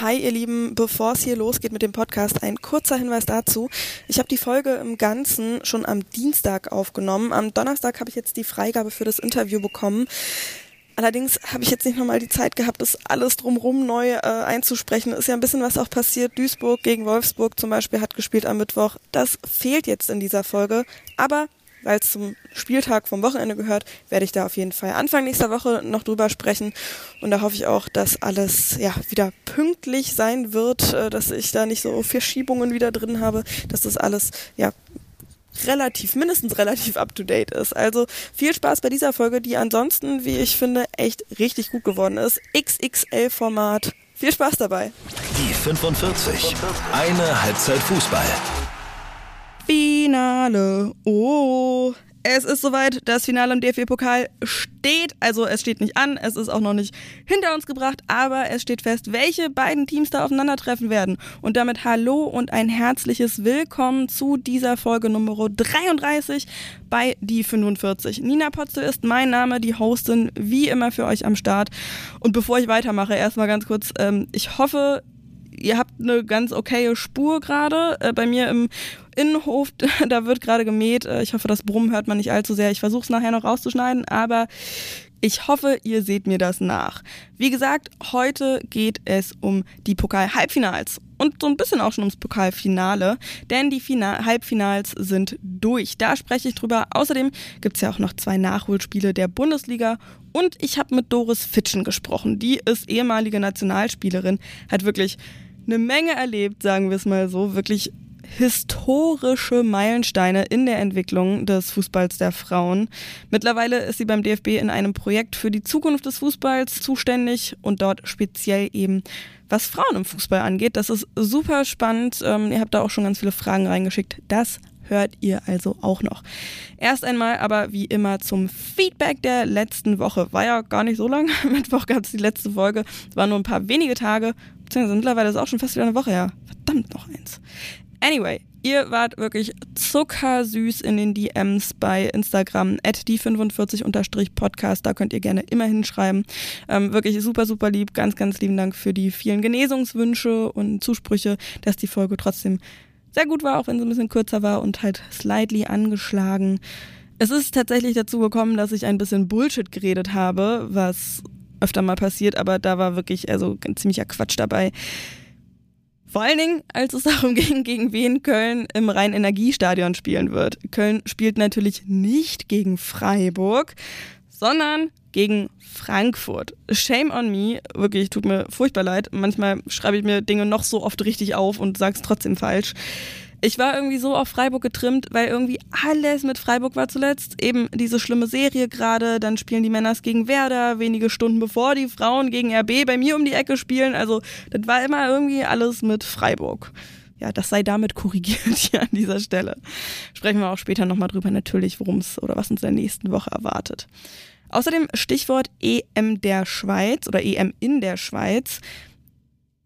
Hi 0.00 0.16
ihr 0.16 0.32
Lieben, 0.32 0.74
bevor 0.74 1.12
es 1.12 1.24
hier 1.24 1.36
losgeht 1.36 1.72
mit 1.72 1.82
dem 1.82 1.92
Podcast, 1.92 2.42
ein 2.42 2.56
kurzer 2.62 2.96
Hinweis 2.96 3.26
dazu. 3.26 3.68
Ich 4.08 4.18
habe 4.18 4.28
die 4.28 4.38
Folge 4.38 4.76
im 4.76 4.96
Ganzen 4.96 5.62
schon 5.62 5.84
am 5.84 6.08
Dienstag 6.08 6.72
aufgenommen. 6.72 7.34
Am 7.34 7.52
Donnerstag 7.52 8.00
habe 8.00 8.08
ich 8.08 8.16
jetzt 8.16 8.38
die 8.38 8.44
Freigabe 8.44 8.90
für 8.90 9.04
das 9.04 9.18
Interview 9.18 9.60
bekommen. 9.60 10.08
Allerdings 10.96 11.38
habe 11.52 11.64
ich 11.64 11.70
jetzt 11.70 11.84
nicht 11.84 11.98
nochmal 11.98 12.18
die 12.18 12.30
Zeit 12.30 12.56
gehabt, 12.56 12.80
das 12.80 12.96
alles 13.04 13.36
drumherum 13.36 13.84
neu 13.84 14.12
äh, 14.12 14.20
einzusprechen. 14.20 15.12
Ist 15.12 15.28
ja 15.28 15.34
ein 15.34 15.40
bisschen 15.40 15.60
was 15.60 15.76
auch 15.76 15.90
passiert. 15.90 16.38
Duisburg 16.38 16.82
gegen 16.82 17.04
Wolfsburg 17.04 17.60
zum 17.60 17.68
Beispiel 17.68 18.00
hat 18.00 18.14
gespielt 18.14 18.46
am 18.46 18.56
Mittwoch. 18.56 18.96
Das 19.12 19.38
fehlt 19.46 19.86
jetzt 19.86 20.08
in 20.08 20.18
dieser 20.18 20.44
Folge. 20.44 20.86
Aber 21.18 21.48
weil 21.82 21.98
es 22.00 22.10
zum 22.10 22.36
Spieltag 22.52 23.08
vom 23.08 23.22
Wochenende 23.22 23.56
gehört, 23.56 23.84
werde 24.08 24.24
ich 24.24 24.32
da 24.32 24.46
auf 24.46 24.56
jeden 24.56 24.72
Fall 24.72 24.92
Anfang 24.92 25.24
nächster 25.24 25.50
Woche 25.50 25.82
noch 25.84 26.02
drüber 26.02 26.28
sprechen. 26.28 26.72
Und 27.20 27.30
da 27.30 27.40
hoffe 27.40 27.54
ich 27.54 27.66
auch, 27.66 27.88
dass 27.88 28.20
alles 28.22 28.76
ja 28.78 28.94
wieder 29.08 29.32
pünktlich 29.44 30.14
sein 30.14 30.52
wird, 30.52 30.92
äh, 30.92 31.10
dass 31.10 31.30
ich 31.30 31.52
da 31.52 31.66
nicht 31.66 31.82
so 31.82 32.02
Verschiebungen 32.02 32.72
wieder 32.72 32.92
drin 32.92 33.20
habe, 33.20 33.44
dass 33.68 33.82
das 33.82 33.96
alles 33.96 34.30
ja 34.56 34.72
relativ, 35.66 36.14
mindestens 36.14 36.58
relativ 36.58 36.96
up 36.96 37.14
to 37.14 37.24
date 37.24 37.50
ist. 37.50 37.76
Also 37.76 38.06
viel 38.34 38.54
Spaß 38.54 38.80
bei 38.80 38.88
dieser 38.88 39.12
Folge, 39.12 39.40
die 39.40 39.56
ansonsten, 39.56 40.24
wie 40.24 40.38
ich 40.38 40.56
finde, 40.56 40.84
echt 40.96 41.24
richtig 41.38 41.70
gut 41.70 41.84
geworden 41.84 42.18
ist. 42.18 42.40
XXL-Format. 42.56 43.92
Viel 44.14 44.32
Spaß 44.32 44.56
dabei. 44.58 44.92
Die 45.38 45.54
45. 45.54 46.54
Eine 46.92 47.42
Halbzeit 47.42 47.78
Fußball. 47.78 48.26
Finale. 49.66 50.92
Oh, 51.04 51.94
es 52.22 52.44
ist 52.44 52.60
soweit, 52.60 53.00
das 53.06 53.24
Finale 53.24 53.54
im 53.54 53.62
DFB-Pokal 53.62 54.28
steht. 54.42 55.14
Also 55.20 55.46
es 55.46 55.62
steht 55.62 55.80
nicht 55.80 55.96
an, 55.96 56.18
es 56.18 56.36
ist 56.36 56.50
auch 56.50 56.60
noch 56.60 56.74
nicht 56.74 56.94
hinter 57.24 57.54
uns 57.54 57.64
gebracht, 57.64 58.02
aber 58.08 58.50
es 58.50 58.60
steht 58.60 58.82
fest, 58.82 59.12
welche 59.12 59.48
beiden 59.48 59.86
Teams 59.86 60.10
da 60.10 60.24
aufeinandertreffen 60.24 60.90
werden. 60.90 61.16
Und 61.40 61.56
damit 61.56 61.84
hallo 61.84 62.24
und 62.24 62.52
ein 62.52 62.68
herzliches 62.68 63.42
Willkommen 63.42 64.10
zu 64.10 64.36
dieser 64.36 64.76
Folge 64.76 65.08
Nummer 65.08 65.48
33 65.48 66.46
bei 66.90 67.16
Die 67.22 67.42
45. 67.42 68.20
Nina 68.20 68.50
Potzel 68.50 68.84
ist 68.84 69.02
mein 69.02 69.30
Name, 69.30 69.58
die 69.58 69.74
Hostin, 69.74 70.30
wie 70.38 70.68
immer 70.68 70.92
für 70.92 71.06
euch 71.06 71.24
am 71.24 71.36
Start. 71.36 71.70
Und 72.18 72.32
bevor 72.32 72.58
ich 72.58 72.68
weitermache, 72.68 73.14
erstmal 73.14 73.46
ganz 73.46 73.66
kurz, 73.66 73.94
ähm, 73.98 74.26
ich 74.32 74.58
hoffe, 74.58 75.02
ihr 75.50 75.78
habt 75.78 75.92
eine 75.98 76.24
ganz 76.24 76.52
okaye 76.52 76.96
Spur 76.96 77.40
gerade. 77.40 77.96
Äh, 78.00 78.12
bei 78.12 78.26
mir 78.26 78.48
im 78.48 78.68
Innenhof, 79.20 79.72
da 80.08 80.24
wird 80.24 80.40
gerade 80.40 80.64
gemäht. 80.64 81.04
Äh, 81.04 81.22
ich 81.22 81.34
hoffe, 81.34 81.48
das 81.48 81.62
Brummen 81.62 81.92
hört 81.92 82.08
man 82.08 82.16
nicht 82.16 82.32
allzu 82.32 82.54
sehr. 82.54 82.70
Ich 82.70 82.80
versuche 82.80 83.02
es 83.02 83.10
nachher 83.10 83.30
noch 83.30 83.44
rauszuschneiden, 83.44 84.06
aber 84.06 84.46
ich 85.22 85.48
hoffe, 85.48 85.78
ihr 85.82 86.02
seht 86.02 86.26
mir 86.26 86.38
das 86.38 86.60
nach. 86.60 87.02
Wie 87.36 87.50
gesagt, 87.50 87.90
heute 88.12 88.60
geht 88.70 89.00
es 89.04 89.32
um 89.40 89.64
die 89.86 89.94
Pokal-Halbfinals 89.94 90.98
und 91.18 91.34
so 91.42 91.46
ein 91.46 91.58
bisschen 91.58 91.82
auch 91.82 91.92
schon 91.92 92.04
ums 92.04 92.16
Pokalfinale, 92.16 93.18
denn 93.50 93.68
die 93.68 93.80
Final 93.80 94.24
Halbfinals 94.24 94.92
sind 94.96 95.36
durch. 95.42 95.98
Da 95.98 96.16
spreche 96.16 96.48
ich 96.48 96.54
drüber. 96.54 96.86
Außerdem 96.92 97.32
gibt 97.60 97.76
es 97.76 97.82
ja 97.82 97.90
auch 97.90 97.98
noch 97.98 98.14
zwei 98.14 98.38
Nachholspiele 98.38 99.12
der 99.12 99.28
Bundesliga 99.28 99.98
und 100.32 100.56
ich 100.62 100.78
habe 100.78 100.94
mit 100.94 101.12
Doris 101.12 101.44
Fitschen 101.44 101.84
gesprochen. 101.84 102.38
Die 102.38 102.60
ist 102.64 102.88
ehemalige 102.88 103.40
Nationalspielerin, 103.40 104.38
hat 104.70 104.84
wirklich 104.84 105.18
eine 105.66 105.78
Menge 105.78 106.12
erlebt, 106.12 106.62
sagen 106.62 106.88
wir 106.88 106.96
es 106.96 107.04
mal 107.04 107.28
so, 107.28 107.54
wirklich 107.54 107.92
historische 108.22 109.62
Meilensteine 109.62 110.44
in 110.44 110.66
der 110.66 110.78
Entwicklung 110.78 111.46
des 111.46 111.70
Fußballs 111.70 112.18
der 112.18 112.32
Frauen. 112.32 112.88
Mittlerweile 113.30 113.78
ist 113.84 113.98
sie 113.98 114.04
beim 114.04 114.22
DFB 114.22 114.48
in 114.48 114.70
einem 114.70 114.94
Projekt 114.94 115.36
für 115.36 115.50
die 115.50 115.62
Zukunft 115.62 116.06
des 116.06 116.18
Fußballs 116.18 116.80
zuständig 116.80 117.56
und 117.62 117.82
dort 117.82 118.00
speziell 118.04 118.68
eben 118.72 119.02
was 119.48 119.66
Frauen 119.66 119.96
im 119.96 120.04
Fußball 120.04 120.40
angeht. 120.40 120.76
Das 120.76 120.90
ist 120.90 121.06
super 121.16 121.64
spannend. 121.64 122.20
Ähm, 122.24 122.52
ihr 122.52 122.60
habt 122.60 122.74
da 122.74 122.82
auch 122.82 122.90
schon 122.90 123.04
ganz 123.04 123.18
viele 123.18 123.32
Fragen 123.32 123.66
reingeschickt. 123.66 124.22
Das 124.28 124.60
hört 124.90 125.14
ihr 125.20 125.40
also 125.46 125.76
auch 125.80 126.02
noch. 126.02 126.22
Erst 126.76 127.04
einmal 127.04 127.38
aber 127.38 127.72
wie 127.72 127.86
immer 127.86 128.18
zum 128.18 128.48
Feedback 128.48 129.22
der 129.22 129.46
letzten 129.46 129.98
Woche. 129.98 130.32
War 130.32 130.44
ja 130.44 130.60
gar 130.62 130.84
nicht 130.84 130.96
so 130.96 131.08
lang. 131.08 131.30
Mittwoch 131.50 131.86
gab 131.86 132.04
es 132.04 132.10
die 132.10 132.18
letzte 132.18 132.50
Folge. 132.50 132.84
Es 133.08 133.16
waren 133.16 133.30
nur 133.30 133.38
ein 133.38 133.44
paar 133.44 133.68
wenige 133.68 133.94
Tage. 133.94 134.34
Beziehungsweise 134.64 134.96
mittlerweile 134.96 135.28
ist 135.28 135.36
es 135.36 135.40
auch 135.40 135.46
schon 135.46 135.58
fast 135.58 135.74
wieder 135.74 135.86
eine 135.86 135.94
Woche 135.94 136.10
her. 136.10 136.32
Verdammt 136.46 136.92
noch 136.92 137.08
eins. 137.08 137.40
Anyway, 138.00 138.40
ihr 138.62 138.90
wart 138.90 139.18
wirklich 139.18 139.52
zuckersüß 139.74 140.80
in 140.80 140.96
den 140.96 141.14
DMs 141.14 141.74
bei 141.74 142.06
Instagram, 142.06 142.78
at 142.82 142.96
die45-podcast. 142.96 144.80
Da 144.82 144.94
könnt 144.94 145.12
ihr 145.12 145.20
gerne 145.20 145.42
immer 145.42 145.66
hinschreiben. 145.66 146.24
Ähm, 146.68 146.92
wirklich 146.92 147.20
super, 147.22 147.44
super 147.46 147.70
lieb. 147.70 147.92
Ganz, 147.92 148.16
ganz 148.16 148.40
lieben 148.40 148.56
Dank 148.56 148.74
für 148.74 148.94
die 148.94 149.10
vielen 149.10 149.42
Genesungswünsche 149.42 150.50
und 150.50 150.82
Zusprüche, 150.82 151.36
dass 151.60 151.76
die 151.76 151.86
Folge 151.86 152.16
trotzdem 152.16 152.58
sehr 153.12 153.26
gut 153.26 153.42
war, 153.42 153.58
auch 153.58 153.66
wenn 153.66 153.78
sie 153.78 153.84
ein 153.84 153.88
bisschen 153.88 154.08
kürzer 154.08 154.42
war 154.42 154.62
und 154.62 154.82
halt 154.82 155.02
slightly 155.12 155.64
angeschlagen. 155.66 156.60
Es 157.18 157.30
ist 157.30 157.54
tatsächlich 157.54 157.94
dazu 157.94 158.18
gekommen, 158.18 158.56
dass 158.56 158.72
ich 158.72 158.86
ein 158.86 158.96
bisschen 158.96 159.28
Bullshit 159.28 159.70
geredet 159.70 160.14
habe, 160.14 160.68
was 160.70 161.22
öfter 161.60 161.82
mal 161.82 161.96
passiert, 161.96 162.38
aber 162.38 162.58
da 162.58 162.78
war 162.78 162.96
wirklich 162.96 163.28
also 163.28 163.58
ziemlicher 163.76 164.06
Quatsch 164.06 164.38
dabei. 164.38 164.72
Vor 166.10 166.22
allen 166.22 166.38
Dingen, 166.38 166.62
als 166.72 166.92
es 166.92 167.02
darum 167.04 167.34
ging, 167.34 167.62
gegen 167.62 167.92
wen 167.92 168.22
Köln 168.22 168.66
im 168.74 168.90
Rhein-Energiestadion 168.90 169.94
spielen 169.94 170.32
wird. 170.32 170.58
Köln 170.72 171.02
spielt 171.06 171.38
natürlich 171.38 171.84
nicht 171.86 172.48
gegen 172.48 172.78
Freiburg, 172.78 173.74
sondern 174.28 174.90
gegen 175.12 175.50
Frankfurt. 175.58 176.54
Shame 176.70 177.10
on 177.10 177.30
me, 177.30 177.60
wirklich, 177.74 178.10
tut 178.10 178.24
mir 178.24 178.46
furchtbar 178.48 178.84
leid. 178.84 179.08
Manchmal 179.12 179.62
schreibe 179.68 179.96
ich 179.96 180.04
mir 180.04 180.22
Dinge 180.22 180.46
noch 180.46 180.62
so 180.62 180.82
oft 180.82 181.04
richtig 181.04 181.34
auf 181.34 181.58
und 181.58 181.78
sage 181.78 181.96
es 181.96 182.02
trotzdem 182.02 182.36
falsch. 182.36 182.74
Ich 183.42 183.58
war 183.58 183.74
irgendwie 183.74 183.98
so 183.98 184.14
auf 184.14 184.28
Freiburg 184.28 184.62
getrimmt, 184.62 185.06
weil 185.10 185.28
irgendwie 185.28 185.58
alles 185.70 186.24
mit 186.24 186.38
Freiburg 186.38 186.76
war 186.76 186.88
zuletzt. 186.88 187.42
Eben 187.42 187.68
diese 187.74 187.98
schlimme 187.98 188.26
Serie 188.26 188.68
gerade, 188.68 189.18
dann 189.18 189.38
spielen 189.38 189.62
die 189.62 189.70
Männers 189.70 190.02
gegen 190.02 190.28
Werder, 190.28 190.78
wenige 190.78 191.08
Stunden 191.08 191.40
bevor 191.40 191.74
die 191.74 191.88
Frauen 191.88 192.30
gegen 192.30 192.54
RB 192.54 192.84
bei 192.86 192.98
mir 192.98 193.16
um 193.16 193.24
die 193.24 193.32
Ecke 193.32 193.56
spielen. 193.56 193.94
Also 193.94 194.20
das 194.50 194.66
war 194.66 194.84
immer 194.84 195.08
irgendwie 195.08 195.44
alles 195.44 195.80
mit 195.82 196.04
Freiburg. 196.04 196.72
Ja, 197.18 197.32
das 197.32 197.48
sei 197.48 197.62
damit 197.62 197.94
korrigiert 197.94 198.56
hier 198.56 198.82
an 198.82 198.88
dieser 198.92 199.20
Stelle. 199.20 199.56
Sprechen 200.12 200.40
wir 200.40 200.50
auch 200.50 200.58
später 200.58 200.84
nochmal 200.84 201.08
drüber 201.08 201.30
natürlich, 201.30 201.80
worum 201.80 201.98
es 201.98 202.22
oder 202.22 202.36
was 202.36 202.50
uns 202.50 202.62
in 202.62 202.74
der 202.74 202.82
nächsten 202.82 203.10
Woche 203.10 203.30
erwartet. 203.30 203.86
Außerdem 204.50 204.88
Stichwort 204.94 205.48
EM 205.60 206.20
der 206.20 206.44
Schweiz 206.44 207.06
oder 207.06 207.24
EM 207.24 207.54
in 207.60 207.80
der 207.80 207.96
Schweiz 207.96 208.60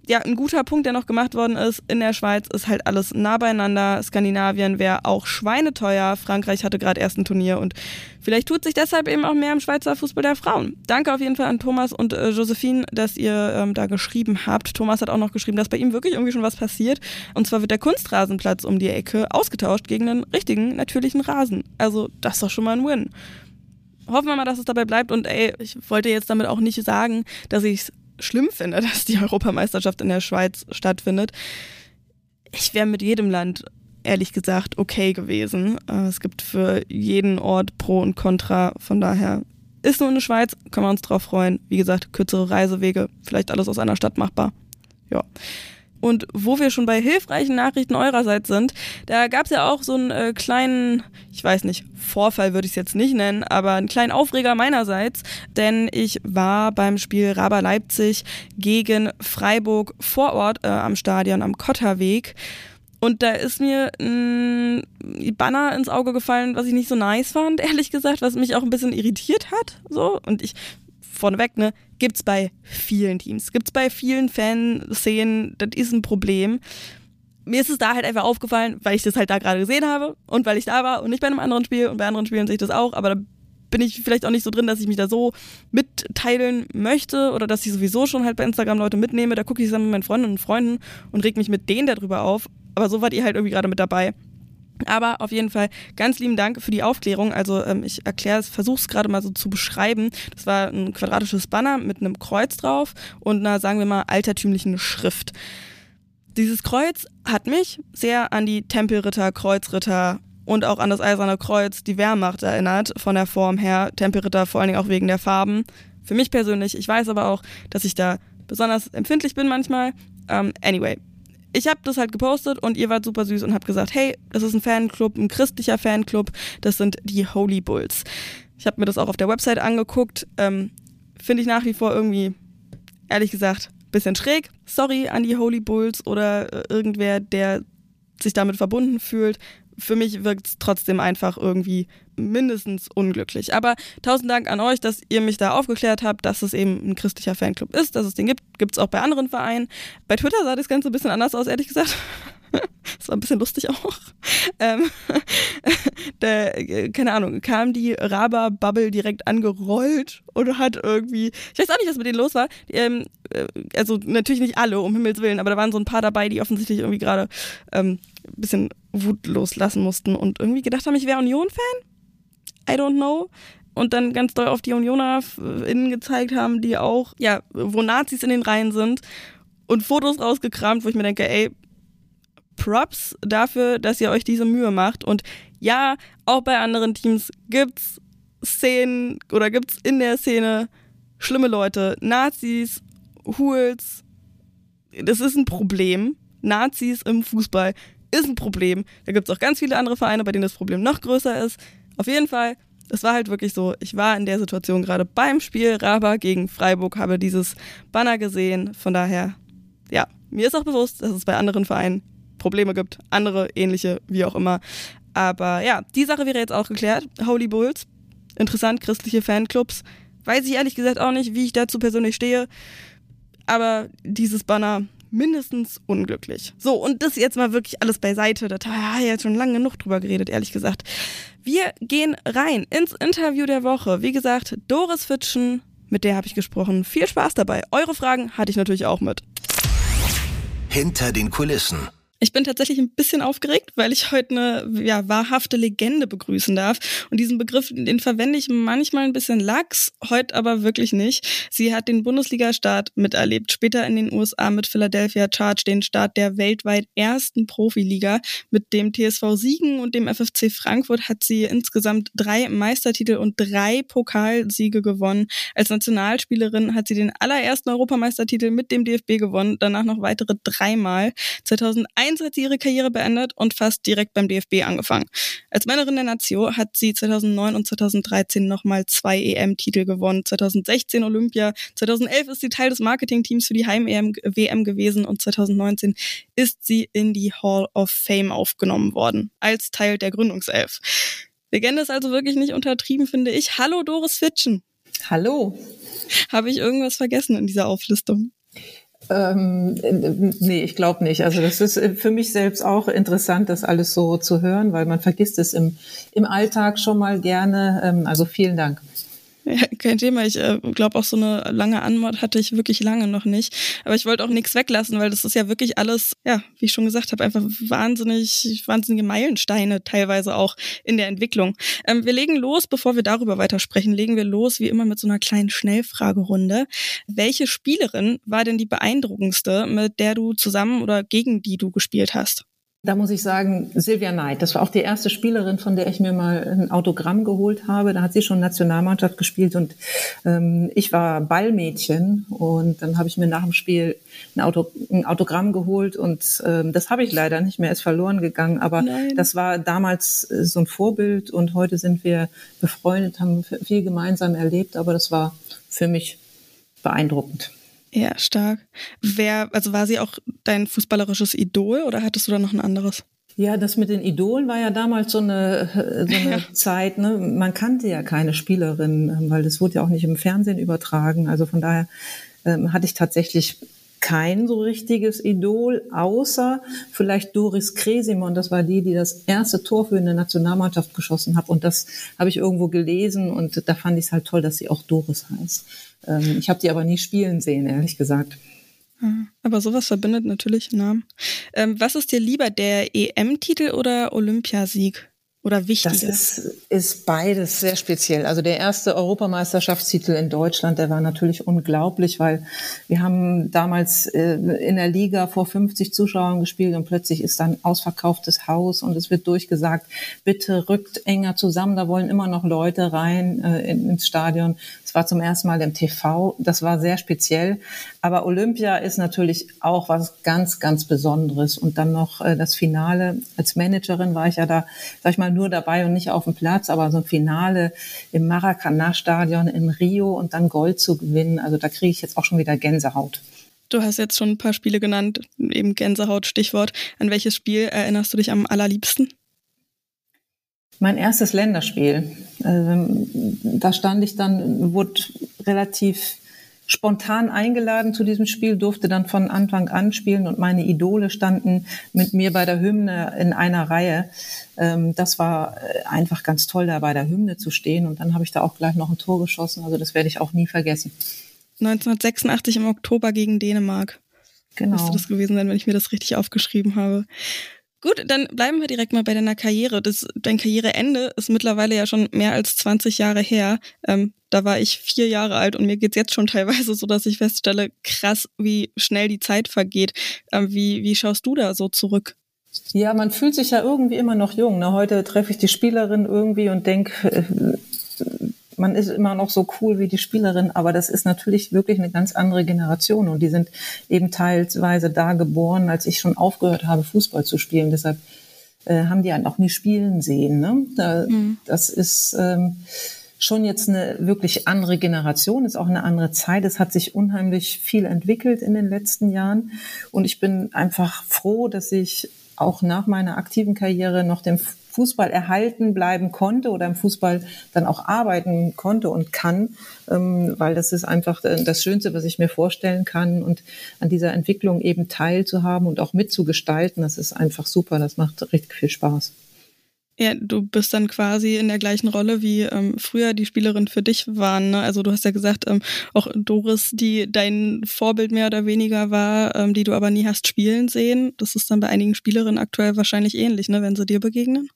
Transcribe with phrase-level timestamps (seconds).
[0.07, 3.15] ja, ein guter Punkt, der noch gemacht worden ist, in der Schweiz ist halt alles
[3.15, 4.03] nah beieinander.
[4.03, 6.17] Skandinavien wäre auch schweineteuer.
[6.17, 7.75] Frankreich hatte gerade erst ein Turnier und
[8.21, 10.77] vielleicht tut sich deshalb eben auch mehr im Schweizer Fußball der Frauen.
[10.87, 14.75] Danke auf jeden Fall an Thomas und äh, Josephine, dass ihr ähm, da geschrieben habt.
[14.75, 17.01] Thomas hat auch noch geschrieben, dass bei ihm wirklich irgendwie schon was passiert.
[17.35, 21.65] Und zwar wird der Kunstrasenplatz um die Ecke ausgetauscht gegen einen richtigen, natürlichen Rasen.
[21.79, 23.11] Also das ist doch schon mal ein Win
[24.07, 25.11] hoffen wir mal, dass es dabei bleibt.
[25.11, 29.05] Und ey, ich wollte jetzt damit auch nicht sagen, dass ich es schlimm finde, dass
[29.05, 31.33] die Europameisterschaft in der Schweiz stattfindet.
[32.53, 33.65] Ich wäre mit jedem Land
[34.05, 35.79] ehrlich gesagt okay gewesen.
[35.89, 38.73] Äh, es gibt für jeden Ort Pro und Contra.
[38.79, 39.43] Von daher
[39.83, 41.61] ist nur in der Schweiz, können wir uns drauf freuen.
[41.69, 44.53] Wie gesagt, kürzere Reisewege, vielleicht alles aus einer Stadt machbar.
[45.11, 45.25] Ja.
[46.05, 48.75] Und wo wir schon bei hilfreichen Nachrichten eurerseits sind,
[49.07, 51.03] da gab es ja auch so einen äh, kleinen,
[51.33, 55.23] ich weiß nicht, Vorfall würde ich es jetzt nicht nennen, aber einen kleinen Aufreger meinerseits,
[55.57, 58.27] denn ich war beim Spiel Raber Leipzig
[58.59, 62.35] gegen Freiburg vor Ort äh, am Stadion am Kotterweg.
[63.01, 64.83] Und da ist mir ein
[65.39, 68.63] Banner ins Auge gefallen, was ich nicht so nice fand, ehrlich gesagt, was mich auch
[68.63, 69.81] ein bisschen irritiert hat.
[69.89, 70.21] So.
[70.27, 70.53] Und ich
[71.15, 76.61] vorneweg, ne, gibt's bei vielen Teams, gibt's bei vielen Fanszenen, das ist ein Problem.
[77.45, 80.17] Mir ist es da halt einfach aufgefallen, weil ich das halt da gerade gesehen habe
[80.27, 82.47] und weil ich da war und nicht bei einem anderen Spiel und bei anderen Spielen
[82.47, 83.21] sehe ich das auch, aber da
[83.71, 85.33] bin ich vielleicht auch nicht so drin, dass ich mich da so
[85.73, 89.35] mitteilen möchte oder dass ich sowieso schon halt bei Instagram Leute mitnehme.
[89.35, 90.79] Da gucke ich dann mit meinen Freunden und Freunden
[91.11, 92.47] und reg mich mit denen darüber auf.
[92.77, 94.15] Aber so wart ihr halt irgendwie gerade mit dabei.
[94.87, 97.33] Aber auf jeden Fall ganz lieben Dank für die Aufklärung.
[97.33, 100.11] Also ähm, ich erkläre es, versuche es gerade mal so zu beschreiben.
[100.35, 104.79] Das war ein quadratisches Banner mit einem Kreuz drauf und einer, sagen wir mal, altertümlichen
[104.79, 105.33] Schrift.
[106.37, 111.85] Dieses Kreuz hat mich sehr an die Tempelritter, Kreuzritter und auch an das Eiserne Kreuz,
[111.85, 113.91] die Wehrmacht erinnert, von der Form her.
[113.95, 115.65] Tempelritter vor allen Dingen auch wegen der Farben.
[116.03, 119.93] Für mich persönlich, ich weiß aber auch, dass ich da besonders empfindlich bin manchmal.
[120.29, 120.99] Um, ähm, anyway,
[121.55, 124.43] ich habe das halt gepostet und ihr wart super süß und habt gesagt, hey, das
[124.43, 126.31] ist ein Fanclub, ein christlicher Fanclub,
[126.61, 128.05] das sind die Holy Bulls.
[128.59, 130.71] Ich habe mir das auch auf der Website angeguckt, ähm,
[131.23, 132.35] finde ich nach wie vor irgendwie,
[133.09, 134.51] ehrlich gesagt, bisschen schräg.
[134.67, 137.63] Sorry an die Holy Bulls oder äh, irgendwer, der
[138.21, 139.39] sich damit verbunden fühlt
[139.79, 143.55] für mich wirkt es trotzdem einfach irgendwie mindestens unglücklich.
[143.55, 146.95] Aber tausend Dank an euch, dass ihr mich da aufgeklärt habt, dass es eben ein
[146.95, 148.43] christlicher Fanclub ist, dass es den gibt.
[148.59, 149.69] Gibt es auch bei anderen Vereinen.
[150.09, 151.97] Bei Twitter sah das Ganze ein bisschen anders aus, ehrlich gesagt.
[152.99, 153.99] das war ein bisschen lustig auch.
[154.59, 154.91] Ähm,
[156.23, 161.89] der, keine Ahnung, kam die Raba-Bubble direkt angerollt und hat irgendwie, ich weiß auch nicht,
[161.89, 162.49] was mit denen los war.
[162.69, 163.47] Ähm, äh,
[163.77, 166.41] also natürlich nicht alle, um Himmels Willen, aber da waren so ein paar dabei, die
[166.41, 167.29] offensichtlich irgendwie gerade
[167.73, 171.94] ähm, ein bisschen Wut loslassen mussten und irgendwie gedacht haben, ich wäre Union-Fan.
[172.69, 173.31] I don't know.
[173.75, 178.23] Und dann ganz doll auf die Unioner innen gezeigt haben, die auch, ja, wo Nazis
[178.23, 179.01] in den Reihen sind
[179.67, 181.51] und Fotos rausgekramt, wo ich mir denke, ey,
[182.57, 185.03] Props dafür, dass ihr euch diese Mühe macht.
[185.03, 185.23] Und
[185.59, 188.01] ja, auch bei anderen Teams gibt's
[188.45, 190.69] Szenen oder gibt's in der Szene
[191.19, 192.83] schlimme Leute, Nazis,
[193.39, 194.05] Hools.
[195.03, 196.17] Das ist ein Problem.
[196.43, 197.75] Nazis im Fußball
[198.11, 198.85] ist ein Problem.
[199.07, 201.59] Da gibt es auch ganz viele andere Vereine, bei denen das Problem noch größer ist.
[201.97, 202.57] Auf jeden Fall,
[202.91, 206.49] es war halt wirklich so, ich war in der Situation gerade beim Spiel Raba gegen
[206.49, 207.55] Freiburg, habe dieses
[207.93, 208.75] Banner gesehen.
[208.75, 209.35] Von daher,
[209.91, 212.03] ja, mir ist auch bewusst, dass es bei anderen Vereinen
[212.39, 214.61] Probleme gibt, andere ähnliche, wie auch immer.
[215.15, 217.09] Aber ja, die Sache wäre jetzt auch geklärt.
[217.25, 217.87] Holy Bulls,
[218.37, 219.83] interessant, christliche Fanclubs.
[220.25, 222.49] Weiß ich ehrlich gesagt auch nicht, wie ich dazu persönlich stehe.
[223.47, 226.53] Aber dieses Banner mindestens unglücklich.
[226.59, 228.49] So, und das jetzt mal wirklich alles beiseite.
[228.49, 230.83] Da habe ich jetzt schon lange genug drüber geredet, ehrlich gesagt.
[231.47, 234.01] Wir gehen rein ins Interview der Woche.
[234.01, 235.61] Wie gesagt, Doris Fitschen,
[235.91, 236.85] mit der habe ich gesprochen.
[236.85, 237.61] Viel Spaß dabei.
[237.71, 239.21] Eure Fragen hatte ich natürlich auch mit.
[240.71, 241.91] Hinter den Kulissen.
[242.25, 246.79] Ich bin tatsächlich ein bisschen aufgeregt, weil ich heute eine ja, wahrhafte Legende begrüßen darf.
[247.11, 251.27] Und diesen Begriff, den verwende ich manchmal ein bisschen lax, heute aber wirklich nicht.
[251.51, 256.39] Sie hat den Bundesliga-Start miterlebt, später in den USA mit Philadelphia Charge den Start der
[256.39, 258.23] weltweit ersten Profiliga.
[258.51, 263.83] Mit dem TSV Siegen und dem FFC Frankfurt hat sie insgesamt drei Meistertitel und drei
[263.87, 265.27] Pokalsiege gewonnen.
[265.55, 271.13] Als Nationalspielerin hat sie den allerersten Europameistertitel mit dem DFB gewonnen, danach noch weitere dreimal.
[271.45, 275.07] 2001 2001 hat sie ihre Karriere beendet und fast direkt beim DFB angefangen.
[275.51, 280.25] Als Männerin der Nation hat sie 2009 und 2013 nochmal zwei EM-Titel gewonnen.
[280.25, 285.95] 2016 Olympia, 2011 ist sie Teil des Marketingteams für die Heim-WM gewesen und 2019
[286.37, 290.81] ist sie in die Hall of Fame aufgenommen worden, als Teil der Gründungself.
[291.51, 293.59] Legende ist also wirklich nicht untertrieben, finde ich.
[293.59, 294.63] Hallo Doris Fitschen.
[295.09, 295.57] Hallo.
[296.31, 298.33] Habe ich irgendwas vergessen in dieser Auflistung?
[299.11, 299.75] Ähm,
[300.41, 301.25] nee, ich glaube nicht.
[301.25, 305.01] Also das ist für mich selbst auch interessant, das alles so zu hören, weil man
[305.01, 305.77] vergisst es im,
[306.13, 307.83] im Alltag schon mal gerne.
[307.85, 308.81] Ähm, also vielen Dank.
[309.45, 310.25] Ja, kein Thema.
[310.25, 313.55] Ich äh, glaube, auch so eine lange Anmod hatte ich wirklich lange noch nicht.
[313.85, 316.73] Aber ich wollte auch nichts weglassen, weil das ist ja wirklich alles, ja, wie ich
[316.73, 321.57] schon gesagt habe, einfach wahnsinnig, wahnsinnige Meilensteine teilweise auch in der Entwicklung.
[321.87, 325.07] Ähm, wir legen los, bevor wir darüber weitersprechen, legen wir los wie immer mit so
[325.07, 326.67] einer kleinen Schnellfragerunde.
[327.07, 332.15] Welche Spielerin war denn die beeindruckendste, mit der du zusammen oder gegen die du gespielt
[332.15, 332.45] hast?
[332.85, 336.01] Da muss ich sagen, Silvia Neid, das war auch die erste Spielerin, von der ich
[336.01, 337.95] mir mal ein Autogramm geholt habe.
[337.95, 339.75] Da hat sie schon Nationalmannschaft gespielt und
[340.27, 343.97] ähm, ich war Ballmädchen und dann habe ich mir nach dem Spiel
[344.37, 348.21] ein, Auto, ein Autogramm geholt und ähm, das habe ich leider nicht mehr, ist verloren
[348.21, 348.59] gegangen.
[348.59, 349.15] Aber Nein.
[349.17, 352.29] das war damals äh, so ein Vorbild und heute sind wir
[352.61, 355.35] befreundet, haben viel gemeinsam erlebt, aber das war
[355.71, 356.19] für mich
[356.83, 357.51] beeindruckend.
[357.95, 358.59] Ja, stark.
[359.01, 363.05] Wer, also war sie auch dein fußballerisches Idol oder hattest du da noch ein anderes?
[363.37, 365.69] Ja, das mit den Idolen war ja damals so eine,
[366.09, 366.53] so eine ja.
[366.53, 367.19] Zeit, ne?
[367.19, 371.29] Man kannte ja keine Spielerin, weil das wurde ja auch nicht im Fernsehen übertragen.
[371.29, 371.89] Also von daher
[372.45, 373.59] ähm, hatte ich tatsächlich
[374.01, 378.35] kein so richtiges Idol, außer vielleicht Doris Kresimon.
[378.35, 381.49] Das war die, die das erste Tor für eine Nationalmannschaft geschossen hat.
[381.49, 381.87] Und das
[382.19, 385.27] habe ich irgendwo gelesen und da fand ich es halt toll, dass sie auch Doris
[385.31, 385.65] heißt.
[386.09, 388.37] Ähm, ich habe die aber nie spielen sehen, ehrlich gesagt.
[389.43, 391.05] Aber sowas verbindet natürlich Namen.
[391.53, 395.11] Ähm, was ist dir lieber, der EM-Titel oder Olympiasieg?
[395.45, 395.93] Oder wichtiger?
[395.93, 396.39] Das ist,
[396.71, 398.25] ist beides sehr speziell.
[398.25, 402.47] Also der erste Europameisterschaftstitel in Deutschland, der war natürlich unglaublich, weil
[402.89, 407.59] wir haben damals äh, in der Liga vor 50 Zuschauern gespielt und plötzlich ist dann
[407.63, 409.87] ausverkauftes Haus und es wird durchgesagt,
[410.25, 414.57] bitte rückt enger zusammen, da wollen immer noch Leute rein äh, ins Stadion.
[414.95, 417.59] Es war zum ersten Mal im TV, das war sehr speziell.
[418.01, 421.59] Aber Olympia ist natürlich auch was ganz, ganz Besonderes.
[421.59, 423.17] Und dann noch äh, das Finale.
[423.37, 424.69] Als Managerin war ich ja da,
[425.03, 427.73] sag ich mal, nur dabei und nicht auf dem Platz, aber so ein Finale
[428.13, 432.25] im Maracanã-Stadion in Rio und dann Gold zu gewinnen, also da kriege ich jetzt auch
[432.25, 433.21] schon wieder Gänsehaut.
[433.71, 436.73] Du hast jetzt schon ein paar Spiele genannt, eben Gänsehaut, Stichwort.
[437.01, 439.09] An welches Spiel erinnerst du dich am allerliebsten?
[440.85, 442.15] Mein erstes Länderspiel.
[442.45, 443.09] Ähm,
[443.43, 445.01] da stand ich dann, wurde
[445.47, 446.17] relativ
[446.67, 451.65] spontan eingeladen zu diesem Spiel, durfte dann von Anfang an spielen und meine Idole standen
[451.95, 454.11] mit mir bei der Hymne in einer Reihe.
[454.59, 458.13] Ähm, das war äh, einfach ganz toll, da bei der Hymne zu stehen und dann
[458.13, 459.65] habe ich da auch gleich noch ein Tor geschossen.
[459.65, 460.93] Also das werde ich auch nie vergessen.
[461.61, 464.01] 1986 im Oktober gegen Dänemark.
[464.57, 464.73] Genau.
[464.73, 467.07] Müsste das gewesen sein, wenn ich mir das richtig aufgeschrieben habe.
[467.85, 469.83] Gut, dann bleiben wir direkt mal bei deiner Karriere.
[469.83, 473.59] Das, dein Karriereende ist mittlerweile ja schon mehr als 20 Jahre her.
[473.87, 477.05] Ähm, da war ich vier Jahre alt und mir geht's jetzt schon teilweise so, dass
[477.05, 479.93] ich feststelle, krass, wie schnell die Zeit vergeht.
[480.33, 482.17] Ähm, wie, wie schaust du da so zurück?
[482.73, 484.59] Ja, man fühlt sich ja irgendwie immer noch jung.
[484.59, 484.73] Ne?
[484.73, 487.59] Heute treffe ich die Spielerin irgendwie und denke, äh,
[488.57, 491.91] man ist immer noch so cool wie die Spielerin, aber das ist natürlich wirklich eine
[491.91, 493.51] ganz andere Generation und die sind
[493.89, 497.71] eben teilweise da geboren, als ich schon aufgehört habe, Fußball zu spielen.
[497.71, 497.99] Deshalb
[498.65, 500.41] äh, haben die einen auch nie spielen sehen.
[500.41, 500.67] Ne?
[500.77, 501.39] Da, mhm.
[501.45, 502.57] Das ist ähm,
[503.19, 506.45] schon jetzt eine wirklich andere Generation, ist auch eine andere Zeit.
[506.45, 509.53] Es hat sich unheimlich viel entwickelt in den letzten Jahren
[509.91, 514.39] und ich bin einfach froh, dass ich auch nach meiner aktiven Karriere noch dem
[514.75, 519.51] Fußball erhalten bleiben konnte oder im Fußball dann auch arbeiten konnte und kann,
[519.89, 523.45] ähm, weil das ist einfach äh, das Schönste, was ich mir vorstellen kann und
[523.79, 528.55] an dieser Entwicklung eben teilzuhaben und auch mitzugestalten, das ist einfach super, das macht richtig
[528.55, 529.13] viel Spaß.
[529.97, 533.83] Ja, du bist dann quasi in der gleichen Rolle, wie ähm, früher die Spielerin für
[533.83, 534.51] dich waren.
[534.51, 534.59] Ne?
[534.59, 535.63] Also du hast ja gesagt, ähm,
[535.93, 540.27] auch Doris, die dein Vorbild mehr oder weniger war, ähm, die du aber nie hast
[540.27, 541.13] spielen sehen.
[541.19, 544.49] Das ist dann bei einigen Spielerinnen aktuell wahrscheinlich ähnlich, ne, wenn sie dir begegnen.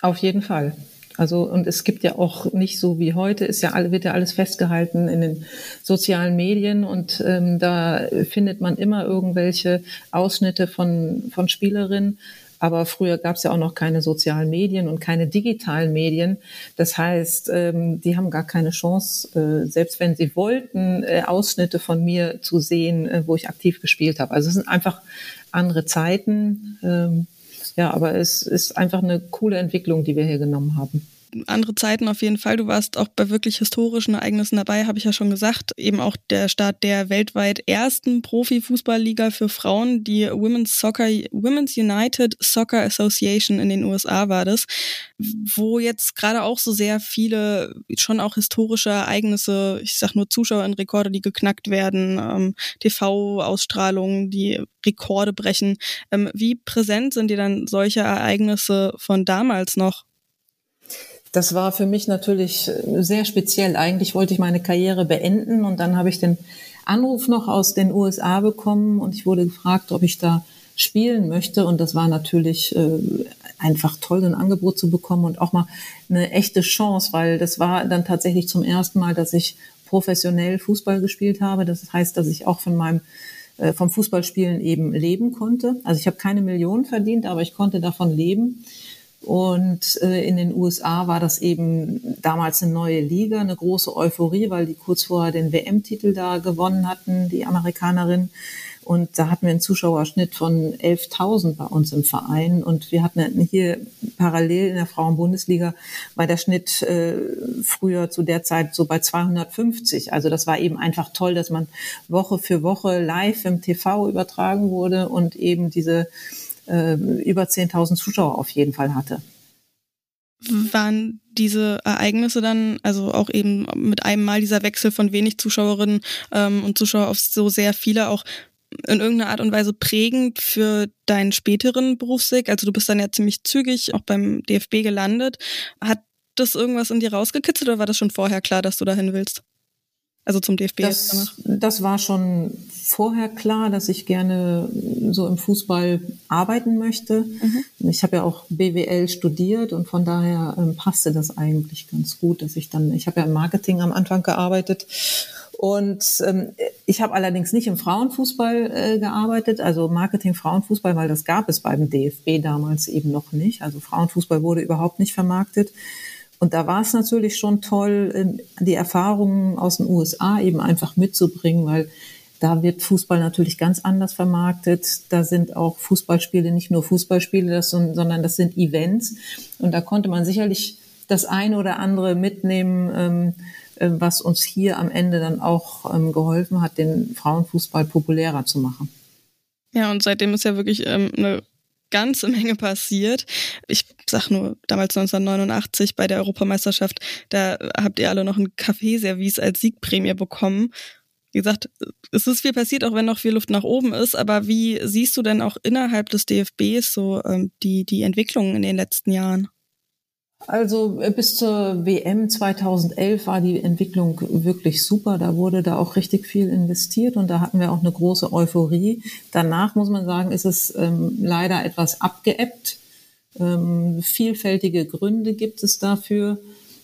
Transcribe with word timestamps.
Auf 0.00 0.18
jeden 0.18 0.42
Fall. 0.42 0.76
Also, 1.16 1.42
und 1.44 1.66
es 1.66 1.84
gibt 1.84 2.02
ja 2.02 2.18
auch 2.18 2.52
nicht 2.52 2.80
so 2.80 2.98
wie 2.98 3.14
heute, 3.14 3.44
ist 3.44 3.62
ja 3.62 3.70
alle, 3.70 3.92
wird 3.92 4.04
ja 4.04 4.12
alles 4.12 4.32
festgehalten 4.32 5.08
in 5.08 5.20
den 5.20 5.44
sozialen 5.82 6.34
Medien 6.34 6.82
und 6.82 7.22
ähm, 7.24 7.60
da 7.60 8.08
findet 8.28 8.60
man 8.60 8.76
immer 8.76 9.04
irgendwelche 9.04 9.82
Ausschnitte 10.10 10.66
von, 10.66 11.30
von 11.32 11.48
Spielerinnen. 11.48 12.18
Aber 12.58 12.86
früher 12.86 13.18
gab 13.18 13.36
es 13.36 13.42
ja 13.42 13.50
auch 13.50 13.58
noch 13.58 13.74
keine 13.74 14.00
sozialen 14.00 14.48
Medien 14.48 14.88
und 14.88 14.98
keine 14.98 15.26
digitalen 15.26 15.92
Medien. 15.92 16.38
Das 16.76 16.96
heißt, 16.96 17.50
ähm, 17.52 18.00
die 18.00 18.16
haben 18.16 18.30
gar 18.30 18.46
keine 18.46 18.70
Chance, 18.70 19.28
äh, 19.38 19.68
selbst 19.68 20.00
wenn 20.00 20.16
sie 20.16 20.34
wollten, 20.34 21.02
äh, 21.02 21.24
Ausschnitte 21.26 21.78
von 21.78 22.02
mir 22.02 22.40
zu 22.40 22.60
sehen, 22.60 23.06
äh, 23.06 23.22
wo 23.26 23.36
ich 23.36 23.48
aktiv 23.48 23.80
gespielt 23.80 24.18
habe. 24.18 24.32
Also 24.32 24.48
es 24.48 24.54
sind 24.54 24.66
einfach 24.66 25.02
andere 25.52 25.84
Zeiten. 25.84 26.78
Ähm, 26.82 27.26
ja, 27.76 27.92
aber 27.92 28.14
es 28.14 28.42
ist 28.42 28.76
einfach 28.76 29.02
eine 29.02 29.20
coole 29.20 29.58
Entwicklung, 29.58 30.04
die 30.04 30.16
wir 30.16 30.24
hier 30.24 30.38
genommen 30.38 30.76
haben 30.76 31.06
andere 31.46 31.74
Zeiten 31.74 32.08
auf 32.08 32.22
jeden 32.22 32.38
Fall. 32.38 32.56
Du 32.56 32.66
warst 32.66 32.96
auch 32.96 33.08
bei 33.08 33.30
wirklich 33.30 33.58
historischen 33.58 34.14
Ereignissen 34.14 34.56
dabei, 34.56 34.86
habe 34.86 34.98
ich 34.98 35.04
ja 35.04 35.12
schon 35.12 35.30
gesagt. 35.30 35.72
Eben 35.76 36.00
auch 36.00 36.16
der 36.30 36.48
Start 36.48 36.82
der 36.82 37.08
weltweit 37.08 37.60
ersten 37.66 38.22
Profifußballliga 38.22 39.30
für 39.30 39.48
Frauen, 39.48 40.04
die 40.04 40.28
Women's 40.30 40.78
Soccer, 40.78 41.08
Women's 41.30 41.76
United 41.76 42.36
Soccer 42.40 42.82
Association 42.82 43.58
in 43.58 43.68
den 43.68 43.84
USA 43.84 44.28
war 44.28 44.44
das, 44.44 44.66
wo 45.18 45.78
jetzt 45.78 46.16
gerade 46.16 46.42
auch 46.42 46.58
so 46.58 46.72
sehr 46.72 47.00
viele 47.00 47.74
schon 47.98 48.20
auch 48.20 48.34
historische 48.34 48.90
Ereignisse, 48.90 49.80
ich 49.82 49.98
sag 49.98 50.14
nur 50.14 50.28
Zuschauer 50.30 50.64
in 50.64 50.74
Rekorde, 50.74 51.10
die 51.10 51.20
geknackt 51.20 51.68
werden, 51.70 52.18
ähm, 52.18 52.54
TV-Ausstrahlungen, 52.80 54.30
die 54.30 54.62
Rekorde 54.84 55.32
brechen. 55.32 55.76
Ähm, 56.10 56.30
wie 56.34 56.54
präsent 56.54 57.14
sind 57.14 57.28
dir 57.28 57.36
dann 57.36 57.66
solche 57.66 58.00
Ereignisse 58.00 58.94
von 58.96 59.24
damals 59.24 59.76
noch? 59.76 60.04
Das 61.34 61.52
war 61.52 61.72
für 61.72 61.84
mich 61.84 62.06
natürlich 62.06 62.70
sehr 63.00 63.24
speziell. 63.24 63.74
Eigentlich 63.74 64.14
wollte 64.14 64.32
ich 64.32 64.38
meine 64.38 64.62
Karriere 64.62 65.04
beenden 65.04 65.64
und 65.64 65.80
dann 65.80 65.96
habe 65.96 66.08
ich 66.08 66.20
den 66.20 66.38
Anruf 66.84 67.26
noch 67.26 67.48
aus 67.48 67.74
den 67.74 67.90
USA 67.90 68.38
bekommen 68.38 69.00
und 69.00 69.16
ich 69.16 69.26
wurde 69.26 69.44
gefragt, 69.44 69.90
ob 69.90 70.04
ich 70.04 70.18
da 70.18 70.44
spielen 70.76 71.28
möchte. 71.28 71.66
Und 71.66 71.80
das 71.80 71.96
war 71.96 72.06
natürlich 72.06 72.76
äh, 72.76 73.00
einfach 73.58 73.96
toll, 74.00 74.24
ein 74.24 74.36
Angebot 74.36 74.78
zu 74.78 74.90
bekommen 74.90 75.24
und 75.24 75.40
auch 75.40 75.52
mal 75.52 75.66
eine 76.08 76.30
echte 76.30 76.60
Chance, 76.60 77.12
weil 77.12 77.36
das 77.36 77.58
war 77.58 77.84
dann 77.84 78.04
tatsächlich 78.04 78.46
zum 78.46 78.62
ersten 78.62 79.00
Mal, 79.00 79.14
dass 79.14 79.32
ich 79.32 79.56
professionell 79.86 80.60
Fußball 80.60 81.00
gespielt 81.00 81.40
habe. 81.40 81.64
Das 81.64 81.92
heißt, 81.92 82.16
dass 82.16 82.28
ich 82.28 82.46
auch 82.46 82.60
von 82.60 82.76
meinem 82.76 83.00
äh, 83.56 83.72
vom 83.72 83.90
Fußballspielen 83.90 84.60
eben 84.60 84.92
leben 84.92 85.32
konnte. 85.32 85.80
Also 85.82 85.98
ich 85.98 86.06
habe 86.06 86.16
keine 86.16 86.42
Millionen 86.42 86.84
verdient, 86.84 87.26
aber 87.26 87.42
ich 87.42 87.54
konnte 87.54 87.80
davon 87.80 88.14
leben. 88.14 88.64
Und 89.24 89.98
äh, 90.02 90.22
in 90.26 90.36
den 90.36 90.54
USA 90.54 91.06
war 91.06 91.18
das 91.18 91.38
eben 91.38 92.16
damals 92.20 92.62
eine 92.62 92.72
neue 92.72 93.00
Liga, 93.00 93.40
eine 93.40 93.56
große 93.56 93.96
Euphorie, 93.96 94.50
weil 94.50 94.66
die 94.66 94.74
kurz 94.74 95.04
vorher 95.04 95.32
den 95.32 95.50
WM-Titel 95.50 96.12
da 96.12 96.38
gewonnen 96.38 96.88
hatten, 96.88 97.30
die 97.30 97.46
Amerikanerin. 97.46 98.28
Und 98.84 99.18
da 99.18 99.30
hatten 99.30 99.46
wir 99.46 99.50
einen 99.50 99.60
Zuschauerschnitt 99.60 100.34
von 100.34 100.74
11.000 100.74 101.56
bei 101.56 101.64
uns 101.64 101.92
im 101.92 102.04
Verein. 102.04 102.62
Und 102.62 102.92
wir 102.92 103.02
hatten 103.02 103.48
hier 103.50 103.78
parallel 104.18 104.68
in 104.68 104.74
der 104.74 104.86
Frauenbundesliga 104.86 105.74
war 106.14 106.26
der 106.26 106.36
Schnitt 106.36 106.82
äh, 106.82 107.16
früher 107.62 108.10
zu 108.10 108.22
der 108.22 108.42
Zeit 108.42 108.74
so 108.74 108.84
bei 108.84 108.98
250. 108.98 110.12
Also 110.12 110.28
das 110.28 110.46
war 110.46 110.58
eben 110.58 110.76
einfach 110.76 111.14
toll, 111.14 111.34
dass 111.34 111.48
man 111.48 111.66
Woche 112.08 112.38
für 112.38 112.62
Woche 112.62 113.00
live 113.00 113.46
im 113.46 113.62
TV 113.62 114.06
übertragen 114.08 114.68
wurde 114.68 115.08
und 115.08 115.34
eben 115.34 115.70
diese 115.70 116.08
äh, 116.66 116.94
über 116.94 117.44
10.000 117.44 117.96
Zuschauer 117.96 118.38
auf 118.38 118.50
jeden 118.50 118.72
Fall 118.72 118.94
hatte. 118.94 119.22
Waren 120.72 121.20
diese 121.32 121.78
Ereignisse 121.84 122.40
dann, 122.40 122.78
also 122.82 123.12
auch 123.12 123.30
eben 123.30 123.66
mit 123.74 124.04
einem 124.04 124.24
Mal 124.24 124.40
dieser 124.40 124.62
Wechsel 124.62 124.90
von 124.90 125.12
wenig 125.12 125.38
Zuschauerinnen 125.38 126.00
ähm, 126.32 126.64
und 126.64 126.76
Zuschauer 126.76 127.08
auf 127.08 127.18
so 127.18 127.48
sehr 127.48 127.72
viele 127.72 128.08
auch 128.08 128.24
in 128.86 129.00
irgendeiner 129.00 129.30
Art 129.30 129.40
und 129.40 129.52
Weise 129.52 129.72
prägend 129.72 130.40
für 130.40 130.88
deinen 131.06 131.32
späteren 131.32 131.96
Berufsweg? 131.96 132.48
Also 132.48 132.66
du 132.66 132.72
bist 132.72 132.88
dann 132.88 132.98
ja 132.98 133.10
ziemlich 133.10 133.44
zügig 133.44 133.94
auch 133.94 134.00
beim 134.00 134.42
DFB 134.42 134.82
gelandet. 134.82 135.38
Hat 135.80 136.02
das 136.34 136.54
irgendwas 136.54 136.90
in 136.90 137.00
dir 137.00 137.12
rausgekitzelt 137.12 137.68
oder 137.68 137.78
war 137.78 137.86
das 137.86 137.96
schon 137.96 138.10
vorher 138.10 138.40
klar, 138.40 138.62
dass 138.62 138.76
du 138.76 138.84
dahin 138.84 139.12
willst? 139.12 139.42
Also 140.24 140.40
zum 140.40 140.56
DFB 140.56 140.80
das, 140.80 141.08
danach? 141.08 141.60
Das 141.60 141.82
war 141.82 141.98
schon 141.98 142.50
vorher 142.70 143.28
klar, 143.28 143.70
dass 143.70 143.88
ich 143.88 144.06
gerne 144.06 144.68
so 145.10 145.26
im 145.26 145.36
Fußball 145.36 146.00
arbeiten 146.28 146.78
möchte. 146.78 147.22
Mhm. 147.22 147.64
Ich 147.90 148.02
habe 148.02 148.16
ja 148.16 148.22
auch 148.22 148.44
BWL 148.48 149.08
studiert 149.08 149.72
und 149.72 149.86
von 149.86 150.04
daher 150.04 150.54
ähm, 150.58 150.76
passte 150.76 151.12
das 151.12 151.36
eigentlich 151.36 151.88
ganz 151.88 152.18
gut, 152.20 152.42
dass 152.42 152.56
ich 152.56 152.70
dann, 152.70 152.92
ich 152.92 153.06
habe 153.06 153.20
ja 153.20 153.26
im 153.26 153.32
Marketing 153.32 153.80
am 153.80 153.92
Anfang 153.92 154.22
gearbeitet 154.22 154.86
und 155.58 156.04
ähm, 156.26 156.48
ich 156.84 157.00
habe 157.00 157.14
allerdings 157.14 157.52
nicht 157.52 157.66
im 157.66 157.76
Frauenfußball 157.76 158.70
äh, 158.70 158.98
gearbeitet, 158.98 159.60
also 159.60 159.88
Marketing 159.88 160.34
Frauenfußball, 160.34 160.96
weil 160.96 161.08
das 161.08 161.24
gab 161.24 161.48
es 161.48 161.60
beim 161.60 161.88
DFB 161.88 162.42
damals 162.42 162.88
eben 162.88 163.10
noch 163.10 163.32
nicht. 163.32 163.62
Also 163.62 163.80
Frauenfußball 163.80 164.42
wurde 164.42 164.62
überhaupt 164.62 164.98
nicht 164.98 165.14
vermarktet. 165.14 165.70
Und 166.44 166.52
da 166.52 166.66
war 166.66 166.82
es 166.82 166.92
natürlich 166.92 167.38
schon 167.38 167.62
toll, 167.62 168.12
ähm, 168.14 168.38
die 168.60 168.74
Erfahrungen 168.74 169.58
aus 169.58 169.78
den 169.78 169.86
USA 169.86 170.38
eben 170.38 170.60
einfach 170.60 170.94
mitzubringen, 170.94 171.64
weil 171.64 171.88
da 172.38 172.62
wird 172.62 172.82
Fußball 172.82 173.18
natürlich 173.18 173.56
ganz 173.56 173.80
anders 173.80 174.12
vermarktet. 174.12 175.10
Da 175.10 175.24
sind 175.24 175.56
auch 175.56 175.78
Fußballspiele 175.78 176.52
nicht 176.52 176.70
nur 176.70 176.82
Fußballspiele, 176.82 177.62
sondern 177.62 178.22
das 178.22 178.36
sind 178.36 178.58
Events. 178.58 179.14
Und 179.58 179.72
da 179.72 179.80
konnte 179.80 180.10
man 180.10 180.26
sicherlich 180.26 180.76
das 181.08 181.24
eine 181.24 181.56
oder 181.56 181.78
andere 181.78 182.14
mitnehmen, 182.14 182.92
ähm, 182.94 183.34
äh, 183.76 183.88
was 183.98 184.20
uns 184.20 184.42
hier 184.42 184.78
am 184.78 184.90
Ende 184.90 185.20
dann 185.20 185.40
auch 185.40 185.94
ähm, 185.94 186.12
geholfen 186.12 186.60
hat, 186.60 186.76
den 186.76 187.14
Frauenfußball 187.14 187.86
populärer 187.86 188.44
zu 188.44 188.58
machen. 188.58 188.90
Ja, 189.72 189.90
und 189.90 190.02
seitdem 190.02 190.34
ist 190.34 190.44
ja 190.44 190.56
wirklich 190.56 190.86
eine 190.86 191.42
ganze 191.94 192.26
Menge 192.26 192.56
passiert. 192.56 193.24
Ich 193.68 193.84
sag 194.10 194.28
nur, 194.28 194.58
damals 194.66 194.96
1989 194.96 195.94
bei 195.94 196.08
der 196.08 196.18
Europameisterschaft, 196.18 196.98
da 197.28 197.56
habt 197.76 198.00
ihr 198.00 198.10
alle 198.10 198.24
noch 198.24 198.36
ein 198.36 198.56
Kaffeeservice 198.56 199.38
als 199.38 199.60
Siegprämie 199.60 200.14
bekommen. 200.14 200.72
Wie 201.30 201.38
gesagt, 201.38 201.68
es 202.10 202.26
ist 202.26 202.40
viel 202.40 202.52
passiert, 202.52 202.82
auch 202.82 202.94
wenn 202.94 203.04
noch 203.04 203.18
viel 203.20 203.32
Luft 203.34 203.50
nach 203.50 203.62
oben 203.62 203.92
ist. 203.92 204.16
Aber 204.16 204.48
wie 204.48 204.80
siehst 204.82 205.16
du 205.16 205.22
denn 205.22 205.40
auch 205.40 205.56
innerhalb 205.62 206.08
des 206.08 206.26
DFBs 206.26 206.92
so 206.92 207.22
ähm, 207.24 207.52
die, 207.62 207.84
die 207.84 208.02
Entwicklungen 208.02 208.56
in 208.56 208.62
den 208.62 208.76
letzten 208.76 209.12
Jahren? 209.12 209.48
Also 210.46 211.00
äh, 211.00 211.10
bis 211.10 211.36
zur 211.36 211.86
WM 211.86 212.28
2011 212.28 213.26
war 213.26 213.40
die 213.40 213.62
Entwicklung 213.62 214.20
wirklich 214.20 214.84
super. 214.84 215.18
Da 215.18 215.36
wurde 215.36 215.62
da 215.62 215.76
auch 215.76 215.96
richtig 215.96 216.26
viel 216.26 216.48
investiert 216.48 217.16
und 217.16 217.28
da 217.28 217.40
hatten 217.40 217.60
wir 217.60 217.72
auch 217.72 217.80
eine 217.80 217.92
große 217.92 218.32
Euphorie. 218.32 219.02
Danach 219.32 219.74
muss 219.74 219.88
man 219.88 220.04
sagen, 220.04 220.32
ist 220.32 220.44
es 220.44 220.74
ähm, 220.76 221.16
leider 221.20 221.64
etwas 221.64 222.00
abgeebbt. 222.00 222.78
Ähm, 223.38 224.00
vielfältige 224.02 224.84
Gründe 224.86 225.34
gibt 225.34 225.62
es 225.62 225.78
dafür. 225.78 226.38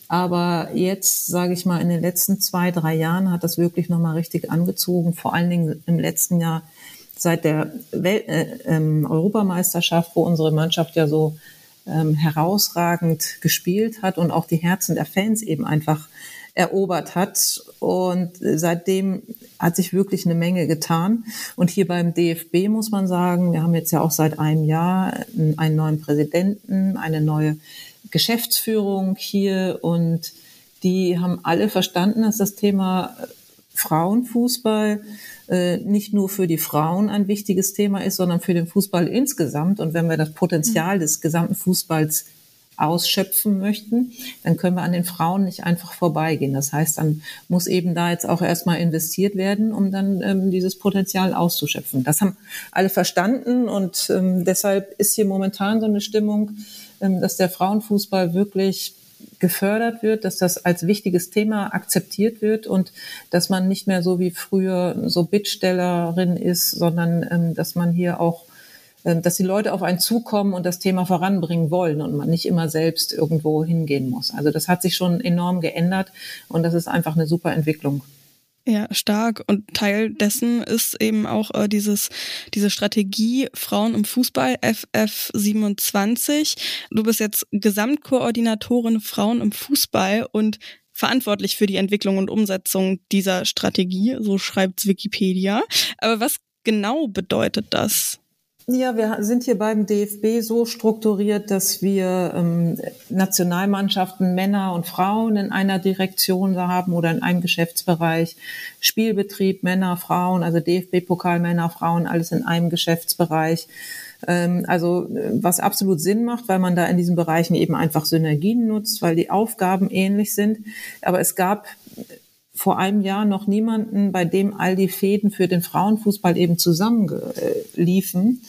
Aber 0.08 0.70
jetzt, 0.74 1.28
sage 1.28 1.52
ich 1.52 1.66
mal, 1.66 1.80
in 1.80 1.88
den 1.88 2.00
letzten 2.00 2.40
zwei, 2.40 2.72
drei 2.72 2.96
Jahren 2.96 3.30
hat 3.30 3.44
das 3.44 3.58
wirklich 3.58 3.88
nochmal 3.88 4.16
richtig 4.16 4.50
angezogen. 4.50 5.12
Vor 5.12 5.34
allen 5.34 5.50
Dingen 5.50 5.84
im 5.86 6.00
letzten 6.00 6.40
Jahr 6.40 6.62
seit 7.16 7.44
der 7.44 7.72
Welt, 7.92 8.26
äh, 8.26 8.58
ähm, 8.64 9.06
Europameisterschaft, 9.08 10.12
wo 10.14 10.22
unsere 10.22 10.50
Mannschaft 10.50 10.96
ja 10.96 11.06
so 11.06 11.36
ähm, 11.86 12.14
herausragend 12.14 13.40
gespielt 13.40 14.02
hat 14.02 14.18
und 14.18 14.30
auch 14.30 14.46
die 14.46 14.56
Herzen 14.56 14.94
der 14.94 15.06
Fans 15.06 15.42
eben 15.42 15.64
einfach 15.64 16.08
erobert 16.54 17.14
hat. 17.14 17.62
Und 17.78 18.32
seitdem 18.40 19.22
hat 19.58 19.76
sich 19.76 19.92
wirklich 19.92 20.26
eine 20.26 20.34
Menge 20.34 20.66
getan. 20.66 21.24
Und 21.56 21.70
hier 21.70 21.86
beim 21.86 22.14
DFB 22.14 22.68
muss 22.68 22.90
man 22.90 23.06
sagen, 23.06 23.52
wir 23.52 23.62
haben 23.62 23.74
jetzt 23.74 23.90
ja 23.90 24.00
auch 24.00 24.10
seit 24.10 24.38
einem 24.38 24.64
Jahr 24.64 25.14
einen 25.56 25.76
neuen 25.76 26.00
Präsidenten, 26.00 26.96
eine 26.96 27.20
neue 27.20 27.56
Geschäftsführung 28.10 29.16
hier 29.16 29.78
und 29.82 30.32
die 30.82 31.18
haben 31.18 31.40
alle 31.42 31.68
verstanden, 31.68 32.22
dass 32.22 32.38
das 32.38 32.54
Thema 32.54 33.16
Frauenfußball 33.80 35.00
äh, 35.48 35.78
nicht 35.78 36.12
nur 36.12 36.28
für 36.28 36.46
die 36.46 36.58
Frauen 36.58 37.08
ein 37.08 37.28
wichtiges 37.28 37.72
Thema 37.72 38.04
ist, 38.04 38.16
sondern 38.16 38.40
für 38.40 38.54
den 38.54 38.66
Fußball 38.66 39.08
insgesamt. 39.08 39.80
Und 39.80 39.94
wenn 39.94 40.08
wir 40.08 40.16
das 40.16 40.32
Potenzial 40.32 40.96
mhm. 40.96 41.00
des 41.00 41.20
gesamten 41.20 41.54
Fußballs 41.54 42.26
ausschöpfen 42.76 43.58
möchten, 43.58 44.12
dann 44.42 44.56
können 44.56 44.76
wir 44.76 44.82
an 44.82 44.92
den 44.92 45.04
Frauen 45.04 45.44
nicht 45.44 45.64
einfach 45.64 45.92
vorbeigehen. 45.92 46.54
Das 46.54 46.72
heißt, 46.72 46.98
dann 46.98 47.22
muss 47.48 47.66
eben 47.66 47.94
da 47.94 48.10
jetzt 48.10 48.28
auch 48.28 48.40
erstmal 48.40 48.78
investiert 48.80 49.36
werden, 49.36 49.72
um 49.72 49.90
dann 49.90 50.22
ähm, 50.22 50.50
dieses 50.50 50.78
Potenzial 50.78 51.34
auszuschöpfen. 51.34 52.04
Das 52.04 52.20
haben 52.20 52.36
alle 52.72 52.88
verstanden 52.88 53.68
und 53.68 54.10
ähm, 54.10 54.44
deshalb 54.44 54.94
ist 54.98 55.14
hier 55.14 55.26
momentan 55.26 55.80
so 55.80 55.86
eine 55.86 56.00
Stimmung, 56.00 56.52
ähm, 57.00 57.20
dass 57.20 57.36
der 57.36 57.50
Frauenfußball 57.50 58.32
wirklich 58.32 58.94
gefördert 59.38 60.02
wird, 60.02 60.24
dass 60.24 60.36
das 60.36 60.64
als 60.64 60.86
wichtiges 60.86 61.30
Thema 61.30 61.74
akzeptiert 61.74 62.42
wird 62.42 62.66
und 62.66 62.92
dass 63.30 63.48
man 63.48 63.68
nicht 63.68 63.86
mehr 63.86 64.02
so 64.02 64.18
wie 64.18 64.30
früher 64.30 64.96
so 65.06 65.24
Bittstellerin 65.24 66.36
ist, 66.36 66.70
sondern 66.70 67.26
ähm, 67.30 67.54
dass 67.54 67.74
man 67.74 67.92
hier 67.92 68.20
auch, 68.20 68.44
äh, 69.04 69.16
dass 69.16 69.36
die 69.36 69.42
Leute 69.42 69.72
auf 69.72 69.82
einen 69.82 69.98
zukommen 69.98 70.52
und 70.52 70.66
das 70.66 70.78
Thema 70.78 71.06
voranbringen 71.06 71.70
wollen 71.70 72.02
und 72.02 72.14
man 72.14 72.28
nicht 72.28 72.46
immer 72.46 72.68
selbst 72.68 73.12
irgendwo 73.12 73.64
hingehen 73.64 74.10
muss. 74.10 74.32
Also 74.32 74.50
das 74.50 74.68
hat 74.68 74.82
sich 74.82 74.94
schon 74.94 75.20
enorm 75.20 75.60
geändert 75.60 76.12
und 76.48 76.62
das 76.62 76.74
ist 76.74 76.88
einfach 76.88 77.16
eine 77.16 77.26
super 77.26 77.52
Entwicklung. 77.52 78.02
Ja, 78.66 78.86
stark. 78.92 79.42
Und 79.46 79.72
Teil 79.74 80.10
dessen 80.10 80.62
ist 80.62 81.00
eben 81.00 81.26
auch 81.26 81.50
äh, 81.54 81.66
dieses, 81.68 82.10
diese 82.52 82.68
Strategie 82.70 83.48
Frauen 83.54 83.94
im 83.94 84.04
Fußball, 84.04 84.56
FF27. 84.62 86.56
Du 86.90 87.02
bist 87.02 87.20
jetzt 87.20 87.46
Gesamtkoordinatorin 87.52 89.00
Frauen 89.00 89.40
im 89.40 89.52
Fußball 89.52 90.28
und 90.30 90.58
verantwortlich 90.92 91.56
für 91.56 91.66
die 91.66 91.76
Entwicklung 91.76 92.18
und 92.18 92.28
Umsetzung 92.28 93.00
dieser 93.10 93.46
Strategie, 93.46 94.16
so 94.20 94.36
schreibt 94.36 94.86
Wikipedia. 94.86 95.62
Aber 95.98 96.20
was 96.20 96.36
genau 96.62 97.08
bedeutet 97.08 97.68
das? 97.70 98.19
Ja, 98.72 98.96
wir 98.96 99.16
sind 99.24 99.42
hier 99.42 99.58
beim 99.58 99.84
DFB 99.84 100.42
so 100.42 100.64
strukturiert, 100.64 101.50
dass 101.50 101.82
wir 101.82 102.32
ähm, 102.36 102.78
Nationalmannschaften 103.08 104.36
Männer 104.36 104.74
und 104.74 104.86
Frauen 104.86 105.36
in 105.36 105.50
einer 105.50 105.80
Direktion 105.80 106.56
haben 106.56 106.92
oder 106.92 107.10
in 107.10 107.20
einem 107.20 107.40
Geschäftsbereich. 107.40 108.36
Spielbetrieb 108.78 109.64
Männer, 109.64 109.96
Frauen, 109.96 110.44
also 110.44 110.60
DFB-Pokal 110.60 111.40
Männer, 111.40 111.68
Frauen, 111.68 112.06
alles 112.06 112.30
in 112.30 112.46
einem 112.46 112.70
Geschäftsbereich. 112.70 113.66
Ähm, 114.28 114.64
also 114.68 115.08
was 115.32 115.58
absolut 115.58 116.00
Sinn 116.00 116.24
macht, 116.24 116.46
weil 116.46 116.60
man 116.60 116.76
da 116.76 116.86
in 116.86 116.96
diesen 116.96 117.16
Bereichen 117.16 117.56
eben 117.56 117.74
einfach 117.74 118.04
Synergien 118.04 118.68
nutzt, 118.68 119.02
weil 119.02 119.16
die 119.16 119.30
Aufgaben 119.30 119.90
ähnlich 119.90 120.32
sind. 120.32 120.58
Aber 121.02 121.18
es 121.18 121.34
gab 121.34 121.66
vor 122.60 122.76
einem 122.76 123.00
Jahr 123.00 123.24
noch 123.24 123.46
niemanden, 123.46 124.12
bei 124.12 124.26
dem 124.26 124.52
all 124.52 124.76
die 124.76 124.88
Fäden 124.88 125.30
für 125.30 125.48
den 125.48 125.62
Frauenfußball 125.62 126.36
eben 126.36 126.58
zusammenliefen. 126.58 128.42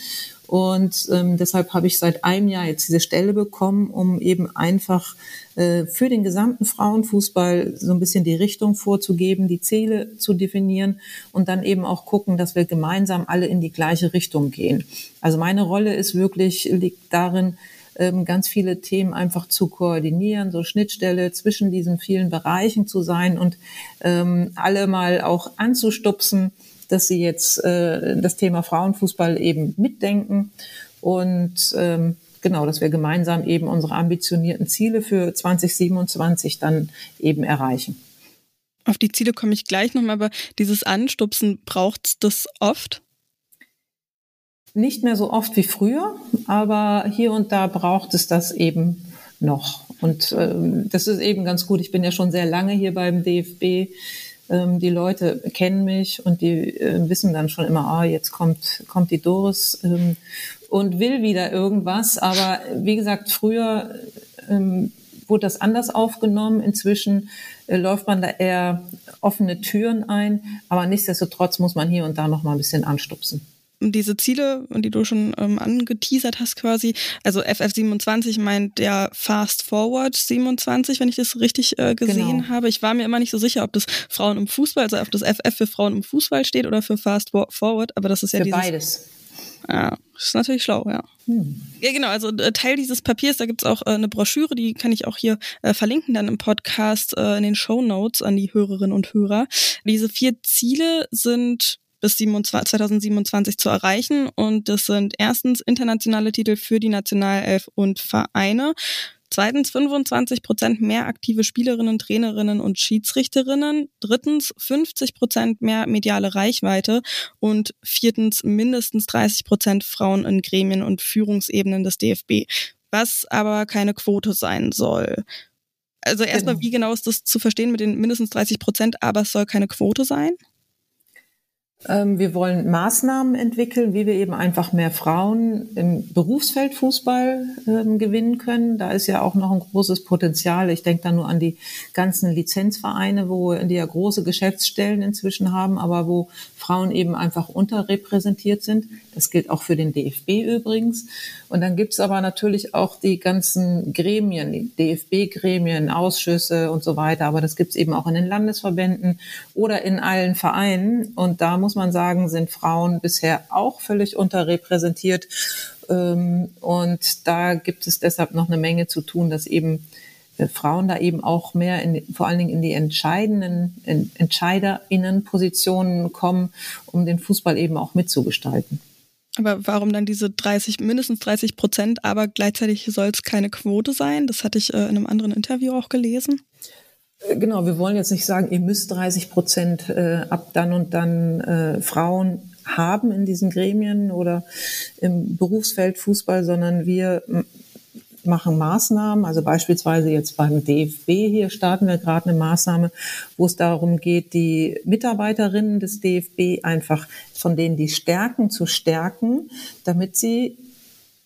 Und 0.48 1.08
ähm, 1.14 1.38
deshalb 1.38 1.74
habe 1.74 1.88
ich 1.88 1.98
seit 1.98 2.26
einem 2.26 2.50
Jahr 2.50 2.66
jetzt 2.66 2.90
diese 2.90 3.00
Stelle 3.00 3.32
bekommen, 3.32 3.90
um 3.90 4.20
eben 4.20 4.54
einfach 4.54 5.16
äh, 5.56 5.86
für 5.86 6.10
den 6.10 6.26
gesamten 6.26 6.66
Frauenfußball 6.66 7.78
so 7.78 7.94
ein 7.94 8.02
bisschen 8.02 8.26
die 8.26 8.36
Richtung 8.36 8.76
vorzugeben, 8.76 9.48
die 9.48 9.62
Ziele 9.62 10.18
zu 10.18 10.34
definieren 10.34 11.00
und 11.32 11.48
dann 11.48 11.64
eben 11.64 11.86
auch 11.86 12.06
gucken, 12.06 12.36
dass 12.36 12.54
wir 12.54 12.66
gemeinsam 12.66 13.24
alle 13.28 13.46
in 13.46 13.62
die 13.62 13.72
gleiche 13.72 14.14
Richtung 14.14 14.52
gehen. 14.52 14.84
Also 15.22 15.38
meine 15.38 15.62
Rolle 15.62 15.96
ist 15.96 16.16
wirklich, 16.16 16.66
liegt 16.66 17.14
darin, 17.14 17.56
ganz 18.26 18.48
viele 18.48 18.82
Themen 18.82 19.14
einfach 19.14 19.48
zu 19.48 19.68
koordinieren, 19.68 20.52
so 20.52 20.64
Schnittstelle 20.64 21.32
zwischen 21.32 21.72
diesen 21.72 22.00
vielen 22.00 22.30
Bereichen 22.30 22.88
zu 22.88 23.02
sein 23.02 23.38
und 23.38 23.58
ähm, 24.02 24.52
alle 24.56 24.88
mal 24.88 25.22
auch 25.22 25.52
anzustupsen, 25.58 26.52
dass 26.88 27.08
sie 27.08 27.22
jetzt 27.22 27.64
äh, 27.64 28.20
das 28.22 28.38
Thema 28.38 28.64
Frauenfußball 28.64 29.40
eben 29.40 29.74
mitdenken 29.78 30.52
und 31.02 31.74
ähm, 31.76 32.18
genau, 32.42 32.66
dass 32.66 32.82
wir 32.82 32.90
gemeinsam 32.90 33.44
eben 33.44 33.68
unsere 33.68 33.96
ambitionierten 33.96 34.68
Ziele 34.68 35.02
für 35.02 35.34
2027 35.34 36.60
dann 36.60 36.90
eben 37.20 37.44
erreichen. 37.44 38.02
Auf 38.86 38.98
die 38.98 39.12
Ziele 39.12 39.34
komme 39.34 39.54
ich 39.54 39.66
gleich 39.66 39.94
nochmal, 39.94 40.16
aber 40.16 40.30
dieses 40.58 40.84
Anstupsen 40.84 41.60
braucht 41.66 42.24
das 42.24 42.48
oft? 42.60 43.02
Nicht 44.74 45.04
mehr 45.04 45.18
so 45.18 45.32
oft 45.32 45.56
wie 45.58 45.64
früher, 45.64 46.16
aber 46.48 47.06
hier 47.12 47.34
und 47.34 47.52
da 47.52 47.68
braucht 47.68 48.14
es 48.14 48.28
das 48.28 48.52
eben 48.52 49.04
noch. 49.42 49.84
Und 50.00 50.34
ähm, 50.38 50.88
das 50.90 51.08
ist 51.08 51.20
eben 51.20 51.44
ganz 51.44 51.68
gut. 51.68 51.82
Ich 51.82 51.92
bin 51.92 52.04
ja 52.04 52.12
schon 52.12 52.32
sehr 52.32 52.46
lange 52.46 52.74
hier 52.74 52.94
beim 52.94 53.24
DFB. 53.24 53.92
Ähm, 54.50 54.80
die 54.80 54.90
Leute 54.90 55.42
kennen 55.54 55.84
mich 55.84 56.26
und 56.26 56.42
die 56.42 56.80
äh, 56.80 57.10
wissen 57.10 57.34
dann 57.34 57.50
schon 57.50 57.66
immer, 57.66 57.86
ah, 57.86 58.04
jetzt 58.06 58.32
kommt, 58.32 58.84
kommt 58.88 59.12
die 59.12 59.22
Doris 59.22 59.80
ähm, 59.84 60.16
und 60.70 61.00
will 61.00 61.22
wieder 61.22 61.52
irgendwas. 61.52 62.18
Aber 62.18 62.60
wie 62.76 62.96
gesagt, 62.96 63.30
früher 63.30 63.94
ähm, 64.50 64.94
wurde 65.28 65.42
das 65.42 65.60
anders 65.60 65.90
aufgenommen. 65.90 66.62
Inzwischen 66.62 67.30
äh, 67.68 67.76
läuft 67.76 68.08
man 68.08 68.22
da 68.22 68.30
eher 68.30 68.84
offene 69.20 69.60
Türen 69.60 70.08
ein. 70.08 70.42
Aber 70.70 70.88
nichtsdestotrotz 70.88 71.60
muss 71.60 71.76
man 71.76 71.90
hier 71.90 72.06
und 72.06 72.18
da 72.18 72.30
noch 72.30 72.44
mal 72.44 72.54
ein 72.54 72.58
bisschen 72.58 72.86
anstupsen 72.86 73.42
diese 73.82 74.16
Ziele, 74.16 74.68
die 74.70 74.92
du 74.92 75.04
schon 75.04 75.34
ähm, 75.38 75.58
angeteasert 75.60 76.40
hast 76.40 76.56
quasi, 76.56 76.94
also 77.24 77.42
FF27 77.42 78.40
meint 78.40 78.78
der 78.78 79.10
Fast 79.14 79.64
Forward 79.64 80.16
27, 80.16 81.00
wenn 81.00 81.10
ich 81.10 81.16
das 81.16 81.40
richtig 81.40 81.80
äh, 81.80 81.96
gesehen 81.96 82.44
genau. 82.44 82.50
habe. 82.50 82.70
Ich 82.70 82.82
war 82.82 82.94
mir 82.94 83.04
immer 83.04 83.20
nicht 83.20 83.32
so 83.32 83.38
sicher, 83.38 83.64
ob 83.64 83.74
das 83.74 83.86
Frauen 84.10 84.38
im 84.38 84.48
Fußball, 84.48 84.84
also 84.84 85.00
ob 85.00 85.10
das 85.12 85.24
FF 85.24 85.56
für 85.56 85.68
Frauen 85.68 85.98
im 85.98 86.04
Fußball 86.04 86.46
steht 86.46 86.68
oder 86.68 86.82
für 86.82 86.98
Fast 86.98 87.32
Forward, 87.32 87.98
aber 87.98 88.10
das 88.10 88.24
ist 88.24 88.34
ja 88.34 88.40
für 88.40 88.46
dieses, 88.46 88.60
beides. 88.60 89.10
Ja, 89.70 89.98
ist 90.18 90.36
natürlich 90.36 90.64
schlau, 90.64 90.86
ja. 90.88 91.04
Hm. 91.26 91.62
Ja, 91.80 91.92
genau, 91.92 92.08
also 92.08 92.30
äh, 92.30 92.52
Teil 92.52 92.76
dieses 92.76 93.02
Papiers, 93.02 93.38
da 93.38 93.46
gibt's 93.46 93.64
auch 93.64 93.82
äh, 93.86 93.92
eine 93.92 94.08
Broschüre, 94.08 94.56
die 94.56 94.74
kann 94.74 94.92
ich 94.92 95.08
auch 95.08 95.18
hier 95.18 95.38
äh, 95.62 95.74
verlinken 95.74 96.14
dann 96.14 96.28
im 96.28 96.38
Podcast 96.38 97.18
äh, 97.18 97.38
in 97.38 97.44
den 97.44 97.56
Show 97.56 97.82
Notes 97.82 98.22
an 98.22 98.36
die 98.36 98.54
Hörerinnen 98.54 98.92
und 98.92 99.14
Hörer. 99.14 99.48
Diese 99.86 100.10
vier 100.10 100.42
Ziele 100.44 101.08
sind 101.12 101.80
bis 102.02 102.18
2027 102.18 103.58
zu 103.58 103.70
erreichen. 103.70 104.30
Und 104.36 104.68
das 104.68 104.86
sind 104.86 105.14
erstens 105.18 105.62
internationale 105.62 106.32
Titel 106.32 106.58
für 106.58 106.80
die 106.80 106.90
Nationalelf 106.90 107.70
und 107.76 108.00
Vereine. 108.00 108.74
Zweitens 109.30 109.72
25 109.72 110.44
Prozent 110.44 110.82
mehr 110.82 111.08
aktive 111.08 111.46
Spielerinnen, 111.46 111.98
Trainerinnen 111.98 112.60
und 112.60 112.78
Schiedsrichterinnen. 112.80 113.88
Drittens 114.02 114.54
50 114.58 115.16
Prozent 115.16 115.62
mehr 115.62 115.88
mediale 115.88 116.36
Reichweite. 116.36 117.02
Und 117.40 117.74
viertens 117.82 118.44
mindestens 118.44 119.06
30 119.06 119.46
Prozent 119.46 119.84
Frauen 119.86 120.26
in 120.26 120.42
Gremien 120.42 120.84
und 120.84 121.02
Führungsebenen 121.02 121.86
des 121.86 121.98
DFB. 121.98 122.44
Was 122.92 123.26
aber 123.30 123.66
keine 123.66 123.94
Quote 123.94 124.34
sein 124.34 124.74
soll. 124.74 125.24
Also 126.02 126.24
erstmal, 126.26 126.56
genau. 126.56 126.66
wie 126.66 126.72
genau 126.72 126.94
ist 126.94 127.08
das 127.08 127.24
zu 127.24 127.40
verstehen 127.40 127.72
mit 127.72 127.80
den 127.80 128.00
mindestens 128.00 128.32
30 128.32 128.60
Prozent, 128.60 129.02
aber 129.02 129.22
es 129.22 129.32
soll 129.32 129.46
keine 129.46 129.68
Quote 129.68 130.04
sein? 130.04 130.32
Ähm, 131.90 132.20
wir 132.20 132.36
wollen 132.36 132.70
Maßnahmen 132.70 133.34
entwickeln, 133.34 133.94
wie 133.94 134.06
wir 134.06 134.14
eben 134.14 134.34
einfach 134.34 134.72
mehr 134.72 134.92
Frauen 134.92 135.70
im 135.76 136.14
Berufsfeld 136.14 136.76
Fußball 136.76 137.46
ähm, 137.68 137.98
gewinnen 137.98 138.38
können. 138.38 138.78
Da 138.78 138.92
ist 138.92 139.08
ja 139.08 139.22
auch 139.22 139.34
noch 139.34 139.52
ein 139.52 139.60
großes 139.60 140.04
Potenzial. 140.04 140.70
Ich 140.70 140.84
denke 140.84 141.04
da 141.04 141.12
nur 141.12 141.28
an 141.28 141.40
die 141.40 141.58
ganzen 141.94 142.32
Lizenzvereine, 142.32 143.30
wo 143.30 143.56
die 143.56 143.76
ja 143.76 143.86
große 143.86 144.24
Geschäftsstellen 144.24 145.02
inzwischen 145.02 145.52
haben, 145.52 145.80
aber 145.80 146.08
wo 146.08 146.30
Frauen 146.56 146.92
eben 146.92 147.16
einfach 147.16 147.50
unterrepräsentiert 147.50 148.62
sind. 148.62 148.86
Das 149.16 149.32
gilt 149.32 149.50
auch 149.50 149.64
für 149.64 149.76
den 149.76 149.92
DFB 149.92 150.44
übrigens. 150.56 151.08
Und 151.50 151.62
dann 151.62 151.76
gibt's 151.76 152.00
aber 152.00 152.22
natürlich 152.22 152.76
auch 152.76 153.00
die 153.00 153.20
ganzen 153.20 153.92
Gremien, 153.92 154.72
DFB-Gremien, 154.78 155.90
Ausschüsse 155.90 156.72
und 156.72 156.84
so 156.84 156.96
weiter. 156.96 157.26
Aber 157.26 157.42
das 157.42 157.56
gibt's 157.56 157.76
eben 157.76 157.94
auch 157.94 158.06
in 158.08 158.14
den 158.14 158.28
Landesverbänden 158.28 159.20
oder 159.56 159.82
in 159.82 160.00
allen 160.00 160.36
Vereinen. 160.36 161.14
Und 161.16 161.42
da 161.42 161.58
muss 161.58 161.71
man 161.76 161.92
sagen, 161.92 162.30
sind 162.30 162.50
Frauen 162.50 163.00
bisher 163.00 163.44
auch 163.50 163.82
völlig 163.82 164.16
unterrepräsentiert. 164.16 165.28
Ähm, 165.90 166.50
und 166.60 167.28
da 167.28 167.56
gibt 167.56 167.88
es 167.88 168.00
deshalb 168.00 168.34
noch 168.34 168.48
eine 168.48 168.58
Menge 168.58 168.88
zu 168.88 169.02
tun, 169.02 169.30
dass 169.30 169.48
eben 169.48 169.86
äh, 170.38 170.48
Frauen 170.48 170.88
da 170.88 170.98
eben 170.98 171.24
auch 171.24 171.54
mehr 171.54 171.82
in, 171.82 172.04
vor 172.14 172.28
allen 172.28 172.40
Dingen 172.40 172.52
in 172.52 172.62
die 172.62 172.74
entscheidenden 172.74 173.82
in, 173.86 174.12
Entscheiderinnenpositionen 174.16 176.12
kommen, 176.12 176.54
um 176.86 177.06
den 177.06 177.20
Fußball 177.20 177.58
eben 177.58 177.78
auch 177.78 177.94
mitzugestalten. 177.94 178.80
Aber 179.38 179.66
warum 179.66 179.94
dann 179.94 180.06
diese 180.06 180.30
30, 180.30 180.82
mindestens 180.82 181.20
30 181.20 181.56
Prozent, 181.56 182.04
aber 182.04 182.28
gleichzeitig 182.28 182.86
soll 182.86 183.12
es 183.14 183.24
keine 183.24 183.50
Quote 183.50 183.94
sein? 183.94 184.28
Das 184.28 184.44
hatte 184.44 184.58
ich 184.58 184.74
äh, 184.74 184.78
in 184.78 184.90
einem 184.90 185.08
anderen 185.08 185.32
Interview 185.32 185.74
auch 185.74 185.90
gelesen. 185.90 186.42
Äh, 187.28 187.38
genau, 187.38 187.66
wir 187.66 187.78
wollen 187.78 187.96
jetzt 187.96 188.12
nicht 188.12 188.26
sagen, 188.26 188.50
ihr 188.52 188.60
müsst 188.60 188.92
30 188.92 189.30
Prozent 189.30 189.90
äh, 189.90 190.26
ab 190.30 190.52
dann 190.54 190.74
und 190.74 190.94
dann 190.94 191.42
äh, 191.42 191.82
Frauen 191.82 192.52
haben 192.66 193.12
in 193.12 193.26
diesen 193.26 193.50
Gremien 193.50 194.12
oder 194.12 194.44
im 194.98 195.36
Berufsfeld 195.36 195.98
Fußball, 195.98 196.44
sondern 196.44 196.86
wir 196.86 197.24
machen 198.24 198.58
Maßnahmen, 198.58 199.26
also 199.26 199.42
beispielsweise 199.42 200.10
jetzt 200.10 200.38
beim 200.38 200.64
DFB 200.64 201.08
hier 201.08 201.50
starten 201.50 201.88
wir 201.88 201.98
gerade 201.98 202.30
eine 202.30 202.38
Maßnahme, 202.38 202.92
wo 203.38 203.46
es 203.46 203.56
darum 203.56 203.98
geht, 203.98 204.34
die 204.34 204.80
Mitarbeiterinnen 204.86 205.80
des 205.80 206.02
DFB 206.02 206.64
einfach 206.64 207.08
von 207.34 207.56
denen 207.56 207.78
die 207.78 207.90
Stärken 207.90 208.50
zu 208.50 208.66
stärken, 208.66 209.50
damit 209.84 210.16
sie 210.16 210.58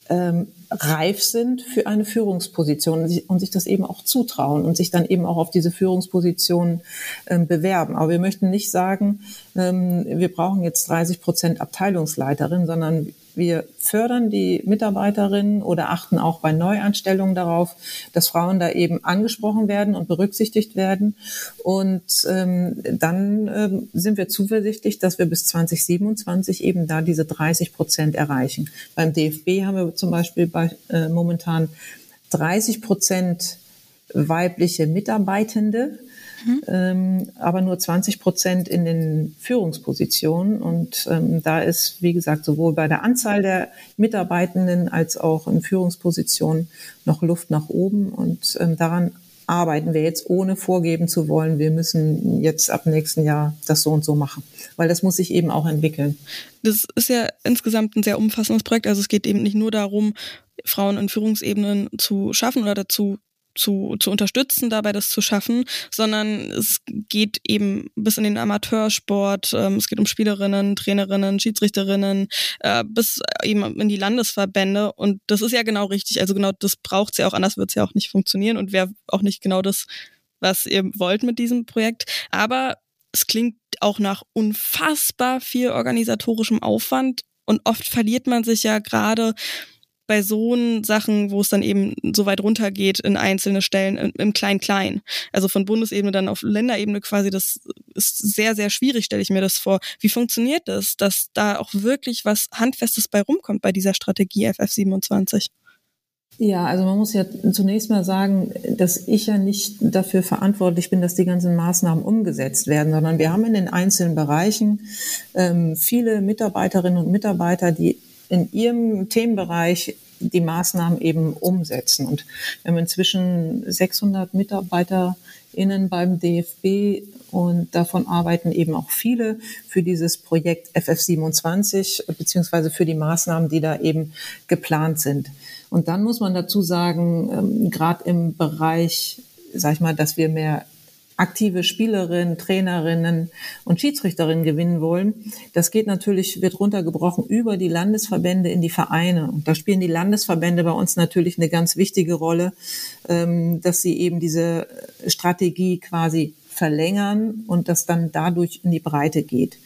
ähm, 0.09 0.47
reif 0.79 1.23
sind 1.23 1.61
für 1.61 1.87
eine 1.87 2.05
Führungsposition 2.05 3.03
und 3.27 3.39
sich, 3.39 3.49
das 3.49 3.65
eben 3.65 3.85
auch 3.85 4.03
zutrauen 4.03 4.63
und 4.65 4.77
sich 4.77 4.91
dann 4.91 5.05
eben 5.05 5.25
auch 5.25 5.37
auf 5.37 5.51
diese 5.51 5.71
Führungsposition 5.71 6.81
ähm, 7.27 7.47
bewerben. 7.47 7.95
Aber 7.95 8.09
wir 8.09 8.19
möchten 8.19 8.49
nicht 8.49 8.71
sagen, 8.71 9.21
ähm, 9.55 10.05
wir 10.05 10.33
brauchen 10.33 10.63
jetzt 10.63 10.89
30 10.89 11.21
Prozent 11.21 11.61
Abteilungsleiterin, 11.61 12.65
sondern 12.65 13.13
wir 13.37 13.65
fördern 13.77 14.29
die 14.29 14.61
Mitarbeiterinnen 14.65 15.61
oder 15.61 15.89
achten 15.89 16.17
auch 16.17 16.39
bei 16.39 16.51
Neuanstellungen 16.51 17.35
darauf, 17.35 17.75
dass 18.13 18.27
Frauen 18.27 18.59
da 18.59 18.69
eben 18.69 19.03
angesprochen 19.03 19.67
werden 19.67 19.95
und 19.95 20.07
berücksichtigt 20.07 20.75
werden. 20.75 21.15
Und 21.63 22.25
ähm, 22.29 22.81
dann 22.91 23.47
ähm, 23.47 23.89
sind 23.93 24.17
wir 24.17 24.27
zuversichtlich, 24.27 24.99
dass 24.99 25.19
wir 25.19 25.25
bis 25.25 25.45
2027 25.47 26.63
eben 26.63 26.87
da 26.87 27.01
diese 27.01 27.25
30 27.25 27.73
Prozent 27.73 28.15
erreichen. 28.15 28.69
Beim 28.95 29.13
DFB 29.13 29.63
haben 29.63 29.75
wir 29.75 29.95
zum 29.95 30.11
Beispiel 30.11 30.47
bei, 30.47 30.71
äh, 30.89 31.09
momentan 31.09 31.69
30 32.31 32.81
Prozent 32.81 33.57
weibliche 34.13 34.87
Mitarbeitende 34.87 35.99
mhm. 36.45 36.61
ähm, 36.67 37.29
aber 37.35 37.61
nur 37.61 37.77
20 37.77 38.19
Prozent 38.19 38.67
in 38.67 38.85
den 38.85 39.35
Führungspositionen. 39.39 40.61
Und 40.61 41.07
ähm, 41.09 41.41
da 41.43 41.59
ist, 41.61 42.01
wie 42.01 42.13
gesagt, 42.13 42.45
sowohl 42.45 42.73
bei 42.73 42.87
der 42.87 43.03
Anzahl 43.03 43.41
der 43.41 43.69
Mitarbeitenden 43.97 44.89
als 44.89 45.17
auch 45.17 45.47
in 45.47 45.61
Führungspositionen 45.61 46.69
noch 47.05 47.21
Luft 47.21 47.51
nach 47.51 47.69
oben. 47.69 48.09
Und 48.09 48.57
ähm, 48.59 48.77
daran 48.77 49.11
arbeiten 49.47 49.93
wir 49.93 50.01
jetzt, 50.01 50.29
ohne 50.29 50.55
vorgeben 50.55 51.07
zu 51.07 51.27
wollen, 51.27 51.59
wir 51.59 51.71
müssen 51.71 52.41
jetzt 52.41 52.69
ab 52.69 52.85
nächsten 52.85 53.23
Jahr 53.23 53.55
das 53.67 53.81
so 53.81 53.91
und 53.91 54.03
so 54.03 54.15
machen. 54.15 54.43
Weil 54.75 54.87
das 54.87 55.03
muss 55.03 55.17
sich 55.17 55.31
eben 55.31 55.51
auch 55.51 55.67
entwickeln. 55.67 56.17
Das 56.63 56.85
ist 56.95 57.09
ja 57.09 57.27
insgesamt 57.43 57.95
ein 57.95 58.03
sehr 58.03 58.17
umfassendes 58.17 58.63
Projekt. 58.63 58.87
Also 58.87 59.01
es 59.01 59.07
geht 59.07 59.27
eben 59.27 59.43
nicht 59.43 59.55
nur 59.55 59.71
darum, 59.71 60.13
Frauen 60.63 60.97
in 60.97 61.09
Führungsebenen 61.09 61.89
zu 61.97 62.33
schaffen 62.33 62.63
oder 62.63 62.73
dazu 62.73 63.17
zu, 63.55 63.95
zu 63.99 64.11
unterstützen, 64.11 64.69
dabei 64.69 64.91
das 64.91 65.09
zu 65.09 65.21
schaffen, 65.21 65.65
sondern 65.91 66.51
es 66.51 66.81
geht 66.85 67.39
eben 67.47 67.87
bis 67.95 68.17
in 68.17 68.23
den 68.25 68.37
Amateursport, 68.37 69.53
ähm, 69.53 69.75
es 69.75 69.87
geht 69.87 69.99
um 69.99 70.05
Spielerinnen, 70.05 70.75
Trainerinnen, 70.75 71.39
Schiedsrichterinnen, 71.39 72.27
äh, 72.59 72.83
bis 72.85 73.21
eben 73.43 73.79
in 73.79 73.89
die 73.89 73.97
Landesverbände. 73.97 74.93
Und 74.93 75.21
das 75.27 75.41
ist 75.41 75.51
ja 75.51 75.63
genau 75.63 75.85
richtig, 75.85 76.19
also 76.19 76.33
genau 76.33 76.51
das 76.57 76.75
braucht 76.75 77.17
ja 77.17 77.27
auch, 77.27 77.33
anders 77.33 77.57
wird 77.57 77.71
es 77.71 77.75
ja 77.75 77.83
auch 77.83 77.93
nicht 77.93 78.09
funktionieren 78.09 78.57
und 78.57 78.71
wäre 78.71 78.91
auch 79.07 79.21
nicht 79.21 79.41
genau 79.41 79.61
das, 79.61 79.85
was 80.39 80.65
ihr 80.65 80.83
wollt 80.97 81.23
mit 81.23 81.39
diesem 81.39 81.65
Projekt, 81.65 82.05
aber 82.29 82.75
es 83.11 83.27
klingt 83.27 83.55
auch 83.79 83.97
nach 83.99 84.23
unfassbar 84.33 85.39
viel 85.39 85.69
organisatorischem 85.69 86.61
Aufwand 86.61 87.21
und 87.45 87.61
oft 87.63 87.87
verliert 87.87 88.27
man 88.27 88.43
sich 88.43 88.63
ja 88.63 88.79
gerade 88.79 89.33
bei 90.07 90.21
so 90.21 90.55
Sachen, 90.83 91.31
wo 91.31 91.41
es 91.41 91.49
dann 91.49 91.61
eben 91.61 91.95
so 92.15 92.25
weit 92.25 92.41
runtergeht 92.41 92.99
in 92.99 93.17
einzelne 93.17 93.61
Stellen 93.61 93.97
im 94.17 94.33
Klein-Klein. 94.33 95.01
Also 95.31 95.47
von 95.47 95.65
Bundesebene 95.65 96.11
dann 96.11 96.27
auf 96.27 96.41
Länderebene 96.41 97.01
quasi, 97.01 97.29
das 97.29 97.59
ist 97.93 98.17
sehr, 98.17 98.55
sehr 98.55 98.69
schwierig, 98.69 99.05
stelle 99.05 99.21
ich 99.21 99.29
mir 99.29 99.41
das 99.41 99.57
vor. 99.57 99.79
Wie 99.99 100.09
funktioniert 100.09 100.63
das, 100.67 100.97
dass 100.97 101.29
da 101.33 101.57
auch 101.59 101.69
wirklich 101.73 102.25
was 102.25 102.47
Handfestes 102.53 103.07
bei 103.07 103.21
rumkommt 103.21 103.61
bei 103.61 103.71
dieser 103.71 103.93
Strategie 103.93 104.47
FF27? 104.47 105.47
Ja, 106.37 106.65
also 106.65 106.83
man 106.83 106.97
muss 106.97 107.13
ja 107.13 107.23
zunächst 107.53 107.89
mal 107.89 108.03
sagen, 108.03 108.51
dass 108.77 109.07
ich 109.07 109.27
ja 109.27 109.37
nicht 109.37 109.77
dafür 109.79 110.21
verantwortlich 110.21 110.89
bin, 110.89 111.01
dass 111.01 111.15
die 111.15 111.23
ganzen 111.23 111.55
Maßnahmen 111.55 112.03
umgesetzt 112.03 112.67
werden, 112.67 112.91
sondern 112.91 113.19
wir 113.19 113.31
haben 113.31 113.45
in 113.45 113.53
den 113.53 113.69
einzelnen 113.69 114.15
Bereichen 114.15 114.81
ähm, 115.33 115.77
viele 115.77 116.19
Mitarbeiterinnen 116.19 116.97
und 116.97 117.11
Mitarbeiter, 117.11 117.71
die 117.71 117.99
in 118.29 118.51
ihrem 118.51 119.09
Themenbereich 119.09 119.95
die 120.19 120.41
Maßnahmen 120.41 121.01
eben 121.01 121.33
umsetzen. 121.33 122.07
Und 122.07 122.25
wir 122.63 122.71
haben 122.71 122.77
inzwischen 122.77 123.69
600 123.69 124.33
MitarbeiterInnen 124.33 125.89
beim 125.89 126.19
DFB 126.19 127.03
und 127.31 127.73
davon 127.75 128.07
arbeiten 128.07 128.51
eben 128.51 128.75
auch 128.75 128.89
viele 128.89 129.39
für 129.67 129.83
dieses 129.83 130.17
Projekt 130.17 130.75
FF27 130.75 132.03
beziehungsweise 132.17 132.71
für 132.71 132.85
die 132.85 132.93
Maßnahmen, 132.95 133.49
die 133.49 133.59
da 133.59 133.79
eben 133.79 134.13
geplant 134.47 134.99
sind. 134.99 135.29
Und 135.69 135.87
dann 135.87 136.03
muss 136.03 136.19
man 136.19 136.33
dazu 136.33 136.61
sagen, 136.61 137.29
ähm, 137.33 137.69
gerade 137.69 138.05
im 138.05 138.37
Bereich, 138.37 139.21
sag 139.53 139.73
ich 139.73 139.81
mal, 139.81 139.95
dass 139.95 140.15
wir 140.15 140.29
mehr 140.29 140.65
aktive 141.17 141.63
Spielerinnen, 141.63 142.37
Trainerinnen 142.37 143.31
und 143.63 143.79
Schiedsrichterinnen 143.79 144.43
gewinnen 144.43 144.81
wollen, 144.81 145.31
das 145.53 145.71
geht 145.71 145.87
natürlich, 145.87 146.41
wird 146.41 146.59
runtergebrochen 146.59 147.25
über 147.25 147.57
die 147.57 147.69
Landesverbände 147.69 148.49
in 148.49 148.61
die 148.61 148.69
Vereine. 148.69 149.31
Und 149.31 149.47
da 149.47 149.55
spielen 149.55 149.79
die 149.79 149.87
Landesverbände 149.87 150.63
bei 150.63 150.71
uns 150.71 150.95
natürlich 150.95 151.37
eine 151.37 151.49
ganz 151.49 151.77
wichtige 151.77 152.15
Rolle, 152.15 152.53
ähm, 153.07 153.61
dass 153.61 153.81
sie 153.81 153.99
eben 153.99 154.19
diese 154.19 154.67
Strategie 155.07 155.79
quasi 155.79 156.33
verlängern 156.49 157.43
und 157.47 157.67
das 157.67 157.85
dann 157.85 158.11
dadurch 158.11 158.61
in 158.63 158.71
die 158.71 158.79
Breite 158.79 159.23
geht. 159.23 159.57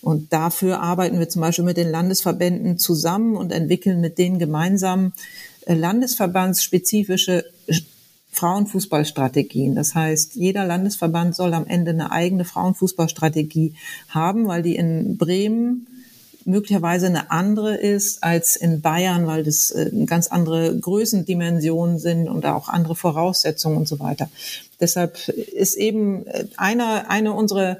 Und 0.00 0.32
dafür 0.32 0.80
arbeiten 0.80 1.18
wir 1.18 1.28
zum 1.28 1.42
Beispiel 1.42 1.64
mit 1.64 1.76
den 1.76 1.90
Landesverbänden 1.90 2.78
zusammen 2.78 3.36
und 3.36 3.50
entwickeln 3.52 4.00
mit 4.00 4.18
denen 4.18 4.38
gemeinsam 4.38 5.12
äh, 5.66 5.74
landesverbandsspezifische 5.74 7.44
Frauenfußballstrategien. 8.36 9.74
Das 9.74 9.94
heißt, 9.94 10.36
jeder 10.36 10.64
Landesverband 10.66 11.34
soll 11.34 11.54
am 11.54 11.66
Ende 11.66 11.90
eine 11.90 12.12
eigene 12.12 12.44
Frauenfußballstrategie 12.44 13.74
haben, 14.08 14.46
weil 14.46 14.62
die 14.62 14.76
in 14.76 15.16
Bremen 15.16 15.86
möglicherweise 16.44 17.06
eine 17.06 17.30
andere 17.30 17.74
ist 17.74 18.22
als 18.22 18.54
in 18.54 18.80
Bayern, 18.80 19.26
weil 19.26 19.42
das 19.42 19.72
äh, 19.72 19.90
ganz 20.06 20.28
andere 20.28 20.78
Größendimensionen 20.78 21.98
sind 21.98 22.28
und 22.28 22.46
auch 22.46 22.68
andere 22.68 22.94
Voraussetzungen 22.94 23.76
und 23.78 23.88
so 23.88 23.98
weiter. 23.98 24.30
Deshalb 24.80 25.28
ist 25.28 25.74
eben 25.74 26.26
äh, 26.26 26.44
einer, 26.56 27.10
eine 27.10 27.32
unserer 27.32 27.78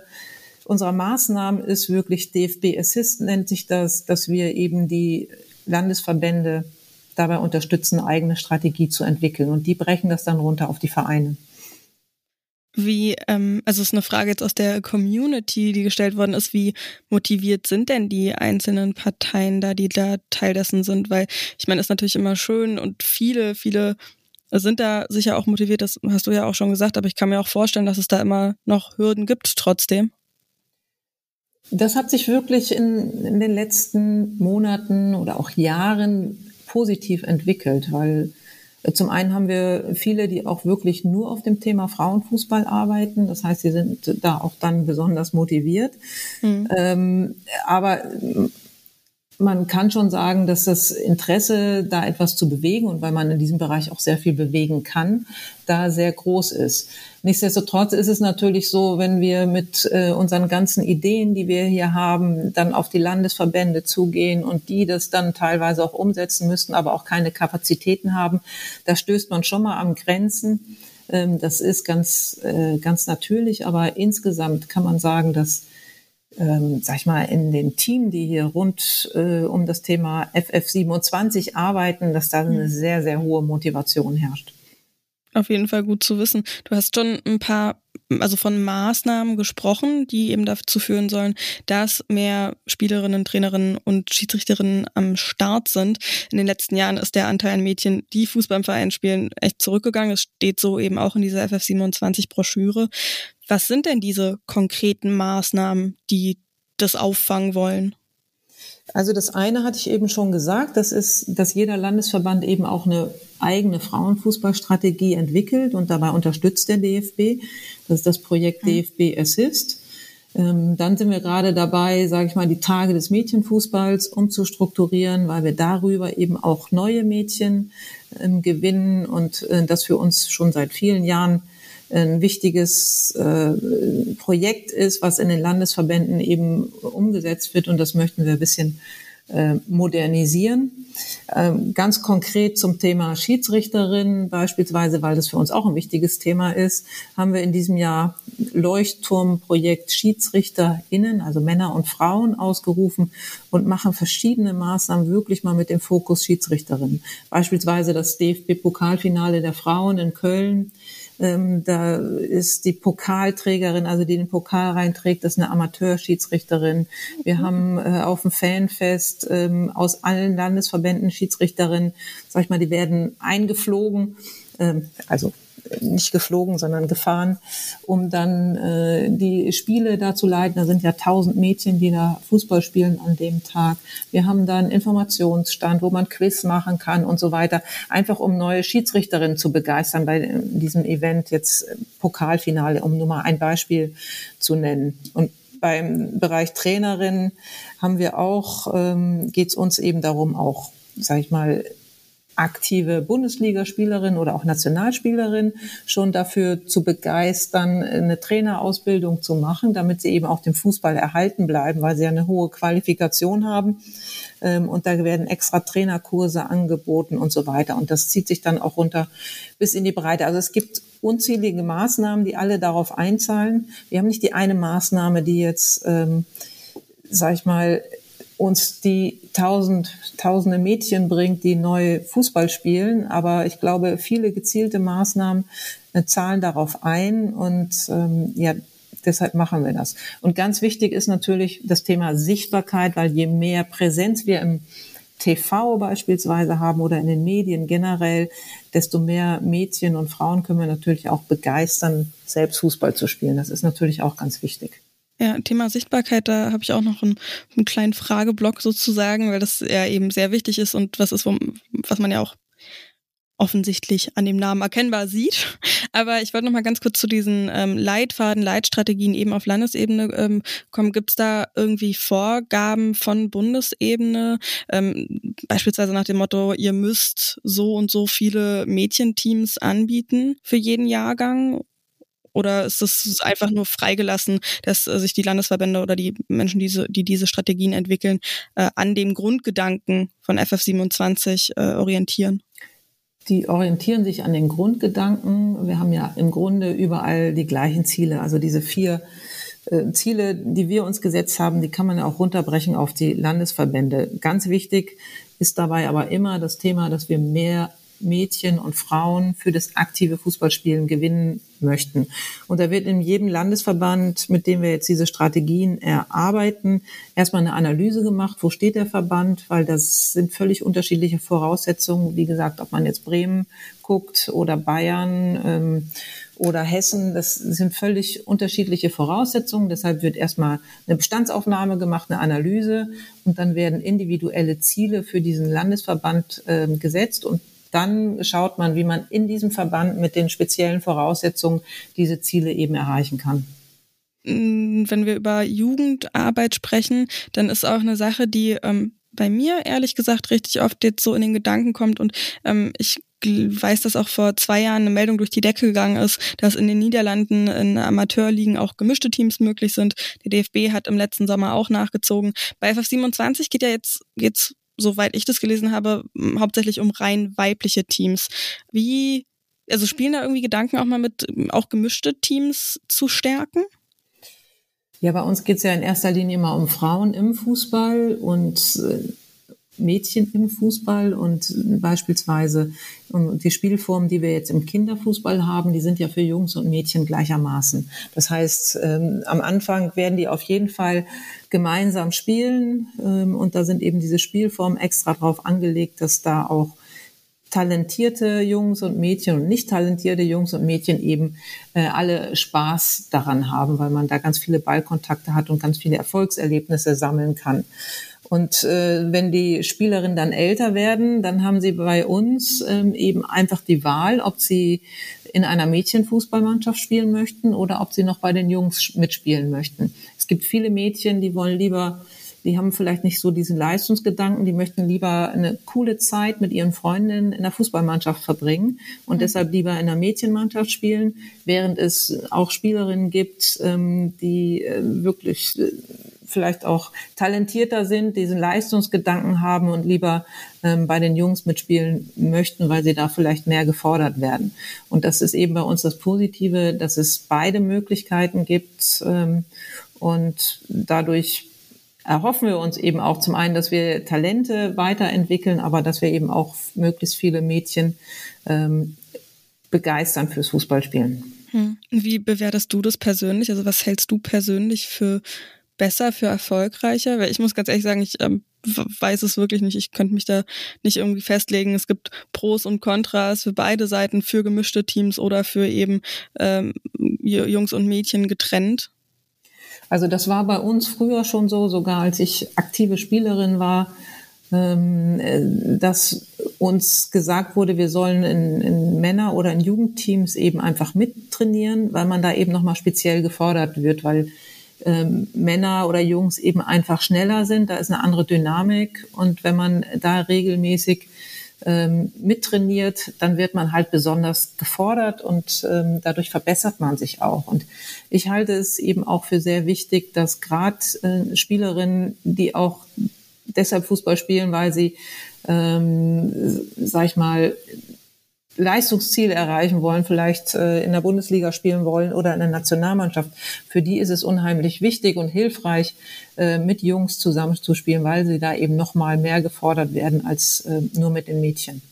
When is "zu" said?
8.89-9.05, 52.37-52.49, 86.03-86.19, 180.15-180.27, 189.37-189.53, 194.39-194.55, 206.67-206.85, 209.23-209.35, 252.95-253.07, 266.99-267.07, 372.89-373.09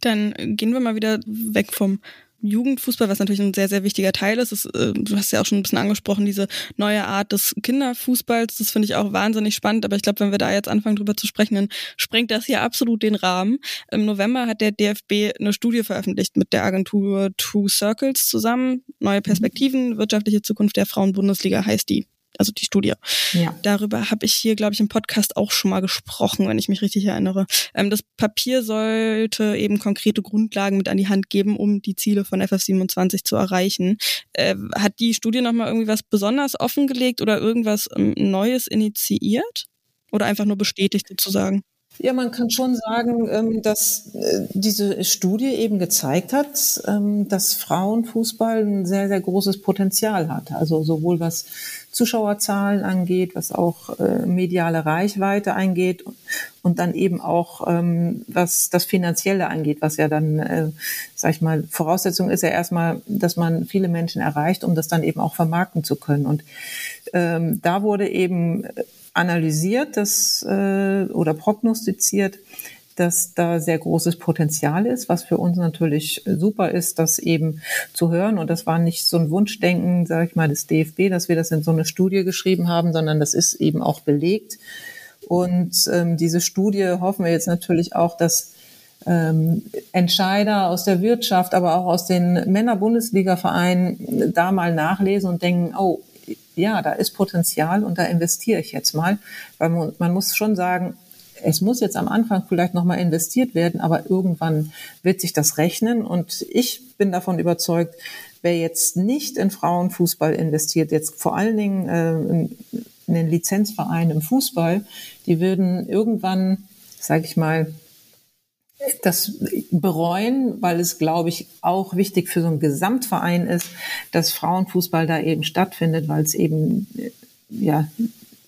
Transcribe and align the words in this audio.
Dann 0.00 0.34
gehen 0.56 0.72
wir 0.72 0.80
mal 0.80 0.96
wieder 0.96 1.20
weg 1.26 1.72
vom 1.72 2.00
Jugendfußball, 2.42 3.08
was 3.08 3.18
natürlich 3.18 3.40
ein 3.40 3.54
sehr, 3.54 3.68
sehr 3.68 3.84
wichtiger 3.84 4.12
Teil 4.12 4.38
ist. 4.38 4.52
ist 4.52 4.66
äh, 4.66 4.92
du 4.92 5.16
hast 5.16 5.32
ja 5.32 5.40
auch 5.40 5.46
schon 5.46 5.58
ein 5.58 5.62
bisschen 5.62 5.78
angesprochen, 5.78 6.26
diese 6.26 6.46
neue 6.76 7.04
Art 7.04 7.32
des 7.32 7.54
Kinderfußballs. 7.62 8.56
Das 8.56 8.70
finde 8.70 8.86
ich 8.86 8.94
auch 8.94 9.12
wahnsinnig 9.12 9.54
spannend. 9.54 9.84
Aber 9.84 9.96
ich 9.96 10.02
glaube, 10.02 10.20
wenn 10.20 10.30
wir 10.30 10.38
da 10.38 10.52
jetzt 10.52 10.68
anfangen, 10.68 10.96
drüber 10.96 11.16
zu 11.16 11.26
sprechen, 11.26 11.54
dann 11.54 11.68
sprengt 11.96 12.30
das 12.30 12.46
hier 12.46 12.62
absolut 12.62 13.02
den 13.02 13.14
Rahmen. 13.14 13.58
Im 13.90 14.04
November 14.04 14.46
hat 14.46 14.60
der 14.60 14.72
DFB 14.72 15.32
eine 15.38 15.52
Studie 15.52 15.82
veröffentlicht 15.82 16.36
mit 16.36 16.52
der 16.52 16.64
Agentur 16.64 17.30
Two 17.36 17.68
Circles 17.68 18.26
zusammen. 18.26 18.84
Neue. 19.00 19.22
Perspektiven, 19.22 19.98
wirtschaftliche 19.98 20.42
Zukunft 20.42 20.76
der 20.76 20.86
Frauenbundesliga 20.86 21.64
heißt 21.64 21.88
die 21.88 22.06
also 22.42 22.52
die 22.52 22.64
Studie. 22.64 22.94
Ja. 23.32 23.54
Darüber 23.62 24.10
habe 24.10 24.26
ich 24.26 24.34
hier, 24.34 24.56
glaube 24.56 24.74
ich, 24.74 24.80
im 24.80 24.88
Podcast 24.88 25.36
auch 25.36 25.52
schon 25.52 25.70
mal 25.70 25.80
gesprochen, 25.80 26.48
wenn 26.48 26.58
ich 26.58 26.68
mich 26.68 26.82
richtig 26.82 27.04
erinnere. 27.04 27.46
Ähm, 27.72 27.88
das 27.88 28.00
Papier 28.16 28.64
sollte 28.64 29.56
eben 29.56 29.78
konkrete 29.78 30.22
Grundlagen 30.22 30.76
mit 30.76 30.88
an 30.88 30.96
die 30.96 31.08
Hand 31.08 31.30
geben, 31.30 31.56
um 31.56 31.80
die 31.80 31.94
Ziele 31.94 32.24
von 32.24 32.42
FF27 32.42 33.24
zu 33.24 33.36
erreichen. 33.36 33.96
Äh, 34.32 34.56
hat 34.74 34.98
die 34.98 35.14
Studie 35.14 35.40
nochmal 35.40 35.68
irgendwie 35.68 35.86
was 35.86 36.02
besonders 36.02 36.58
offengelegt 36.58 37.20
oder 37.20 37.38
irgendwas 37.38 37.88
ähm, 37.96 38.14
Neues 38.16 38.66
initiiert? 38.66 39.66
Oder 40.10 40.26
einfach 40.26 40.44
nur 40.44 40.58
bestätigt 40.58 41.08
sozusagen? 41.08 41.62
Ja, 41.98 42.12
man 42.12 42.30
kann 42.30 42.50
schon 42.50 42.74
sagen, 42.74 43.28
ähm, 43.30 43.62
dass 43.62 44.14
äh, 44.14 44.46
diese 44.54 45.04
Studie 45.04 45.54
eben 45.54 45.78
gezeigt 45.78 46.32
hat, 46.32 46.82
ähm, 46.86 47.28
dass 47.28 47.54
Frauenfußball 47.54 48.62
ein 48.62 48.86
sehr, 48.86 49.08
sehr 49.08 49.20
großes 49.20 49.60
Potenzial 49.60 50.28
hat. 50.28 50.52
Also 50.52 50.82
sowohl 50.82 51.20
was 51.20 51.44
Zuschauerzahlen 51.92 52.84
angeht, 52.84 53.34
was 53.34 53.52
auch 53.52 53.98
äh, 54.00 54.26
mediale 54.26 54.84
Reichweite 54.84 55.54
angeht 55.54 56.04
und 56.62 56.78
dann 56.78 56.94
eben 56.94 57.20
auch 57.20 57.66
ähm, 57.68 58.24
was 58.28 58.70
das 58.70 58.84
Finanzielle 58.84 59.48
angeht, 59.48 59.78
was 59.80 59.98
ja 59.98 60.08
dann, 60.08 60.38
äh, 60.38 60.68
sag 61.14 61.32
ich 61.32 61.42
mal, 61.42 61.64
Voraussetzung 61.70 62.30
ist 62.30 62.42
ja 62.42 62.48
erstmal, 62.48 63.02
dass 63.06 63.36
man 63.36 63.66
viele 63.66 63.88
Menschen 63.88 64.22
erreicht, 64.22 64.64
um 64.64 64.74
das 64.74 64.88
dann 64.88 65.02
eben 65.02 65.20
auch 65.20 65.34
vermarkten 65.34 65.84
zu 65.84 65.96
können. 65.96 66.24
Und 66.24 66.44
ähm, 67.12 67.60
da 67.62 67.82
wurde 67.82 68.08
eben 68.08 68.64
analysiert 69.14 69.96
das, 69.96 70.42
äh, 70.48 71.04
oder 71.12 71.34
prognostiziert, 71.34 72.38
dass 72.96 73.34
da 73.34 73.60
sehr 73.60 73.78
großes 73.78 74.16
Potenzial 74.16 74.86
ist, 74.86 75.08
was 75.08 75.24
für 75.24 75.38
uns 75.38 75.56
natürlich 75.56 76.22
super 76.26 76.70
ist, 76.70 76.98
das 76.98 77.18
eben 77.18 77.62
zu 77.92 78.10
hören. 78.10 78.38
Und 78.38 78.50
das 78.50 78.66
war 78.66 78.78
nicht 78.78 79.06
so 79.06 79.18
ein 79.18 79.30
Wunschdenken, 79.30 80.06
sage 80.06 80.28
ich 80.28 80.36
mal, 80.36 80.48
des 80.48 80.66
DFB, 80.66 81.08
dass 81.10 81.28
wir 81.28 81.36
das 81.36 81.50
in 81.50 81.62
so 81.62 81.70
eine 81.70 81.84
Studie 81.84 82.24
geschrieben 82.24 82.68
haben, 82.68 82.92
sondern 82.92 83.20
das 83.20 83.34
ist 83.34 83.54
eben 83.54 83.82
auch 83.82 84.00
belegt. 84.00 84.58
Und 85.28 85.88
ähm, 85.92 86.16
diese 86.16 86.40
Studie 86.40 86.96
hoffen 87.00 87.24
wir 87.24 87.32
jetzt 87.32 87.46
natürlich 87.46 87.94
auch, 87.94 88.16
dass 88.16 88.52
ähm, 89.06 89.64
Entscheider 89.92 90.68
aus 90.68 90.84
der 90.84 91.00
Wirtschaft, 91.00 91.54
aber 91.54 91.76
auch 91.76 91.86
aus 91.86 92.06
den 92.06 92.50
Männer-Bundesliga-Vereinen 92.50 94.32
da 94.34 94.52
mal 94.52 94.74
nachlesen 94.74 95.28
und 95.28 95.42
denken, 95.42 95.74
oh, 95.76 96.00
ja, 96.54 96.82
da 96.82 96.92
ist 96.92 97.12
Potenzial 97.12 97.82
und 97.84 97.98
da 97.98 98.04
investiere 98.04 98.60
ich 98.60 98.72
jetzt 98.72 98.94
mal. 98.94 99.18
Weil 99.58 99.70
man, 99.70 99.92
man 99.98 100.12
muss 100.12 100.36
schon 100.36 100.56
sagen, 100.56 100.96
es 101.44 101.60
muss 101.60 101.80
jetzt 101.80 101.96
am 101.96 102.08
Anfang 102.08 102.44
vielleicht 102.48 102.74
nochmal 102.74 102.98
investiert 102.98 103.54
werden, 103.54 103.80
aber 103.80 104.08
irgendwann 104.10 104.72
wird 105.02 105.20
sich 105.20 105.32
das 105.32 105.58
rechnen. 105.58 106.04
Und 106.04 106.46
ich 106.50 106.96
bin 106.96 107.12
davon 107.12 107.38
überzeugt, 107.38 107.94
wer 108.42 108.56
jetzt 108.58 108.96
nicht 108.96 109.36
in 109.36 109.50
Frauenfußball 109.50 110.34
investiert, 110.34 110.92
jetzt 110.92 111.20
vor 111.20 111.36
allen 111.36 111.56
Dingen 111.56 111.88
äh, 111.88 112.12
in, 112.12 112.58
den 113.06 113.28
Lizenzvereinen 113.28 114.16
im 114.16 114.22
Fußball, 114.22 114.86
die 115.26 115.38
würden 115.38 115.88
irgendwann, 115.88 116.64
sage 116.98 117.24
ich 117.26 117.36
mal, 117.36 117.72
das 119.02 119.38
bereuen, 119.70 120.60
weil 120.60 120.80
es, 120.80 120.98
glaube 120.98 121.28
ich, 121.28 121.46
auch 121.60 121.94
wichtig 121.94 122.28
für 122.28 122.40
so 122.40 122.48
einen 122.48 122.58
Gesamtverein 122.58 123.46
ist, 123.46 123.66
dass 124.12 124.32
Frauenfußball 124.32 125.06
da 125.06 125.20
eben 125.20 125.44
stattfindet, 125.44 126.08
weil 126.08 126.22
es 126.22 126.34
eben 126.34 126.88
ja 127.48 127.86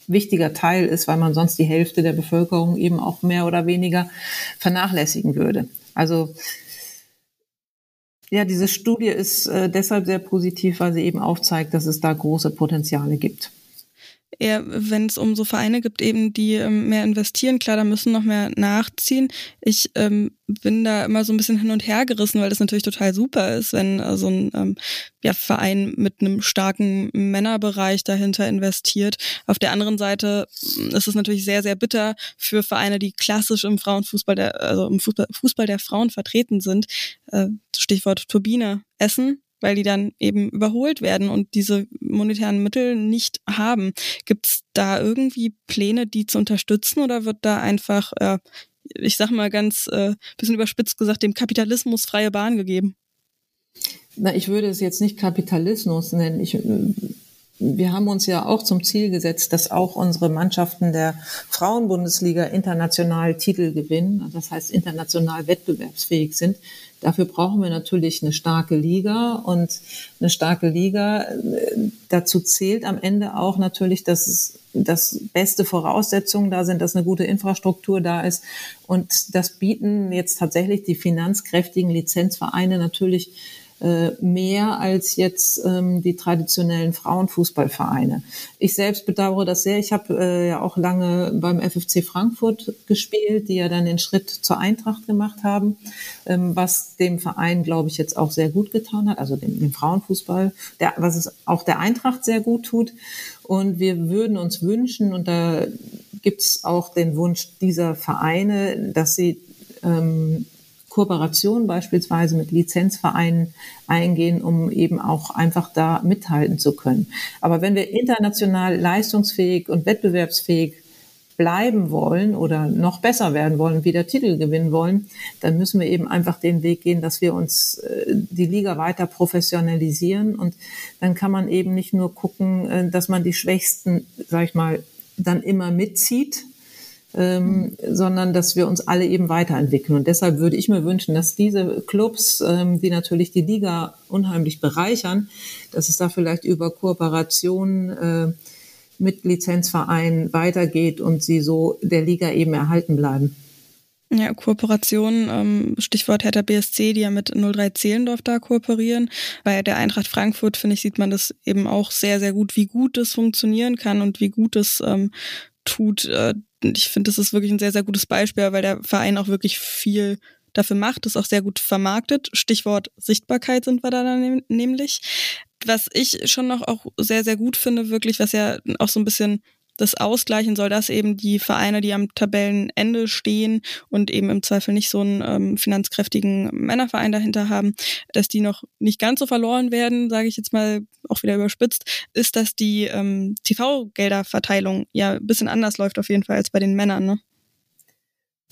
wichtiger 0.06 0.52
Teil 0.52 0.86
ist, 0.86 1.08
weil 1.08 1.16
man 1.16 1.34
sonst 1.34 1.58
die 1.58 1.64
Hälfte 1.64 2.02
der 2.02 2.12
Bevölkerung 2.12 2.76
eben 2.76 3.00
auch 3.00 3.22
mehr 3.22 3.46
oder 3.46 3.66
weniger 3.66 4.10
vernachlässigen 4.58 5.34
würde. 5.34 5.68
Also 5.94 6.34
ja, 8.30 8.44
diese 8.44 8.68
Studie 8.68 9.08
ist 9.08 9.46
äh, 9.46 9.68
deshalb 9.70 10.06
sehr 10.06 10.18
positiv, 10.18 10.80
weil 10.80 10.92
sie 10.92 11.04
eben 11.04 11.20
aufzeigt, 11.20 11.74
dass 11.74 11.86
es 11.86 12.00
da 12.00 12.12
große 12.12 12.50
Potenziale 12.50 13.16
gibt 13.16 13.50
wenn 14.38 15.06
es 15.06 15.18
um 15.18 15.36
so 15.36 15.44
Vereine 15.44 15.80
gibt, 15.80 16.02
eben 16.02 16.32
die 16.32 16.54
ähm, 16.54 16.88
mehr 16.88 17.04
investieren, 17.04 17.58
klar, 17.58 17.76
da 17.76 17.84
müssen 17.84 18.12
noch 18.12 18.22
mehr 18.22 18.50
nachziehen. 18.56 19.28
Ich 19.60 19.90
ähm, 19.94 20.32
bin 20.46 20.84
da 20.84 21.04
immer 21.04 21.24
so 21.24 21.32
ein 21.32 21.36
bisschen 21.36 21.58
hin 21.58 21.70
und 21.70 21.86
her 21.86 22.04
gerissen, 22.04 22.40
weil 22.40 22.50
das 22.50 22.60
natürlich 22.60 22.82
total 22.82 23.14
super 23.14 23.56
ist, 23.56 23.72
wenn 23.72 24.00
äh, 24.00 24.16
so 24.16 24.28
ein 24.28 24.50
ähm, 24.54 24.76
ja, 25.22 25.32
Verein 25.32 25.94
mit 25.96 26.20
einem 26.20 26.42
starken 26.42 27.10
Männerbereich 27.12 28.04
dahinter 28.04 28.48
investiert. 28.48 29.16
Auf 29.46 29.58
der 29.58 29.72
anderen 29.72 29.98
Seite 29.98 30.46
mm, 30.76 30.94
ist 30.94 31.08
es 31.08 31.14
natürlich 31.14 31.44
sehr, 31.44 31.62
sehr 31.62 31.76
bitter 31.76 32.14
für 32.36 32.62
Vereine, 32.62 32.98
die 32.98 33.12
klassisch 33.12 33.64
im 33.64 33.78
Frauenfußball, 33.78 34.34
der, 34.34 34.60
also 34.60 34.86
im 34.86 35.00
Fußball, 35.00 35.26
Fußball 35.30 35.66
der 35.66 35.78
Frauen 35.78 36.10
vertreten 36.10 36.60
sind. 36.60 36.86
Äh, 37.26 37.46
Stichwort 37.76 38.28
Turbine 38.28 38.82
Essen 38.98 39.43
weil 39.64 39.76
die 39.76 39.82
dann 39.82 40.12
eben 40.18 40.50
überholt 40.50 41.00
werden 41.00 41.30
und 41.30 41.54
diese 41.54 41.86
monetären 41.98 42.62
Mittel 42.62 42.96
nicht 42.96 43.40
haben. 43.48 43.94
Gibt 44.26 44.46
es 44.46 44.60
da 44.74 45.00
irgendwie 45.00 45.54
Pläne, 45.66 46.06
die 46.06 46.26
zu 46.26 46.36
unterstützen 46.36 47.00
oder 47.00 47.24
wird 47.24 47.38
da 47.40 47.62
einfach, 47.62 48.12
äh, 48.20 48.36
ich 48.94 49.16
sag 49.16 49.30
mal 49.30 49.48
ganz 49.48 49.86
äh, 49.90 50.12
bisschen 50.36 50.54
überspitzt 50.54 50.98
gesagt, 50.98 51.22
dem 51.22 51.32
Kapitalismus 51.32 52.04
freie 52.04 52.30
Bahn 52.30 52.58
gegeben? 52.58 52.94
Na, 54.16 54.36
ich 54.36 54.48
würde 54.48 54.66
es 54.66 54.80
jetzt 54.80 55.00
nicht 55.00 55.16
Kapitalismus 55.16 56.12
nennen. 56.12 56.40
Ich 56.40 56.58
wir 57.58 57.92
haben 57.92 58.08
uns 58.08 58.26
ja 58.26 58.46
auch 58.46 58.62
zum 58.64 58.82
Ziel 58.82 59.10
gesetzt, 59.10 59.52
dass 59.52 59.70
auch 59.70 59.94
unsere 59.94 60.28
Mannschaften 60.28 60.92
der 60.92 61.14
Frauenbundesliga 61.48 62.44
international 62.44 63.36
Titel 63.36 63.72
gewinnen, 63.72 64.28
das 64.32 64.50
heißt 64.50 64.72
international 64.72 65.46
wettbewerbsfähig 65.46 66.36
sind. 66.36 66.56
Dafür 67.00 67.26
brauchen 67.26 67.62
wir 67.62 67.70
natürlich 67.70 68.22
eine 68.22 68.32
starke 68.32 68.76
Liga 68.76 69.34
und 69.34 69.80
eine 70.20 70.30
starke 70.30 70.68
Liga. 70.68 71.22
Äh, 71.22 71.90
dazu 72.08 72.40
zählt 72.40 72.84
am 72.84 72.98
Ende 73.00 73.36
auch 73.36 73.58
natürlich, 73.58 74.04
dass 74.04 74.26
es 74.26 74.58
dass 74.74 75.20
beste 75.32 75.64
Voraussetzungen 75.64 76.50
da 76.50 76.64
sind, 76.64 76.82
dass 76.82 76.96
eine 76.96 77.04
gute 77.04 77.22
Infrastruktur 77.22 78.00
da 78.00 78.22
ist. 78.22 78.42
Und 78.88 79.34
das 79.34 79.50
bieten 79.50 80.12
jetzt 80.12 80.40
tatsächlich 80.40 80.82
die 80.82 80.96
finanzkräftigen 80.96 81.90
Lizenzvereine 81.90 82.78
natürlich 82.78 83.30
mehr 84.20 84.78
als 84.80 85.16
jetzt 85.16 85.60
ähm, 85.64 86.00
die 86.00 86.16
traditionellen 86.16 86.92
Frauenfußballvereine. 86.92 88.22
Ich 88.58 88.74
selbst 88.74 89.04
bedauere 89.04 89.44
das 89.44 89.62
sehr. 89.62 89.78
Ich 89.78 89.92
habe 89.92 90.16
äh, 90.18 90.48
ja 90.48 90.60
auch 90.62 90.76
lange 90.76 91.32
beim 91.34 91.60
FFC 91.60 92.02
Frankfurt 92.02 92.72
gespielt, 92.86 93.48
die 93.48 93.56
ja 93.56 93.68
dann 93.68 93.84
den 93.84 93.98
Schritt 93.98 94.30
zur 94.30 94.58
Eintracht 94.58 95.06
gemacht 95.06 95.42
haben, 95.42 95.76
ähm, 96.24 96.56
was 96.56 96.96
dem 96.96 97.18
Verein, 97.18 97.62
glaube 97.62 97.88
ich, 97.88 97.98
jetzt 97.98 98.16
auch 98.16 98.30
sehr 98.30 98.48
gut 98.48 98.70
getan 98.70 99.10
hat, 99.10 99.18
also 99.18 99.36
dem, 99.36 99.58
dem 99.58 99.72
Frauenfußball, 99.72 100.52
der, 100.80 100.94
was 100.96 101.16
es 101.16 101.32
auch 101.44 101.62
der 101.62 101.78
Eintracht 101.78 102.24
sehr 102.24 102.40
gut 102.40 102.64
tut. 102.64 102.92
Und 103.42 103.78
wir 103.78 104.08
würden 104.08 104.38
uns 104.38 104.62
wünschen, 104.62 105.12
und 105.12 105.28
da 105.28 105.66
gibt 106.22 106.40
es 106.40 106.64
auch 106.64 106.94
den 106.94 107.16
Wunsch 107.16 107.50
dieser 107.60 107.94
Vereine, 107.94 108.92
dass 108.92 109.14
sie 109.14 109.40
ähm, 109.82 110.46
Kooperation 110.94 111.66
beispielsweise 111.66 112.36
mit 112.36 112.52
Lizenzvereinen 112.52 113.52
eingehen, 113.88 114.42
um 114.42 114.70
eben 114.70 115.00
auch 115.00 115.30
einfach 115.30 115.72
da 115.72 116.00
mithalten 116.04 116.60
zu 116.60 116.76
können. 116.76 117.08
Aber 117.40 117.60
wenn 117.60 117.74
wir 117.74 117.90
international 117.90 118.78
leistungsfähig 118.78 119.68
und 119.68 119.86
wettbewerbsfähig 119.86 120.74
bleiben 121.36 121.90
wollen 121.90 122.36
oder 122.36 122.68
noch 122.68 123.00
besser 123.00 123.34
werden 123.34 123.58
wollen, 123.58 123.84
wieder 123.84 124.06
Titel 124.06 124.38
gewinnen 124.38 124.70
wollen, 124.70 125.08
dann 125.40 125.58
müssen 125.58 125.80
wir 125.80 125.88
eben 125.88 126.06
einfach 126.06 126.38
den 126.38 126.62
Weg 126.62 126.82
gehen, 126.82 127.02
dass 127.02 127.20
wir 127.20 127.34
uns 127.34 127.78
äh, 127.78 128.04
die 128.14 128.46
Liga 128.46 128.78
weiter 128.78 129.08
professionalisieren 129.08 130.36
und 130.36 130.54
dann 131.00 131.16
kann 131.16 131.32
man 131.32 131.48
eben 131.48 131.74
nicht 131.74 131.92
nur 131.92 132.14
gucken, 132.14 132.70
äh, 132.70 132.88
dass 132.88 133.08
man 133.08 133.24
die 133.24 133.32
Schwächsten, 133.32 134.06
sag 134.28 134.44
ich 134.44 134.54
mal, 134.54 134.78
dann 135.16 135.42
immer 135.42 135.72
mitzieht, 135.72 136.44
ähm, 137.16 137.76
sondern 137.88 138.32
dass 138.32 138.56
wir 138.56 138.66
uns 138.66 138.86
alle 138.86 139.06
eben 139.06 139.28
weiterentwickeln. 139.28 139.96
Und 139.96 140.06
deshalb 140.06 140.38
würde 140.38 140.56
ich 140.56 140.68
mir 140.68 140.84
wünschen, 140.84 141.14
dass 141.14 141.34
diese 141.34 141.82
Clubs, 141.86 142.42
ähm, 142.46 142.80
die 142.80 142.90
natürlich 142.90 143.30
die 143.30 143.42
Liga 143.42 143.94
unheimlich 144.08 144.60
bereichern, 144.60 145.28
dass 145.72 145.88
es 145.88 145.96
da 145.96 146.08
vielleicht 146.08 146.44
über 146.44 146.70
Kooperationen 146.70 147.90
äh, 147.90 148.32
mit 148.98 149.24
Lizenzvereinen 149.24 150.32
weitergeht 150.32 151.00
und 151.00 151.22
sie 151.22 151.40
so 151.40 151.78
der 151.82 152.02
Liga 152.02 152.30
eben 152.30 152.54
erhalten 152.54 152.96
bleiben. 152.96 153.36
Ja, 154.12 154.32
Kooperation, 154.32 155.28
ähm, 155.28 155.74
Stichwort 155.78 156.22
Hertha 156.22 156.42
BSC, 156.42 156.92
die 156.92 157.00
ja 157.00 157.10
mit 157.10 157.32
03 157.34 157.70
Zehlendorf 157.70 158.22
da 158.22 158.38
kooperieren. 158.38 159.10
Bei 159.42 159.62
der 159.62 159.76
Eintracht 159.76 160.06
Frankfurt, 160.06 160.56
finde 160.56 160.74
ich, 160.74 160.82
sieht 160.82 160.98
man 160.98 161.10
das 161.10 161.34
eben 161.44 161.66
auch 161.66 161.90
sehr, 161.90 162.20
sehr 162.20 162.32
gut, 162.32 162.54
wie 162.54 162.66
gut 162.66 162.96
das 162.96 163.12
funktionieren 163.12 163.76
kann 163.76 164.02
und 164.02 164.20
wie 164.20 164.28
gut 164.28 164.54
es 164.56 164.80
ähm, 164.86 165.10
tut, 165.64 166.04
äh, 166.04 166.34
ich 166.74 166.88
finde, 166.88 167.08
das 167.08 167.18
ist 167.18 167.32
wirklich 167.32 167.52
ein 167.52 167.58
sehr, 167.58 167.72
sehr 167.72 167.82
gutes 167.82 168.06
Beispiel, 168.06 168.52
weil 168.52 168.62
der 168.62 168.82
Verein 168.82 169.18
auch 169.18 169.28
wirklich 169.28 169.58
viel 169.58 170.18
dafür 170.52 170.76
macht, 170.76 171.04
das 171.04 171.16
auch 171.16 171.24
sehr 171.24 171.42
gut 171.42 171.58
vermarktet. 171.58 172.30
Stichwort 172.32 172.90
Sichtbarkeit 172.96 173.64
sind 173.64 173.82
wir 173.82 173.90
da 173.90 174.02
dann 174.02 174.42
nämlich. 174.48 175.00
Was 175.66 175.88
ich 175.92 176.30
schon 176.30 176.46
noch 176.46 176.62
auch 176.62 176.86
sehr, 176.98 177.24
sehr 177.24 177.36
gut 177.36 177.56
finde, 177.56 177.88
wirklich, 177.88 178.20
was 178.20 178.32
ja 178.32 178.58
auch 178.78 178.88
so 178.88 179.00
ein 179.00 179.04
bisschen 179.04 179.42
das 179.76 179.94
ausgleichen 179.94 180.56
soll, 180.56 180.68
dass 180.68 180.88
eben 180.88 181.16
die 181.16 181.38
Vereine, 181.38 181.80
die 181.80 181.92
am 181.92 182.12
Tabellenende 182.14 183.08
stehen 183.08 183.62
und 183.88 184.10
eben 184.10 184.30
im 184.30 184.42
Zweifel 184.42 184.74
nicht 184.74 184.90
so 184.90 185.00
einen 185.00 185.22
ähm, 185.24 185.56
finanzkräftigen 185.56 186.50
Männerverein 186.52 187.12
dahinter 187.12 187.48
haben, 187.48 187.74
dass 188.12 188.28
die 188.28 188.40
noch 188.40 188.64
nicht 188.78 188.98
ganz 188.98 189.20
so 189.20 189.26
verloren 189.26 189.72
werden, 189.72 190.10
sage 190.10 190.28
ich 190.28 190.36
jetzt 190.36 190.52
mal 190.52 190.80
auch 191.08 191.22
wieder 191.22 191.34
überspitzt, 191.34 192.08
ist, 192.12 192.36
dass 192.36 192.54
die 192.54 192.84
ähm, 192.84 193.34
TV-Gelderverteilung 193.44 194.86
ja 194.92 195.12
ein 195.12 195.26
bisschen 195.26 195.48
anders 195.48 195.78
läuft 195.78 195.98
auf 195.98 196.08
jeden 196.08 196.22
Fall 196.22 196.36
als 196.36 196.50
bei 196.50 196.60
den 196.60 196.74
Männern. 196.74 197.04
Ne? 197.06 197.18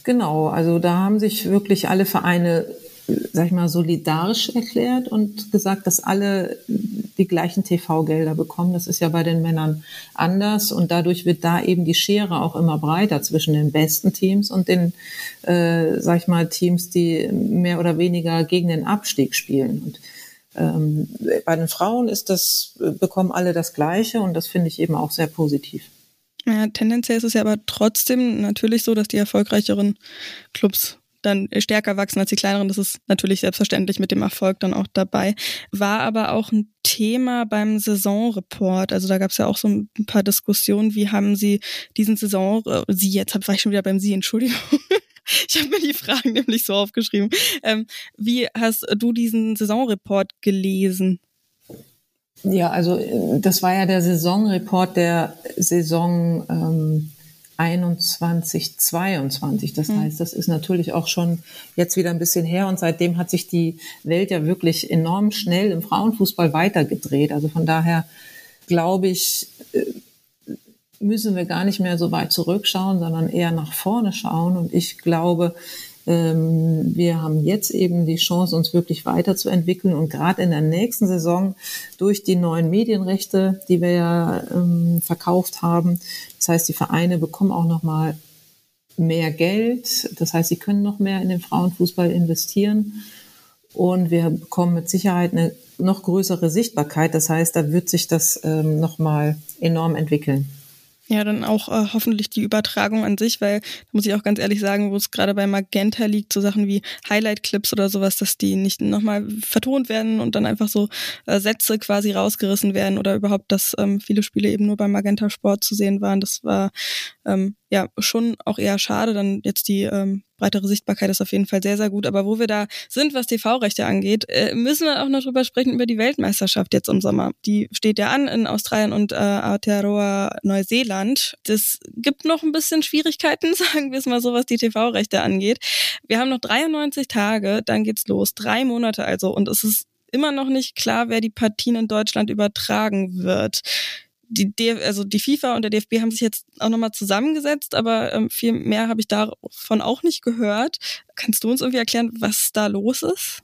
Genau, 0.04 0.48
also 0.48 0.78
da 0.78 0.98
haben 0.98 1.18
sich 1.18 1.48
wirklich 1.48 1.88
alle 1.88 2.06
Vereine 2.06 2.66
sag 3.32 3.46
ich 3.46 3.52
mal, 3.52 3.68
solidarisch 3.68 4.50
erklärt 4.50 5.08
und 5.08 5.50
gesagt, 5.50 5.86
dass 5.86 6.02
alle 6.02 6.58
die 7.18 7.28
gleichen 7.28 7.64
TV-Gelder 7.64 8.34
bekommen. 8.34 8.72
Das 8.72 8.86
ist 8.86 9.00
ja 9.00 9.08
bei 9.08 9.22
den 9.22 9.42
Männern 9.42 9.84
anders 10.14 10.72
und 10.72 10.90
dadurch 10.90 11.24
wird 11.24 11.44
da 11.44 11.62
eben 11.62 11.84
die 11.84 11.94
Schere 11.94 12.40
auch 12.40 12.56
immer 12.56 12.78
breiter 12.78 13.22
zwischen 13.22 13.54
den 13.54 13.72
besten 13.72 14.12
Teams 14.12 14.50
und 14.50 14.68
den, 14.68 14.92
äh, 15.42 16.00
sag 16.00 16.18
ich 16.18 16.28
mal, 16.28 16.48
Teams, 16.48 16.90
die 16.90 17.28
mehr 17.32 17.78
oder 17.80 17.98
weniger 17.98 18.44
gegen 18.44 18.68
den 18.68 18.86
Abstieg 18.86 19.34
spielen. 19.34 19.82
Und 19.84 20.00
ähm, 20.54 21.08
bei 21.44 21.56
den 21.56 21.68
Frauen 21.68 22.08
ist 22.08 22.30
das, 22.30 22.78
bekommen 23.00 23.32
alle 23.32 23.52
das 23.52 23.72
Gleiche 23.72 24.20
und 24.20 24.34
das 24.34 24.46
finde 24.46 24.68
ich 24.68 24.80
eben 24.80 24.94
auch 24.94 25.10
sehr 25.10 25.26
positiv. 25.26 25.84
Ja, 26.44 26.66
tendenziell 26.66 27.18
ist 27.18 27.24
es 27.24 27.34
ja 27.34 27.42
aber 27.42 27.56
trotzdem 27.66 28.40
natürlich 28.40 28.82
so, 28.82 28.94
dass 28.94 29.08
die 29.08 29.16
erfolgreicheren 29.16 29.96
Clubs 30.52 30.98
dann 31.22 31.48
stärker 31.58 31.96
wachsen 31.96 32.18
als 32.18 32.30
die 32.30 32.36
kleineren. 32.36 32.68
Das 32.68 32.78
ist 32.78 32.98
natürlich 33.06 33.40
selbstverständlich 33.40 33.98
mit 33.98 34.10
dem 34.10 34.22
Erfolg 34.22 34.60
dann 34.60 34.74
auch 34.74 34.86
dabei. 34.92 35.34
War 35.70 36.00
aber 36.00 36.32
auch 36.32 36.52
ein 36.52 36.72
Thema 36.82 37.44
beim 37.44 37.78
Saisonreport. 37.78 38.92
Also 38.92 39.08
da 39.08 39.18
gab 39.18 39.30
es 39.30 39.38
ja 39.38 39.46
auch 39.46 39.56
so 39.56 39.68
ein 39.68 39.88
paar 40.06 40.22
Diskussionen. 40.22 40.94
Wie 40.94 41.08
haben 41.08 41.36
Sie 41.36 41.60
diesen 41.96 42.16
Saison, 42.16 42.62
äh, 42.66 42.82
Sie 42.88 43.10
jetzt, 43.10 43.34
war 43.48 43.54
ich 43.54 43.62
schon 43.62 43.72
wieder 43.72 43.82
beim 43.82 44.00
Sie, 44.00 44.12
Entschuldigung. 44.12 44.56
Ich 45.48 45.56
habe 45.56 45.68
mir 45.68 45.80
die 45.80 45.94
Fragen 45.94 46.32
nämlich 46.32 46.66
so 46.66 46.74
aufgeschrieben. 46.74 47.30
Ähm, 47.62 47.86
wie 48.16 48.48
hast 48.58 48.84
du 48.96 49.12
diesen 49.12 49.54
Saisonreport 49.54 50.32
gelesen? 50.40 51.20
Ja, 52.42 52.70
also 52.70 52.98
äh, 52.98 53.40
das 53.40 53.62
war 53.62 53.72
ja 53.72 53.86
der 53.86 54.02
Saisonreport 54.02 54.96
der 54.96 55.36
Saison 55.56 56.44
ähm, 56.50 57.11
21, 57.62 58.76
22. 58.76 59.72
Das 59.72 59.88
mhm. 59.88 60.00
heißt, 60.00 60.18
das 60.18 60.32
ist 60.32 60.48
natürlich 60.48 60.92
auch 60.92 61.06
schon 61.06 61.38
jetzt 61.76 61.96
wieder 61.96 62.10
ein 62.10 62.18
bisschen 62.18 62.44
her 62.44 62.66
und 62.66 62.80
seitdem 62.80 63.16
hat 63.16 63.30
sich 63.30 63.46
die 63.46 63.78
Welt 64.02 64.32
ja 64.32 64.44
wirklich 64.44 64.90
enorm 64.90 65.30
schnell 65.30 65.70
im 65.70 65.80
Frauenfußball 65.80 66.52
weitergedreht. 66.52 67.30
Also 67.30 67.48
von 67.48 67.64
daher 67.64 68.04
glaube 68.66 69.06
ich, 69.06 69.46
äh, 69.72 69.84
müssen 70.98 71.36
wir 71.36 71.44
gar 71.44 71.64
nicht 71.64 71.78
mehr 71.78 71.98
so 71.98 72.10
weit 72.10 72.32
zurückschauen, 72.32 72.98
sondern 72.98 73.28
eher 73.28 73.52
nach 73.52 73.72
vorne 73.72 74.12
schauen. 74.12 74.56
Und 74.56 74.74
ich 74.74 74.98
glaube, 74.98 75.54
wir 76.04 77.22
haben 77.22 77.44
jetzt 77.44 77.70
eben 77.70 78.06
die 78.06 78.16
Chance, 78.16 78.56
uns 78.56 78.74
wirklich 78.74 79.06
weiterzuentwickeln 79.06 79.94
und 79.94 80.08
gerade 80.08 80.42
in 80.42 80.50
der 80.50 80.60
nächsten 80.60 81.06
Saison 81.06 81.54
durch 81.96 82.24
die 82.24 82.36
neuen 82.36 82.70
Medienrechte, 82.70 83.60
die 83.68 83.80
wir 83.80 83.92
ja 83.92 84.42
ähm, 84.50 85.00
verkauft 85.00 85.62
haben. 85.62 86.00
Das 86.38 86.48
heißt, 86.48 86.68
die 86.68 86.72
Vereine 86.72 87.18
bekommen 87.18 87.52
auch 87.52 87.66
noch 87.66 87.84
mal 87.84 88.16
mehr 88.96 89.30
Geld. 89.30 90.10
Das 90.20 90.34
heißt, 90.34 90.48
sie 90.48 90.56
können 90.56 90.82
noch 90.82 90.98
mehr 90.98 91.22
in 91.22 91.28
den 91.28 91.40
Frauenfußball 91.40 92.10
investieren. 92.10 93.02
Und 93.72 94.10
wir 94.10 94.28
bekommen 94.30 94.74
mit 94.74 94.90
Sicherheit 94.90 95.32
eine 95.32 95.52
noch 95.78 96.02
größere 96.02 96.50
Sichtbarkeit. 96.50 97.14
Das 97.14 97.30
heißt, 97.30 97.56
da 97.56 97.70
wird 97.70 97.88
sich 97.88 98.06
das 98.06 98.40
ähm, 98.44 98.80
noch 98.80 98.98
enorm 99.60 99.94
entwickeln. 99.94 100.48
Ja, 101.12 101.24
dann 101.24 101.44
auch 101.44 101.68
äh, 101.68 101.92
hoffentlich 101.92 102.30
die 102.30 102.40
Übertragung 102.40 103.04
an 103.04 103.18
sich, 103.18 103.42
weil 103.42 103.60
da 103.60 103.66
muss 103.92 104.06
ich 104.06 104.14
auch 104.14 104.22
ganz 104.22 104.38
ehrlich 104.38 104.60
sagen, 104.60 104.92
wo 104.92 104.96
es 104.96 105.10
gerade 105.10 105.34
bei 105.34 105.46
Magenta 105.46 106.06
liegt, 106.06 106.32
so 106.32 106.40
Sachen 106.40 106.66
wie 106.66 106.80
Highlight-Clips 107.06 107.74
oder 107.74 107.90
sowas, 107.90 108.16
dass 108.16 108.38
die 108.38 108.56
nicht 108.56 108.80
nochmal 108.80 109.28
vertont 109.44 109.90
werden 109.90 110.20
und 110.20 110.34
dann 110.34 110.46
einfach 110.46 110.68
so 110.68 110.88
äh, 111.26 111.38
Sätze 111.38 111.78
quasi 111.78 112.12
rausgerissen 112.12 112.72
werden 112.72 112.96
oder 112.96 113.14
überhaupt, 113.14 113.52
dass 113.52 113.76
ähm, 113.76 114.00
viele 114.00 114.22
Spiele 114.22 114.48
eben 114.48 114.64
nur 114.64 114.78
beim 114.78 114.92
Magenta 114.92 115.28
Sport 115.28 115.64
zu 115.64 115.74
sehen 115.74 116.00
waren. 116.00 116.18
Das 116.18 116.42
war 116.44 116.70
ähm, 117.26 117.56
ja 117.68 117.88
schon 117.98 118.36
auch 118.46 118.58
eher 118.58 118.78
schade. 118.78 119.12
Dann 119.12 119.42
jetzt 119.44 119.68
die 119.68 119.82
ähm, 119.82 120.22
breitere 120.42 120.66
Sichtbarkeit 120.66 121.08
ist 121.08 121.20
auf 121.20 121.30
jeden 121.30 121.46
Fall 121.46 121.62
sehr, 121.62 121.76
sehr 121.76 121.88
gut. 121.88 122.04
Aber 122.04 122.26
wo 122.26 122.40
wir 122.40 122.48
da 122.48 122.66
sind, 122.88 123.14
was 123.14 123.26
TV-Rechte 123.26 123.86
angeht, 123.86 124.24
äh, 124.28 124.54
müssen 124.56 124.86
wir 124.86 125.00
auch 125.00 125.08
noch 125.08 125.22
drüber 125.22 125.44
sprechen 125.44 125.72
über 125.72 125.86
die 125.86 125.98
Weltmeisterschaft 125.98 126.74
jetzt 126.74 126.88
im 126.88 127.00
Sommer. 127.00 127.30
Die 127.46 127.68
steht 127.70 128.00
ja 128.00 128.08
an 128.08 128.26
in 128.26 128.48
Australien 128.48 128.92
und 128.92 129.12
äh, 129.12 129.14
Aotearoa 129.14 130.38
Neuseeland. 130.42 131.36
Das 131.44 131.78
gibt 131.94 132.24
noch 132.24 132.42
ein 132.42 132.50
bisschen 132.50 132.82
Schwierigkeiten, 132.82 133.54
sagen 133.72 133.92
wir 133.92 134.00
es 134.00 134.06
mal 134.06 134.20
so, 134.20 134.32
was 134.32 134.46
die 134.46 134.56
TV-Rechte 134.56 135.22
angeht. 135.22 135.58
Wir 136.08 136.18
haben 136.18 136.30
noch 136.30 136.40
93 136.40 137.06
Tage, 137.06 137.62
dann 137.64 137.84
geht's 137.84 138.08
los. 138.08 138.34
Drei 138.34 138.64
Monate 138.64 139.04
also. 139.04 139.32
Und 139.32 139.48
es 139.48 139.62
ist 139.62 139.86
immer 140.10 140.32
noch 140.32 140.48
nicht 140.48 140.74
klar, 140.74 141.08
wer 141.08 141.20
die 141.20 141.30
Partien 141.30 141.76
in 141.76 141.86
Deutschland 141.86 142.30
übertragen 142.30 143.22
wird 143.22 143.60
die, 144.32 144.72
also 144.72 145.04
die 145.04 145.20
FIFA 145.20 145.56
und 145.56 145.62
der 145.62 145.70
DFB 145.70 146.00
haben 146.00 146.10
sich 146.10 146.20
jetzt 146.20 146.46
auch 146.58 146.68
nochmal 146.68 146.92
zusammengesetzt, 146.92 147.74
aber 147.74 148.12
ähm, 148.12 148.30
viel 148.30 148.52
mehr 148.52 148.88
habe 148.88 149.00
ich 149.00 149.08
davon 149.08 149.80
auch 149.80 150.02
nicht 150.02 150.22
gehört. 150.22 150.78
Kannst 151.14 151.44
du 151.44 151.50
uns 151.50 151.60
irgendwie 151.60 151.78
erklären, 151.78 152.10
was 152.18 152.50
da 152.52 152.66
los 152.66 153.02
ist? 153.02 153.42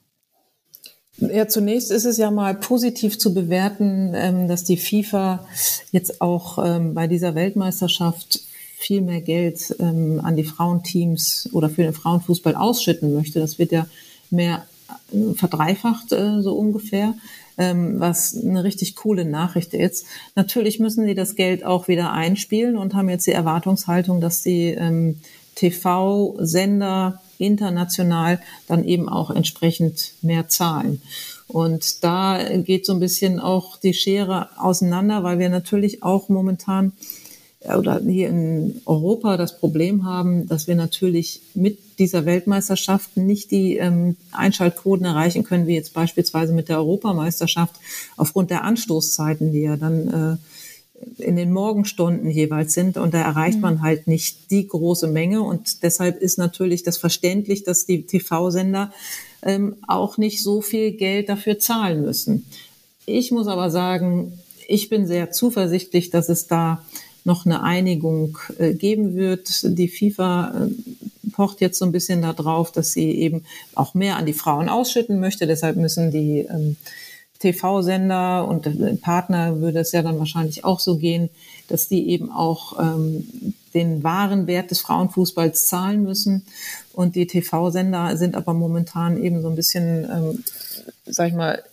Ja, 1.17 1.47
zunächst 1.47 1.91
ist 1.91 2.05
es 2.05 2.17
ja 2.17 2.31
mal 2.31 2.55
positiv 2.55 3.19
zu 3.19 3.33
bewerten, 3.33 4.13
ähm, 4.15 4.47
dass 4.47 4.63
die 4.63 4.77
FIFA 4.77 5.45
jetzt 5.91 6.21
auch 6.21 6.63
ähm, 6.63 6.93
bei 6.93 7.07
dieser 7.07 7.35
Weltmeisterschaft 7.35 8.39
viel 8.77 9.01
mehr 9.01 9.19
Geld 9.19 9.75
ähm, 9.79 10.21
an 10.23 10.37
die 10.37 10.45
Frauenteams 10.45 11.49
oder 11.51 11.69
für 11.69 11.83
den 11.83 11.93
Frauenfußball 11.93 12.55
ausschütten 12.55 13.13
möchte. 13.13 13.39
Das 13.39 13.59
wird 13.59 13.73
ja 13.73 13.85
mehr 14.29 14.65
äh, 15.11 15.33
verdreifacht, 15.33 16.13
äh, 16.13 16.41
so 16.41 16.53
ungefähr 16.53 17.13
ähm, 17.59 17.99
was 17.99 18.35
eine 18.35 18.63
richtig 18.63 18.95
coole 18.95 19.25
Nachricht 19.25 19.75
ist. 19.75 20.05
Natürlich 20.35 20.79
müssen 20.79 21.05
sie 21.05 21.13
das 21.13 21.35
Geld 21.35 21.63
auch 21.63 21.87
wieder 21.87 22.11
einspielen 22.13 22.77
und 22.77 22.95
haben 22.95 23.09
jetzt 23.09 23.27
die 23.27 23.33
Erwartungshaltung, 23.33 24.21
dass 24.21 24.41
die 24.41 24.69
ähm, 24.69 25.19
TV-Sender 25.55 27.21
international 27.37 28.39
dann 28.67 28.83
eben 28.85 29.07
auch 29.09 29.29
entsprechend 29.29 30.13
mehr 30.21 30.47
zahlen. 30.47 31.01
Und 31.47 32.03
da 32.03 32.39
geht 32.59 32.85
so 32.85 32.93
ein 32.93 32.99
bisschen 32.99 33.39
auch 33.39 33.77
die 33.77 33.93
Schere 33.93 34.49
auseinander, 34.57 35.23
weil 35.23 35.39
wir 35.39 35.49
natürlich 35.49 36.03
auch 36.03 36.29
momentan 36.29 36.93
oder 37.61 37.99
hier 37.99 38.29
in 38.29 38.81
Europa 38.85 39.35
das 39.35 39.57
Problem 39.59 40.05
haben, 40.05 40.47
dass 40.47 40.67
wir 40.67 40.75
natürlich 40.75 41.41
mit 41.55 41.77
dieser 41.99 42.25
Weltmeisterschaft 42.25 43.17
nicht 43.17 43.51
die 43.51 43.77
ähm, 43.77 44.15
Einschaltquoten 44.31 45.05
erreichen 45.05 45.43
können, 45.43 45.67
wie 45.67 45.75
jetzt 45.75 45.93
beispielsweise 45.93 46.53
mit 46.53 46.69
der 46.69 46.77
Europameisterschaft, 46.77 47.75
aufgrund 48.17 48.49
der 48.49 48.63
Anstoßzeiten, 48.63 49.51
die 49.51 49.61
ja 49.61 49.75
dann 49.75 50.39
äh, 51.19 51.23
in 51.23 51.35
den 51.35 51.51
Morgenstunden 51.51 52.29
jeweils 52.29 52.73
sind. 52.73 52.97
Und 52.97 53.13
da 53.13 53.19
erreicht 53.19 53.57
mhm. 53.57 53.61
man 53.61 53.81
halt 53.81 54.07
nicht 54.07 54.51
die 54.51 54.67
große 54.67 55.07
Menge. 55.07 55.41
Und 55.41 55.83
deshalb 55.83 56.21
ist 56.21 56.37
natürlich 56.37 56.83
das 56.83 56.97
verständlich, 56.97 57.63
dass 57.63 57.85
die 57.85 58.03
TV-Sender 58.05 58.91
ähm, 59.41 59.75
auch 59.87 60.17
nicht 60.17 60.43
so 60.43 60.61
viel 60.61 60.91
Geld 60.91 61.29
dafür 61.29 61.59
zahlen 61.59 62.01
müssen. 62.01 62.45
Ich 63.05 63.31
muss 63.31 63.47
aber 63.47 63.71
sagen, 63.71 64.39
ich 64.67 64.89
bin 64.89 65.07
sehr 65.07 65.31
zuversichtlich, 65.31 66.09
dass 66.09 66.29
es 66.29 66.47
da 66.47 66.83
noch 67.25 67.45
eine 67.45 67.63
Einigung 67.63 68.37
äh, 68.57 68.73
geben 68.73 69.15
wird. 69.15 69.49
Die 69.63 69.87
FIFA 69.87 70.67
äh, 70.67 71.31
pocht 71.31 71.61
jetzt 71.61 71.79
so 71.79 71.85
ein 71.85 71.91
bisschen 71.91 72.21
darauf, 72.21 72.71
dass 72.71 72.91
sie 72.91 73.11
eben 73.11 73.43
auch 73.75 73.93
mehr 73.93 74.17
an 74.17 74.25
die 74.25 74.33
Frauen 74.33 74.69
ausschütten 74.69 75.19
möchte. 75.19 75.47
Deshalb 75.47 75.77
müssen 75.77 76.11
die 76.11 76.39
ähm, 76.39 76.75
TV-Sender 77.39 78.47
und 78.47 78.67
äh, 78.67 78.95
Partner 78.95 79.59
würde 79.61 79.79
es 79.79 79.91
ja 79.91 80.01
dann 80.01 80.19
wahrscheinlich 80.19 80.65
auch 80.65 80.79
so 80.79 80.97
gehen, 80.97 81.29
dass 81.67 81.87
die 81.87 82.09
eben 82.09 82.31
auch 82.31 82.79
ähm, 82.79 83.53
den 83.73 84.03
wahren 84.03 84.47
Wert 84.47 84.71
des 84.71 84.81
Frauenfußballs 84.81 85.67
zahlen 85.67 86.03
müssen. 86.03 86.45
Und 86.93 87.15
die 87.15 87.27
TV-Sender 87.27 88.17
sind 88.17 88.35
aber 88.35 88.53
momentan 88.53 89.21
eben 89.23 89.41
so 89.41 89.49
ein 89.49 89.55
bisschen, 89.55 90.05
ähm, 90.11 90.43
sag 91.05 91.29
ich 91.29 91.35
mal, 91.35 91.63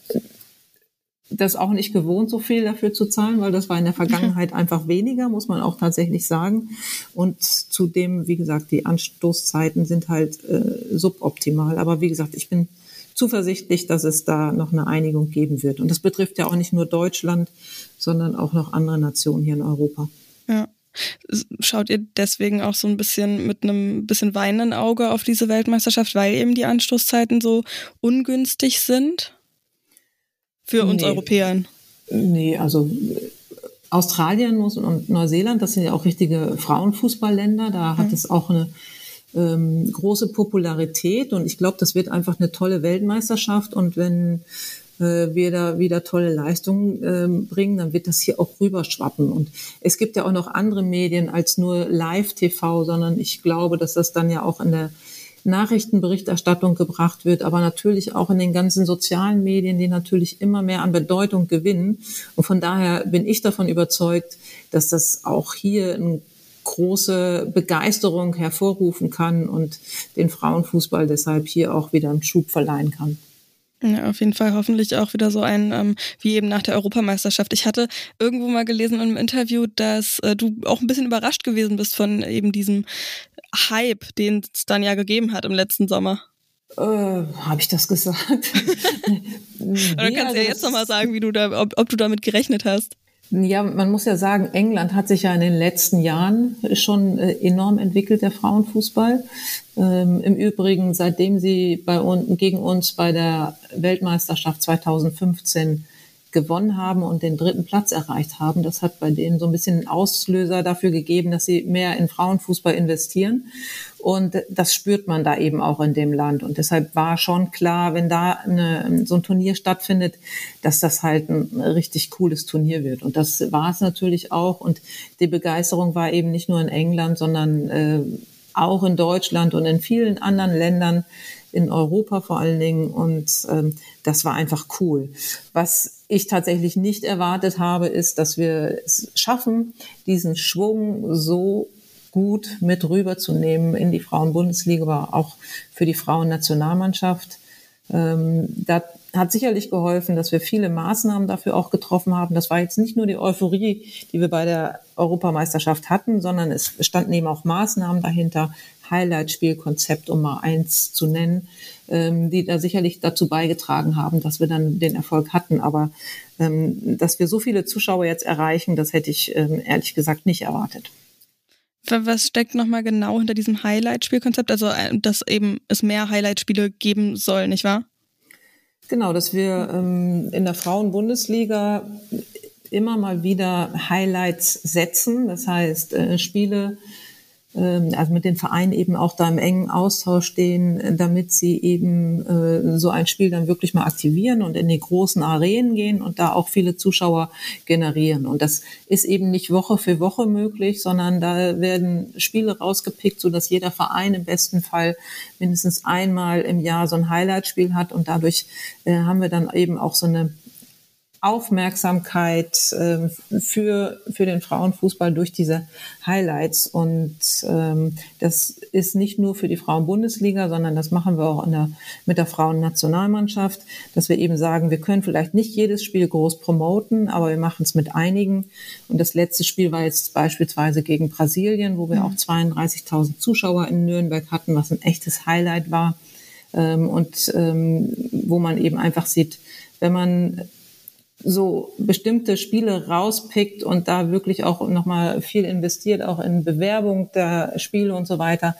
das 1.29 1.57
auch 1.57 1.70
nicht 1.70 1.93
gewohnt, 1.93 2.31
so 2.31 2.39
viel 2.39 2.62
dafür 2.62 2.93
zu 2.93 3.07
zahlen, 3.07 3.41
weil 3.41 3.51
das 3.51 3.68
war 3.68 3.79
in 3.79 3.85
der 3.85 3.95
Vergangenheit 3.95 4.53
einfach 4.55 4.87
weniger, 4.87 5.29
muss 5.29 5.49
man 5.49 5.61
auch 5.61 5.77
tatsächlich 5.77 6.27
sagen. 6.27 6.70
Und 7.14 7.43
zudem, 7.43 8.29
wie 8.29 8.37
gesagt, 8.37 8.70
die 8.70 8.87
Anstoßzeiten 8.87 9.87
sind 9.87 10.09
halt 10.09 10.45
äh, 10.45 10.97
suboptimal. 10.97 11.79
Aber 11.79 12.01
wie 12.01 12.09
gesagt, 12.09 12.35
ich 12.35 12.49
bin 12.49 12.68
zuversichtlich, 13.14 13.87
dass 13.87 14.05
es 14.05 14.24
da 14.24 14.53
noch 14.53 14.72
eine 14.72 14.87
Einigung 14.87 15.31
geben 15.31 15.62
wird. 15.62 15.81
Und 15.81 15.91
das 15.91 15.99
betrifft 15.99 16.39
ja 16.39 16.47
auch 16.47 16.55
nicht 16.55 16.72
nur 16.72 16.87
Deutschland, 16.87 17.51
sondern 17.99 18.37
auch 18.37 18.53
noch 18.53 18.72
andere 18.72 18.99
Nationen 18.99 19.43
hier 19.43 19.55
in 19.55 19.62
Europa. 19.62 20.09
Ja. 20.49 20.68
Schaut 21.61 21.91
ihr 21.91 21.99
deswegen 22.16 22.62
auch 22.62 22.74
so 22.74 22.89
ein 22.89 22.97
bisschen 22.97 23.47
mit 23.47 23.62
einem 23.62 24.07
bisschen 24.07 24.35
weinenden 24.35 24.72
Auge 24.72 25.11
auf 25.11 25.24
diese 25.24 25.49
Weltmeisterschaft, 25.49 26.14
weil 26.14 26.35
eben 26.35 26.55
die 26.55 26.64
Anstoßzeiten 26.64 27.41
so 27.41 27.64
ungünstig 28.01 28.81
sind? 28.81 29.36
Für 30.67 30.85
uns 30.85 31.03
nee. 31.03 31.09
Europäern? 31.09 31.69
Nee, 32.11 32.57
also 32.59 32.91
Australien 33.91 34.61
und 34.61 35.09
Neuseeland, 35.09 35.62
das 35.62 35.73
sind 35.73 35.85
ja 35.85 35.93
auch 35.93 36.05
richtige 36.05 36.57
Frauenfußballländer. 36.59 37.71
Da 37.71 37.97
hat 37.97 38.09
mhm. 38.09 38.14
es 38.14 38.29
auch 38.29 38.51
eine 38.51 38.69
ähm, 39.35 39.91
große 39.93 40.33
Popularität 40.33 41.33
und 41.33 41.47
ich 41.47 41.59
glaube, 41.59 41.77
das 41.79 41.95
wird 41.95 42.09
einfach 42.09 42.41
eine 42.41 42.53
tolle 42.53 42.83
Weltmeisterschaft. 42.83 43.75
Und 43.75 43.97
wenn 43.97 44.41
äh, 44.99 45.35
wir 45.35 45.51
da 45.51 45.79
wieder 45.79 46.05
tolle 46.05 46.35
Leistungen 46.35 47.03
äh, 47.03 47.29
bringen, 47.29 47.77
dann 47.77 47.93
wird 47.93 48.09
das 48.09 48.21
hier 48.21 48.41
auch 48.41 48.61
rüberschwappen. 48.61 49.31
Und 49.31 49.51
es 49.81 49.99
gibt 49.99 50.17
ja 50.17 50.25
auch 50.25 50.33
noch 50.33 50.49
andere 50.49 50.83
Medien 50.83 51.29
als 51.29 51.59
nur 51.59 51.87
Live-TV, 51.89 52.85
sondern 52.85 53.21
ich 53.21 53.43
glaube, 53.43 53.79
dass 53.79 53.95
das 53.95 54.12
dann 54.12 54.31
ja 54.31 54.43
auch 54.43 54.61
in 54.61 54.73
der 54.73 54.91
Nachrichtenberichterstattung 55.47 56.74
gebracht 56.74 57.24
wird, 57.24 57.42
aber 57.42 57.61
natürlich 57.61 58.14
auch 58.14 58.30
in 58.30 58.38
den 58.38 58.53
ganzen 58.53 58.84
sozialen 58.84 59.42
Medien, 59.42 59.78
die 59.78 59.88
natürlich 59.88 60.40
immer 60.40 60.62
mehr 60.62 60.82
an 60.82 60.92
Bedeutung 60.92 61.49
gewinnen. 61.49 61.99
Und 62.34 62.44
von 62.44 62.61
daher 62.61 63.07
bin 63.07 63.26
ich 63.26 63.42
davon 63.42 63.68
überzeugt, 63.68 64.38
dass 64.70 64.88
das 64.88 65.24
auch 65.24 65.55
hier 65.55 65.94
eine 65.94 66.20
große 66.64 67.51
Begeisterung 67.55 68.34
hervorrufen 68.34 69.11
kann 69.11 69.49
und 69.49 69.78
den 70.16 70.28
Frauenfußball 70.28 71.07
deshalb 71.07 71.47
hier 71.47 71.74
auch 71.74 71.92
wieder 71.92 72.11
einen 72.11 72.24
Schub 72.24 72.51
verleihen 72.51 72.90
kann. 72.90 73.18
Ja, 73.82 74.09
auf 74.09 74.20
jeden 74.20 74.32
Fall 74.32 74.55
hoffentlich 74.55 74.97
auch 74.97 75.12
wieder 75.12 75.30
so 75.30 75.42
ein, 75.42 75.70
ähm, 75.70 75.97
wie 76.20 76.34
eben 76.34 76.49
nach 76.49 76.62
der 76.62 76.74
Europameisterschaft. 76.74 77.53
Ich 77.53 77.66
hatte 77.66 77.88
irgendwo 78.18 78.49
mal 78.49 78.64
gelesen 78.64 78.94
in 78.94 79.03
einem 79.03 79.16
Interview, 79.18 79.66
dass 79.66 80.18
äh, 80.20 80.34
du 80.34 80.57
auch 80.64 80.80
ein 80.80 80.86
bisschen 80.86 81.07
überrascht 81.07 81.44
gewesen 81.44 81.76
bist 81.76 81.94
von 81.94 82.22
eben 82.22 82.53
diesem 82.53 82.86
Hype, 83.55 84.14
den 84.16 84.42
es 84.53 84.66
dann 84.66 84.82
ja 84.82 84.94
gegeben 84.94 85.32
hat 85.32 85.44
im 85.44 85.53
letzten 85.53 85.88
Sommer. 85.88 86.20
Äh, 86.76 86.82
Habe 86.82 87.61
ich 87.61 87.68
das 87.68 87.88
gesagt? 87.88 88.28
Oder 89.61 90.12
kannst 90.12 90.34
du 90.34 90.42
ja 90.42 90.49
jetzt 90.49 90.62
nochmal 90.62 90.86
sagen, 90.86 91.12
wie 91.12 91.20
du 91.20 91.32
da, 91.32 91.61
ob, 91.61 91.74
ob 91.76 91.88
du 91.88 91.97
damit 91.97 92.22
gerechnet 92.22 92.64
hast. 92.64 92.97
Ja, 93.30 93.64
man 93.64 93.90
muss 93.90 94.05
ja 94.05 94.16
sagen, 94.16 94.51
England 94.53 94.94
hat 94.94 95.09
sich 95.09 95.22
ja 95.22 95.34
in 95.34 95.40
den 95.40 95.55
letzten 95.55 96.01
Jahren 96.01 96.57
schon 96.74 97.18
äh, 97.18 97.32
enorm 97.32 97.78
entwickelt, 97.78 98.22
der 98.22 98.30
Frauenfußball. 98.30 99.24
Ähm, 99.76 100.20
Im 100.22 100.36
Übrigen, 100.36 100.94
seitdem 100.94 101.40
sie 101.40 101.76
bei 101.76 102.01
uns, 102.01 102.38
gegen 102.38 102.59
uns 102.59 102.92
bei 102.92 103.11
der 103.11 103.59
Weltmeisterschaft 103.74 104.62
2015 104.62 105.84
gewonnen 106.37 106.76
haben 106.76 107.03
und 107.03 107.22
den 107.22 107.39
dritten 107.39 107.64
Platz 107.64 107.93
erreicht 107.93 108.41
haben. 108.41 108.62
Das 108.62 108.82
hat 108.82 109.01
bei 109.01 109.11
denen 109.11 109.39
so 109.39 109.47
ein 109.47 109.53
bisschen 109.53 109.89
Auslöser 109.89 110.62
dafür 110.62 110.91
gegeben, 110.91 111.30
dass 111.30 111.47
sie 111.47 111.62
mehr 111.62 111.97
in 111.97 112.09
Frauenfußball 112.09 112.74
investieren. 112.74 113.47
Und 113.97 114.37
das 114.51 114.74
spürt 114.74 115.09
man 115.09 115.24
da 115.24 115.39
eben 115.39 115.62
auch 115.62 115.80
in 115.80 115.95
dem 115.95 116.12
Land. 116.12 116.43
Und 116.43 116.59
deshalb 116.59 116.95
war 116.95 117.16
schon 117.16 117.53
klar, 117.53 117.95
wenn 117.95 118.11
da 118.11 118.32
eine, 118.32 119.07
so 119.07 119.14
ein 119.14 119.22
Turnier 119.22 119.55
stattfindet, 119.55 120.16
dass 120.61 120.78
das 120.78 121.03
halt 121.03 121.30
ein 121.30 121.59
richtig 121.59 122.11
cooles 122.11 122.45
Turnier 122.45 122.84
wird. 122.84 123.03
Und 123.03 123.16
das 123.16 123.51
war 123.51 123.70
es 123.70 123.80
natürlich 123.80 124.30
auch. 124.30 124.61
Und 124.61 124.82
die 125.20 125.26
Begeisterung 125.26 125.95
war 125.95 126.12
eben 126.12 126.30
nicht 126.30 126.51
nur 126.51 126.61
in 126.61 126.68
England, 126.68 127.16
sondern 127.16 127.70
äh, 127.70 128.01
auch 128.53 128.84
in 128.84 128.97
Deutschland 128.97 129.55
und 129.55 129.64
in 129.64 129.80
vielen 129.80 130.18
anderen 130.18 130.53
Ländern 130.53 131.05
in 131.57 131.72
Europa 131.72 132.20
vor 132.20 132.38
allen 132.38 132.61
Dingen. 132.61 132.90
Und 132.90 133.46
ähm, 133.50 133.74
das 134.02 134.24
war 134.24 134.34
einfach 134.34 134.66
cool. 134.80 135.09
Was 135.54 136.02
ich 136.07 136.26
tatsächlich 136.26 136.76
nicht 136.76 137.02
erwartet 137.02 137.59
habe, 137.59 137.88
ist, 137.88 138.18
dass 138.18 138.36
wir 138.36 138.78
es 138.84 139.11
schaffen, 139.14 139.72
diesen 140.07 140.36
Schwung 140.36 141.14
so 141.14 141.68
gut 142.12 142.59
mit 142.61 142.88
rüberzunehmen 142.88 143.74
in 143.74 143.90
die 143.90 144.00
Frauenbundesliga, 144.00 144.84
aber 144.84 145.14
auch 145.14 145.36
für 145.72 145.86
die 145.86 145.94
Frauennationalmannschaft. 145.94 147.38
Ähm, 147.90 148.48
da 148.66 148.82
hat 149.14 149.32
sicherlich 149.32 149.70
geholfen, 149.70 150.16
dass 150.16 150.32
wir 150.32 150.40
viele 150.40 150.68
Maßnahmen 150.68 151.28
dafür 151.28 151.54
auch 151.57 151.70
getroffen 151.70 152.14
haben. 152.14 152.34
Das 152.34 152.50
war 152.50 152.61
jetzt 152.61 152.78
nicht 152.78 152.96
nur 152.96 153.07
die 153.07 153.16
Euphorie, 153.16 153.86
die 154.12 154.20
wir 154.20 154.28
bei 154.28 154.44
der 154.44 154.80
Europameisterschaft 154.96 155.88
hatten, 155.88 156.20
sondern 156.20 156.52
es 156.52 156.72
standen 156.80 157.12
eben 157.12 157.26
auch 157.26 157.44
Maßnahmen 157.44 158.02
dahinter, 158.02 158.54
Highlight-Spielkonzept, 158.91 160.11
um 160.11 160.22
mal 160.22 160.41
eins 160.41 160.93
zu 160.93 161.07
nennen, 161.07 161.49
ähm, 161.89 162.30
die 162.30 162.45
da 162.45 162.59
sicherlich 162.59 163.01
dazu 163.01 163.28
beigetragen 163.28 163.97
haben, 163.97 164.20
dass 164.20 164.41
wir 164.41 164.47
dann 164.47 164.78
den 164.78 164.95
Erfolg 164.95 165.30
hatten. 165.32 165.61
Aber 165.61 165.91
ähm, 166.39 166.99
dass 166.99 167.18
wir 167.18 167.28
so 167.28 167.41
viele 167.41 167.64
Zuschauer 167.64 168.05
jetzt 168.05 168.24
erreichen, 168.24 168.76
das 168.76 168.93
hätte 168.93 169.11
ich 169.11 169.34
ähm, 169.37 169.61
ehrlich 169.64 169.95
gesagt 169.95 170.26
nicht 170.26 170.43
erwartet. 170.43 170.91
Was 171.89 172.26
steckt 172.26 172.55
nochmal 172.55 172.82
genau 172.82 173.18
hinter 173.18 173.34
diesem 173.34 173.62
Highlight-Spielkonzept? 173.62 174.51
Also, 174.51 174.66
äh, 174.66 174.99
dass 174.99 175.22
eben 175.26 175.59
es 175.68 175.82
mehr 175.82 176.09
Highlight-Spiele 176.09 176.70
geben 176.70 177.16
soll, 177.16 177.49
nicht 177.49 177.64
wahr? 177.64 177.84
Genau, 178.89 179.12
dass 179.12 179.34
wir 179.34 179.68
ähm, 179.72 180.30
in 180.32 180.45
der 180.45 180.55
Frauenbundesliga 180.55 181.89
immer 182.70 182.97
mal 182.97 183.22
wieder 183.22 183.72
Highlights 183.89 184.55
setzen. 184.62 185.28
Das 185.28 185.47
heißt, 185.47 185.93
äh, 185.93 186.18
Spiele, 186.18 186.78
also 187.57 188.12
mit 188.12 188.24
den 188.24 188.36
Vereinen 188.36 188.72
eben 188.72 188.96
auch 188.96 189.16
da 189.16 189.28
im 189.28 189.38
engen 189.38 189.70
Austausch 189.70 190.26
stehen, 190.26 190.96
damit 190.98 191.32
sie 191.32 191.61
eben 191.62 192.26
äh, 192.26 192.78
so 192.78 192.90
ein 192.90 193.07
Spiel 193.07 193.30
dann 193.30 193.46
wirklich 193.46 193.72
mal 193.72 193.84
aktivieren 193.84 194.42
und 194.42 194.57
in 194.57 194.68
die 194.68 194.78
großen 194.78 195.22
Arenen 195.22 195.74
gehen 195.74 196.02
und 196.02 196.18
da 196.18 196.32
auch 196.32 196.48
viele 196.48 196.76
Zuschauer 196.76 197.30
generieren. 197.64 198.26
Und 198.26 198.42
das 198.42 198.62
ist 198.86 199.04
eben 199.04 199.30
nicht 199.30 199.50
Woche 199.50 199.78
für 199.78 200.00
Woche 200.00 200.26
möglich, 200.26 200.82
sondern 200.82 201.20
da 201.20 201.59
werden 201.59 202.12
Spiele 202.18 202.59
rausgepickt, 202.59 203.20
so 203.20 203.30
dass 203.30 203.48
jeder 203.48 203.70
Verein 203.70 204.14
im 204.14 204.24
besten 204.24 204.61
Fall 204.61 204.96
mindestens 205.38 205.84
einmal 205.84 206.42
im 206.42 206.61
Jahr 206.61 206.86
so 206.88 206.96
ein 206.96 207.09
Highlight-Spiel 207.09 207.74
hat 207.74 207.92
und 207.92 208.09
dadurch 208.09 208.46
äh, 208.84 208.94
haben 208.94 209.20
wir 209.20 209.28
dann 209.28 209.48
eben 209.54 209.78
auch 209.78 209.94
so 209.94 210.07
eine 210.07 210.34
Aufmerksamkeit 211.21 212.73
äh, 212.73 213.09
für, 213.41 214.01
für 214.11 214.27
den 214.27 214.41
Frauenfußball 214.41 215.12
durch 215.12 215.33
diese 215.33 215.67
Highlights. 216.07 216.67
Und 216.67 217.17
ähm, 217.49 217.97
das 218.19 218.51
ist 218.73 218.95
nicht 218.95 219.19
nur 219.19 219.35
für 219.35 219.49
die 219.49 219.57
Frauenbundesliga, 219.57 220.49
sondern 220.49 220.77
das 220.77 220.91
machen 220.91 221.19
wir 221.19 221.25
auch 221.25 221.45
in 221.45 221.53
der, 221.53 221.71
mit 222.05 222.19
der 222.19 222.27
Frauennationalmannschaft, 222.27 223.61
dass 223.95 224.09
wir 224.09 224.19
eben 224.19 224.37
sagen, 224.37 224.71
wir 224.71 224.81
können 224.81 225.03
vielleicht 225.03 225.35
nicht 225.35 225.55
jedes 225.55 225.83
Spiel 225.83 226.07
groß 226.07 226.41
promoten, 226.41 227.09
aber 227.09 227.31
wir 227.31 227.39
machen 227.39 227.62
es 227.62 227.75
mit 227.75 227.95
einigen. 227.95 228.47
Und 228.89 228.99
das 228.99 229.14
letzte 229.14 229.45
Spiel 229.45 229.73
war 229.73 229.83
jetzt 229.83 230.14
beispielsweise 230.14 230.83
gegen 230.83 231.09
Brasilien, 231.09 231.79
wo 231.79 231.89
wir 231.89 231.97
mhm. 231.97 232.03
auch 232.03 232.14
32.000 232.14 233.19
Zuschauer 233.19 233.69
in 233.69 233.85
Nürnberg 233.85 234.31
hatten, 234.31 234.55
was 234.55 234.71
ein 234.71 234.83
echtes 234.83 235.27
Highlight 235.27 235.71
war. 235.71 235.97
Ähm, 236.55 236.89
und 236.89 237.33
ähm, 237.35 237.93
wo 238.12 238.39
man 238.39 238.59
eben 238.59 238.79
einfach 238.79 239.07
sieht, 239.07 239.39
wenn 239.81 239.93
man 239.93 240.49
so 241.25 241.73
bestimmte 241.79 242.37
Spiele 242.37 242.89
rauspickt 242.89 243.62
und 243.62 243.89
da 243.89 244.11
wirklich 244.11 244.45
auch 244.45 244.67
nochmal 244.69 245.23
viel 245.23 245.45
investiert, 245.45 246.03
auch 246.03 246.21
in 246.21 246.45
Bewerbung 246.45 247.11
der 247.14 247.59
Spiele 247.59 247.95
und 247.95 248.07
so 248.07 248.19
weiter, 248.19 248.55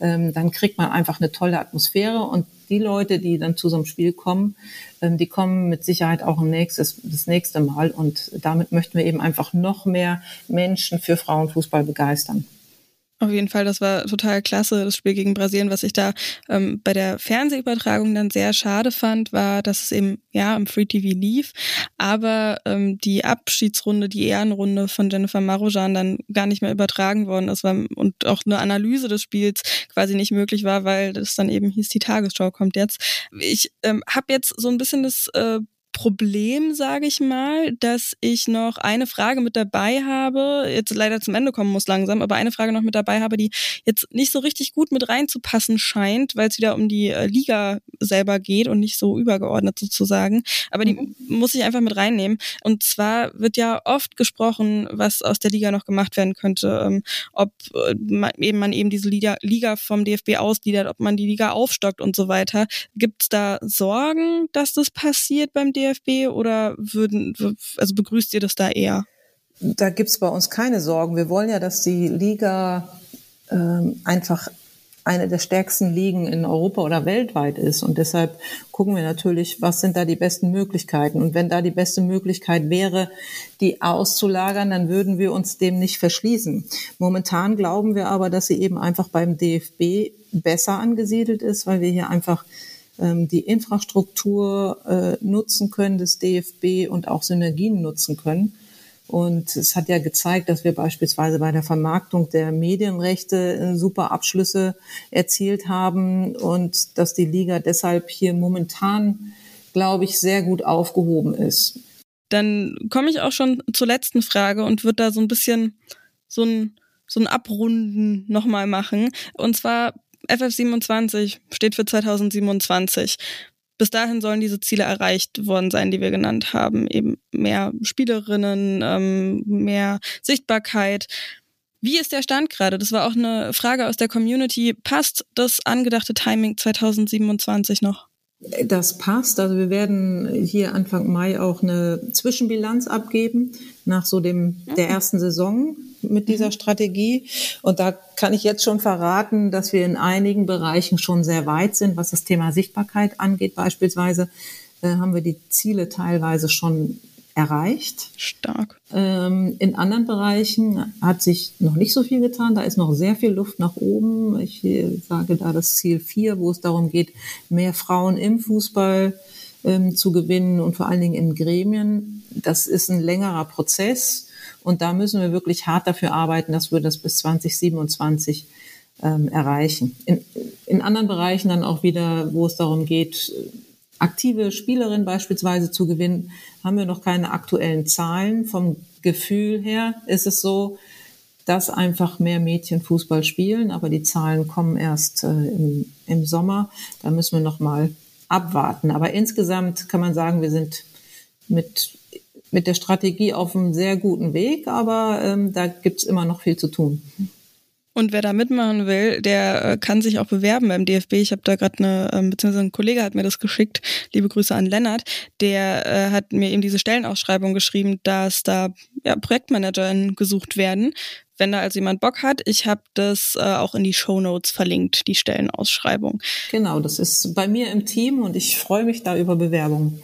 ähm, 0.00 0.32
dann 0.32 0.50
kriegt 0.50 0.76
man 0.76 0.90
einfach 0.90 1.20
eine 1.20 1.32
tolle 1.32 1.58
Atmosphäre 1.58 2.22
und 2.22 2.46
die 2.68 2.78
Leute, 2.78 3.18
die 3.18 3.38
dann 3.38 3.56
zu 3.56 3.68
so 3.68 3.76
einem 3.76 3.86
Spiel 3.86 4.12
kommen, 4.12 4.56
ähm, 5.00 5.16
die 5.16 5.26
kommen 5.26 5.68
mit 5.68 5.84
Sicherheit 5.84 6.22
auch 6.22 6.40
nächstes, 6.42 7.00
das 7.02 7.26
nächste 7.26 7.60
Mal 7.60 7.90
und 7.90 8.30
damit 8.40 8.72
möchten 8.72 8.98
wir 8.98 9.06
eben 9.06 9.20
einfach 9.20 9.52
noch 9.54 9.86
mehr 9.86 10.22
Menschen 10.48 10.98
für 10.98 11.16
Frauenfußball 11.16 11.84
begeistern. 11.84 12.44
Auf 13.22 13.30
jeden 13.30 13.46
Fall, 13.46 13.64
das 13.64 13.80
war 13.80 14.04
total 14.06 14.42
klasse, 14.42 14.84
das 14.84 14.96
Spiel 14.96 15.14
gegen 15.14 15.32
Brasilien. 15.32 15.70
Was 15.70 15.84
ich 15.84 15.92
da 15.92 16.12
ähm, 16.48 16.80
bei 16.82 16.92
der 16.92 17.20
Fernsehübertragung 17.20 18.12
dann 18.16 18.30
sehr 18.30 18.52
schade 18.52 18.90
fand, 18.90 19.32
war, 19.32 19.62
dass 19.62 19.84
es 19.84 19.92
eben 19.92 20.20
ja 20.32 20.56
im 20.56 20.66
Free 20.66 20.86
TV 20.86 21.16
lief, 21.16 21.52
aber 21.98 22.56
ähm, 22.64 22.98
die 22.98 23.24
Abschiedsrunde, 23.24 24.08
die 24.08 24.26
Ehrenrunde 24.26 24.88
von 24.88 25.08
Jennifer 25.08 25.40
Marojan 25.40 25.94
dann 25.94 26.18
gar 26.32 26.46
nicht 26.46 26.62
mehr 26.62 26.72
übertragen 26.72 27.28
worden 27.28 27.48
ist 27.48 27.62
war, 27.62 27.76
und 27.94 28.26
auch 28.26 28.40
eine 28.44 28.58
Analyse 28.58 29.06
des 29.06 29.22
Spiels 29.22 29.62
quasi 29.94 30.16
nicht 30.16 30.32
möglich 30.32 30.64
war, 30.64 30.82
weil 30.82 31.12
das 31.12 31.36
dann 31.36 31.48
eben 31.48 31.70
hieß, 31.70 31.90
die 31.90 32.00
Tagesschau 32.00 32.50
kommt 32.50 32.74
jetzt. 32.74 33.28
Ich 33.38 33.70
ähm, 33.84 34.02
habe 34.08 34.32
jetzt 34.32 34.52
so 34.56 34.68
ein 34.68 34.78
bisschen 34.78 35.04
das 35.04 35.28
äh, 35.34 35.60
Problem, 35.92 36.74
sage 36.74 37.06
ich 37.06 37.20
mal, 37.20 37.72
dass 37.78 38.16
ich 38.20 38.48
noch 38.48 38.78
eine 38.78 39.06
Frage 39.06 39.42
mit 39.42 39.56
dabei 39.56 40.02
habe, 40.02 40.66
jetzt 40.72 40.90
leider 40.94 41.20
zum 41.20 41.34
Ende 41.34 41.52
kommen 41.52 41.70
muss 41.70 41.86
langsam, 41.86 42.22
aber 42.22 42.34
eine 42.34 42.50
Frage 42.50 42.72
noch 42.72 42.80
mit 42.80 42.94
dabei 42.94 43.20
habe, 43.20 43.36
die 43.36 43.50
jetzt 43.84 44.06
nicht 44.10 44.32
so 44.32 44.38
richtig 44.38 44.72
gut 44.72 44.90
mit 44.90 45.08
reinzupassen 45.10 45.78
scheint, 45.78 46.34
weil 46.34 46.48
es 46.48 46.56
wieder 46.56 46.74
um 46.74 46.88
die 46.88 47.08
äh, 47.08 47.26
Liga 47.26 47.78
selber 48.00 48.40
geht 48.40 48.68
und 48.68 48.80
nicht 48.80 48.98
so 48.98 49.18
übergeordnet 49.18 49.78
sozusagen. 49.78 50.42
Aber 50.70 50.86
die 50.86 50.94
mhm. 50.94 51.14
muss 51.28 51.54
ich 51.54 51.62
einfach 51.62 51.80
mit 51.80 51.94
reinnehmen. 51.94 52.38
Und 52.62 52.82
zwar 52.82 53.38
wird 53.38 53.58
ja 53.58 53.80
oft 53.84 54.16
gesprochen, 54.16 54.88
was 54.90 55.20
aus 55.20 55.40
der 55.40 55.50
Liga 55.50 55.70
noch 55.72 55.84
gemacht 55.84 56.16
werden 56.16 56.34
könnte, 56.34 56.84
ähm, 56.86 57.02
ob 57.32 57.52
äh, 57.74 57.94
man, 57.98 58.30
eben 58.38 58.58
man 58.58 58.72
eben 58.72 58.88
diese 58.88 59.10
Liga, 59.10 59.36
Liga 59.42 59.76
vom 59.76 60.06
DFB 60.06 60.36
ausgliedert, 60.38 60.86
ob 60.86 61.00
man 61.00 61.18
die 61.18 61.26
Liga 61.26 61.50
aufstockt 61.50 62.00
und 62.00 62.16
so 62.16 62.28
weiter. 62.28 62.66
Gibt 62.96 63.22
es 63.22 63.28
da 63.28 63.58
Sorgen, 63.60 64.48
dass 64.52 64.72
das 64.72 64.90
passiert 64.90 65.52
beim 65.52 65.74
DFB? 65.74 65.81
DFB 65.82 66.32
oder 66.32 66.74
würden, 66.78 67.34
also 67.76 67.94
begrüßt 67.94 68.34
ihr 68.34 68.40
das 68.40 68.54
da 68.54 68.70
eher? 68.70 69.04
Da 69.60 69.90
gibt's 69.90 70.18
bei 70.18 70.28
uns 70.28 70.50
keine 70.50 70.80
Sorgen. 70.80 71.16
Wir 71.16 71.28
wollen 71.28 71.50
ja, 71.50 71.60
dass 71.60 71.82
die 71.82 72.08
Liga 72.08 72.88
ähm, 73.50 74.00
einfach 74.04 74.48
eine 75.04 75.26
der 75.26 75.38
stärksten 75.38 75.92
Ligen 75.92 76.26
in 76.26 76.44
Europa 76.44 76.80
oder 76.80 77.04
weltweit 77.04 77.58
ist. 77.58 77.82
Und 77.82 77.98
deshalb 77.98 78.38
gucken 78.70 78.94
wir 78.94 79.02
natürlich, 79.02 79.60
was 79.60 79.80
sind 79.80 79.96
da 79.96 80.04
die 80.04 80.16
besten 80.16 80.52
Möglichkeiten. 80.52 81.20
Und 81.20 81.34
wenn 81.34 81.48
da 81.48 81.60
die 81.60 81.72
beste 81.72 82.02
Möglichkeit 82.02 82.70
wäre, 82.70 83.10
die 83.60 83.82
auszulagern, 83.82 84.70
dann 84.70 84.88
würden 84.88 85.18
wir 85.18 85.32
uns 85.32 85.58
dem 85.58 85.78
nicht 85.78 85.98
verschließen. 85.98 86.64
Momentan 86.98 87.56
glauben 87.56 87.94
wir 87.94 88.08
aber, 88.08 88.30
dass 88.30 88.46
sie 88.46 88.60
eben 88.60 88.78
einfach 88.78 89.08
beim 89.08 89.36
DFB 89.36 90.12
besser 90.30 90.78
angesiedelt 90.78 91.42
ist, 91.42 91.66
weil 91.66 91.80
wir 91.80 91.90
hier 91.90 92.08
einfach 92.08 92.44
die 92.98 93.40
Infrastruktur 93.40 94.80
äh, 94.86 95.24
nutzen 95.24 95.70
können 95.70 95.98
des 95.98 96.18
DFB 96.18 96.90
und 96.90 97.08
auch 97.08 97.22
Synergien 97.22 97.80
nutzen 97.80 98.16
können. 98.16 98.54
Und 99.12 99.56
es 99.56 99.76
hat 99.76 99.88
ja 99.88 99.98
gezeigt, 99.98 100.48
dass 100.48 100.64
wir 100.64 100.74
beispielsweise 100.74 101.38
bei 101.38 101.52
der 101.52 101.62
Vermarktung 101.62 102.30
der 102.30 102.50
Medienrechte 102.52 103.56
äh, 103.56 103.76
super 103.76 104.10
Abschlüsse 104.10 104.74
erzielt 105.10 105.68
haben 105.68 106.34
und 106.36 106.96
dass 106.96 107.12
die 107.12 107.26
Liga 107.26 107.58
deshalb 107.58 108.08
hier 108.08 108.32
momentan, 108.32 109.32
glaube 109.72 110.04
ich, 110.04 110.18
sehr 110.18 110.42
gut 110.42 110.64
aufgehoben 110.64 111.34
ist. 111.34 111.80
Dann 112.30 112.78
komme 112.88 113.10
ich 113.10 113.20
auch 113.20 113.32
schon 113.32 113.62
zur 113.72 113.86
letzten 113.86 114.22
Frage 114.22 114.64
und 114.64 114.84
würde 114.84 114.96
da 114.96 115.12
so 115.12 115.20
ein 115.20 115.28
bisschen 115.28 115.78
so 116.26 116.44
ein, 116.44 116.76
so 117.06 117.20
ein 117.20 117.26
Abrunden 117.26 118.24
nochmal 118.28 118.66
machen. 118.66 119.10
Und 119.34 119.56
zwar 119.56 119.92
FF27 120.28 121.38
steht 121.50 121.74
für 121.74 121.84
2027 121.84 123.16
bis 123.82 123.90
dahin 123.90 124.20
sollen 124.20 124.40
diese 124.40 124.60
Ziele 124.60 124.84
erreicht 124.84 125.44
worden 125.44 125.72
sein, 125.72 125.90
die 125.90 126.00
wir 126.00 126.12
genannt 126.12 126.52
haben. 126.52 126.86
Eben 126.86 127.16
mehr 127.32 127.72
Spielerinnen, 127.82 128.80
ähm, 128.80 129.42
mehr 129.44 129.98
Sichtbarkeit. 130.22 131.08
Wie 131.80 131.98
ist 131.98 132.12
der 132.12 132.22
Stand 132.22 132.48
gerade? 132.48 132.78
Das 132.78 132.92
war 132.92 133.08
auch 133.08 133.16
eine 133.16 133.52
Frage 133.52 133.88
aus 133.88 133.96
der 133.96 134.06
Community. 134.06 134.72
Passt 134.72 135.26
das 135.34 135.58
angedachte 135.64 136.14
Timing 136.14 136.56
2027 136.56 137.82
noch? 137.82 138.06
Das 138.64 138.98
passt. 138.98 139.40
Also 139.40 139.56
wir 139.56 139.68
werden 139.68 140.32
hier 140.44 140.76
Anfang 140.76 141.10
Mai 141.10 141.40
auch 141.40 141.64
eine 141.64 142.12
Zwischenbilanz 142.12 142.86
abgeben 142.86 143.50
nach 143.84 144.06
so 144.06 144.20
dem 144.20 144.62
der 144.76 144.90
ersten 144.90 145.18
Saison 145.18 145.76
mit 146.02 146.28
dieser 146.28 146.46
mhm. 146.46 146.52
Strategie. 146.52 147.26
Und 147.62 147.80
da 147.80 147.92
kann 147.92 148.32
ich 148.32 148.44
jetzt 148.44 148.62
schon 148.64 148.80
verraten, 148.80 149.50
dass 149.50 149.72
wir 149.72 149.84
in 149.84 149.96
einigen 149.96 150.46
Bereichen 150.46 150.98
schon 150.98 151.24
sehr 151.24 151.46
weit 151.46 151.76
sind, 151.76 151.96
was 151.96 152.10
das 152.10 152.24
Thema 152.24 152.52
Sichtbarkeit 152.52 153.20
angeht. 153.20 153.54
Beispielsweise 153.54 154.28
äh, 154.82 154.88
haben 154.96 155.14
wir 155.14 155.22
die 155.22 155.36
Ziele 155.48 155.88
teilweise 155.88 156.48
schon 156.48 157.00
erreicht. 157.34 158.10
Stark. 158.16 158.78
Ähm, 158.92 159.56
in 159.58 159.74
anderen 159.74 160.06
Bereichen 160.06 160.92
hat 161.00 161.22
sich 161.22 161.54
noch 161.60 161.74
nicht 161.74 161.94
so 161.94 162.02
viel 162.02 162.20
getan. 162.20 162.54
Da 162.54 162.62
ist 162.62 162.76
noch 162.76 162.92
sehr 162.92 163.16
viel 163.16 163.30
Luft 163.30 163.58
nach 163.58 163.76
oben. 163.76 164.38
Ich 164.40 164.62
äh, 164.64 164.98
sage 165.08 165.36
da 165.36 165.52
das 165.52 165.76
Ziel 165.76 165.98
4, 165.98 166.38
wo 166.38 166.50
es 166.50 166.60
darum 166.60 166.90
geht, 166.90 167.12
mehr 167.48 167.72
Frauen 167.72 168.16
im 168.18 168.38
Fußball 168.38 169.18
ähm, 169.64 169.96
zu 169.96 170.12
gewinnen 170.12 170.60
und 170.60 170.76
vor 170.76 170.88
allen 170.88 171.00
Dingen 171.00 171.14
in 171.14 171.34
Gremien. 171.34 172.22
Das 172.30 172.66
ist 172.66 172.90
ein 172.90 173.00
längerer 173.00 173.44
Prozess 173.46 174.26
und 174.64 174.82
da 174.82 174.92
müssen 174.92 175.20
wir 175.20 175.32
wirklich 175.32 175.66
hart 175.66 175.86
dafür 175.86 176.12
arbeiten, 176.12 176.52
dass 176.52 176.72
wir 176.72 176.80
das 176.80 176.98
bis 176.98 177.18
2027 177.18 178.46
ähm, 179.02 179.28
erreichen. 179.28 179.96
In, 180.06 180.24
in 180.66 180.82
anderen 180.82 181.08
Bereichen 181.08 181.48
dann 181.48 181.64
auch 181.64 181.82
wieder, 181.82 182.32
wo 182.32 182.46
es 182.46 182.56
darum 182.56 182.84
geht, 182.84 183.32
aktive 183.98 184.50
Spielerin 184.52 185.04
beispielsweise 185.04 185.70
zu 185.70 185.86
gewinnen, 185.86 186.30
haben 186.64 186.76
wir 186.76 186.86
noch 186.86 187.02
keine 187.02 187.30
aktuellen 187.30 187.86
Zahlen. 187.86 188.46
Vom 188.46 188.76
Gefühl 189.00 189.62
her 189.62 189.94
ist 190.06 190.26
es 190.26 190.40
so, 190.40 190.78
dass 191.44 191.70
einfach 191.70 192.18
mehr 192.18 192.40
Mädchen 192.40 192.82
Fußball 192.82 193.24
spielen, 193.24 193.70
aber 193.70 193.88
die 193.88 194.02
Zahlen 194.02 194.46
kommen 194.46 194.76
erst 194.76 195.24
äh, 195.24 195.28
im, 195.28 195.92
im 196.06 196.24
Sommer. 196.24 196.70
Da 197.02 197.10
müssen 197.10 197.38
wir 197.38 197.42
noch 197.42 197.58
mal 197.58 197.90
abwarten. 198.28 198.90
Aber 198.90 199.12
insgesamt 199.12 199.88
kann 199.88 200.00
man 200.00 200.14
sagen, 200.14 200.42
wir 200.42 200.50
sind 200.50 200.84
mit 201.48 201.98
mit 202.52 202.66
der 202.66 202.74
Strategie 202.74 203.34
auf 203.34 203.56
einem 203.56 203.74
sehr 203.74 203.96
guten 203.96 204.34
Weg, 204.34 204.68
aber 204.68 205.20
ähm, 205.24 205.52
da 205.52 205.66
gibt's 205.66 206.04
immer 206.04 206.24
noch 206.24 206.42
viel 206.42 206.56
zu 206.56 206.68
tun. 206.68 207.02
Und 207.94 208.12
wer 208.12 208.22
da 208.22 208.32
mitmachen 208.32 208.86
will, 208.86 209.20
der 209.20 209.64
äh, 209.64 209.76
kann 209.76 210.00
sich 210.00 210.18
auch 210.18 210.26
bewerben 210.26 210.68
beim 210.68 210.86
DFB. 210.86 211.14
Ich 211.14 211.30
habe 211.30 211.42
da 211.44 211.56
gerade 211.56 211.78
eine, 211.78 212.10
ähm, 212.12 212.30
beziehungsweise 212.30 212.64
ein 212.64 212.72
Kollege 212.72 213.02
hat 213.02 213.14
mir 213.14 213.22
das 213.22 213.38
geschickt. 213.38 213.82
Liebe 214.14 214.28
Grüße 214.28 214.54
an 214.54 214.64
Lennart. 214.64 215.02
Der 215.40 215.86
äh, 215.86 216.10
hat 216.10 216.32
mir 216.32 216.50
eben 216.50 216.62
diese 216.62 216.78
Stellenausschreibung 216.78 217.52
geschrieben, 217.52 218.00
dass 218.02 218.42
da 218.42 218.70
ja, 219.04 219.16
ProjektmanagerInnen 219.16 220.14
gesucht 220.14 220.56
werden. 220.56 220.94
Wenn 221.36 221.52
da 221.52 221.60
also 221.60 221.78
jemand 221.78 222.00
Bock 222.00 222.22
hat, 222.22 222.40
ich 222.46 222.66
habe 222.66 222.82
das 222.94 223.36
äh, 223.38 223.42
auch 223.42 223.74
in 223.74 223.84
die 223.84 223.92
Show 223.92 224.20
Notes 224.20 224.50
verlinkt, 224.50 225.06
die 225.06 225.14
Stellenausschreibung. 225.14 226.22
Genau, 226.50 226.80
das 226.80 226.98
ist 226.98 227.34
bei 227.34 227.46
mir 227.46 227.70
im 227.72 227.84
Team 227.84 228.22
und 228.22 228.36
ich 228.36 228.56
freue 228.56 228.84
mich 228.84 229.02
da 229.02 229.18
über 229.18 229.36
Bewerbungen. 229.36 230.02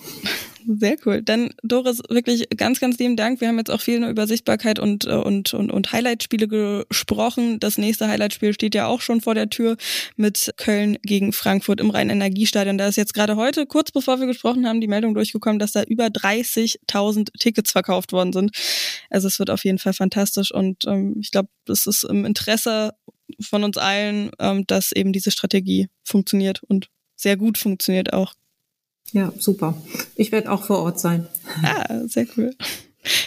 Sehr 0.70 0.96
cool. 1.06 1.22
Dann 1.22 1.54
Doris, 1.62 2.02
wirklich 2.10 2.46
ganz, 2.54 2.78
ganz 2.78 2.98
lieben 2.98 3.16
Dank. 3.16 3.40
Wir 3.40 3.48
haben 3.48 3.56
jetzt 3.56 3.70
auch 3.70 3.80
viel 3.80 4.04
über 4.04 4.26
Sichtbarkeit 4.26 4.78
und, 4.78 5.06
äh, 5.06 5.12
und, 5.12 5.54
und, 5.54 5.70
und 5.70 5.92
Highlight-Spiele 5.92 6.46
gesprochen. 6.46 7.58
Das 7.58 7.78
nächste 7.78 8.06
Highlight-Spiel 8.06 8.52
steht 8.52 8.74
ja 8.74 8.86
auch 8.86 9.00
schon 9.00 9.22
vor 9.22 9.34
der 9.34 9.48
Tür 9.48 9.78
mit 10.16 10.52
Köln 10.58 10.98
gegen 11.02 11.32
Frankfurt 11.32 11.80
im 11.80 11.88
Rhein-Energiestadion. 11.88 12.76
Da 12.76 12.86
ist 12.86 12.96
jetzt 12.96 13.14
gerade 13.14 13.36
heute, 13.36 13.64
kurz 13.64 13.92
bevor 13.92 14.20
wir 14.20 14.26
gesprochen 14.26 14.68
haben, 14.68 14.82
die 14.82 14.88
Meldung 14.88 15.14
durchgekommen, 15.14 15.58
dass 15.58 15.72
da 15.72 15.84
über 15.84 16.08
30.000 16.08 17.30
Tickets 17.38 17.72
verkauft 17.72 18.12
worden 18.12 18.34
sind. 18.34 18.50
Also 19.08 19.26
es 19.26 19.38
wird 19.38 19.48
auf 19.48 19.64
jeden 19.64 19.78
Fall 19.78 19.94
fantastisch 19.94 20.52
und 20.52 20.84
ähm, 20.86 21.16
ich 21.18 21.30
glaube, 21.30 21.48
das 21.64 21.86
ist 21.86 22.04
im 22.04 22.26
Interesse 22.26 22.92
von 23.40 23.64
uns 23.64 23.78
allen, 23.78 24.32
ähm, 24.38 24.66
dass 24.66 24.92
eben 24.92 25.14
diese 25.14 25.30
Strategie 25.30 25.88
funktioniert 26.04 26.62
und 26.62 26.90
sehr 27.16 27.38
gut 27.38 27.56
funktioniert 27.56 28.12
auch. 28.12 28.34
Ja, 29.12 29.32
super. 29.38 29.74
Ich 30.16 30.32
werde 30.32 30.50
auch 30.50 30.64
vor 30.64 30.80
Ort 30.80 31.00
sein. 31.00 31.26
Ah, 31.62 32.06
sehr 32.06 32.26
cool. 32.36 32.54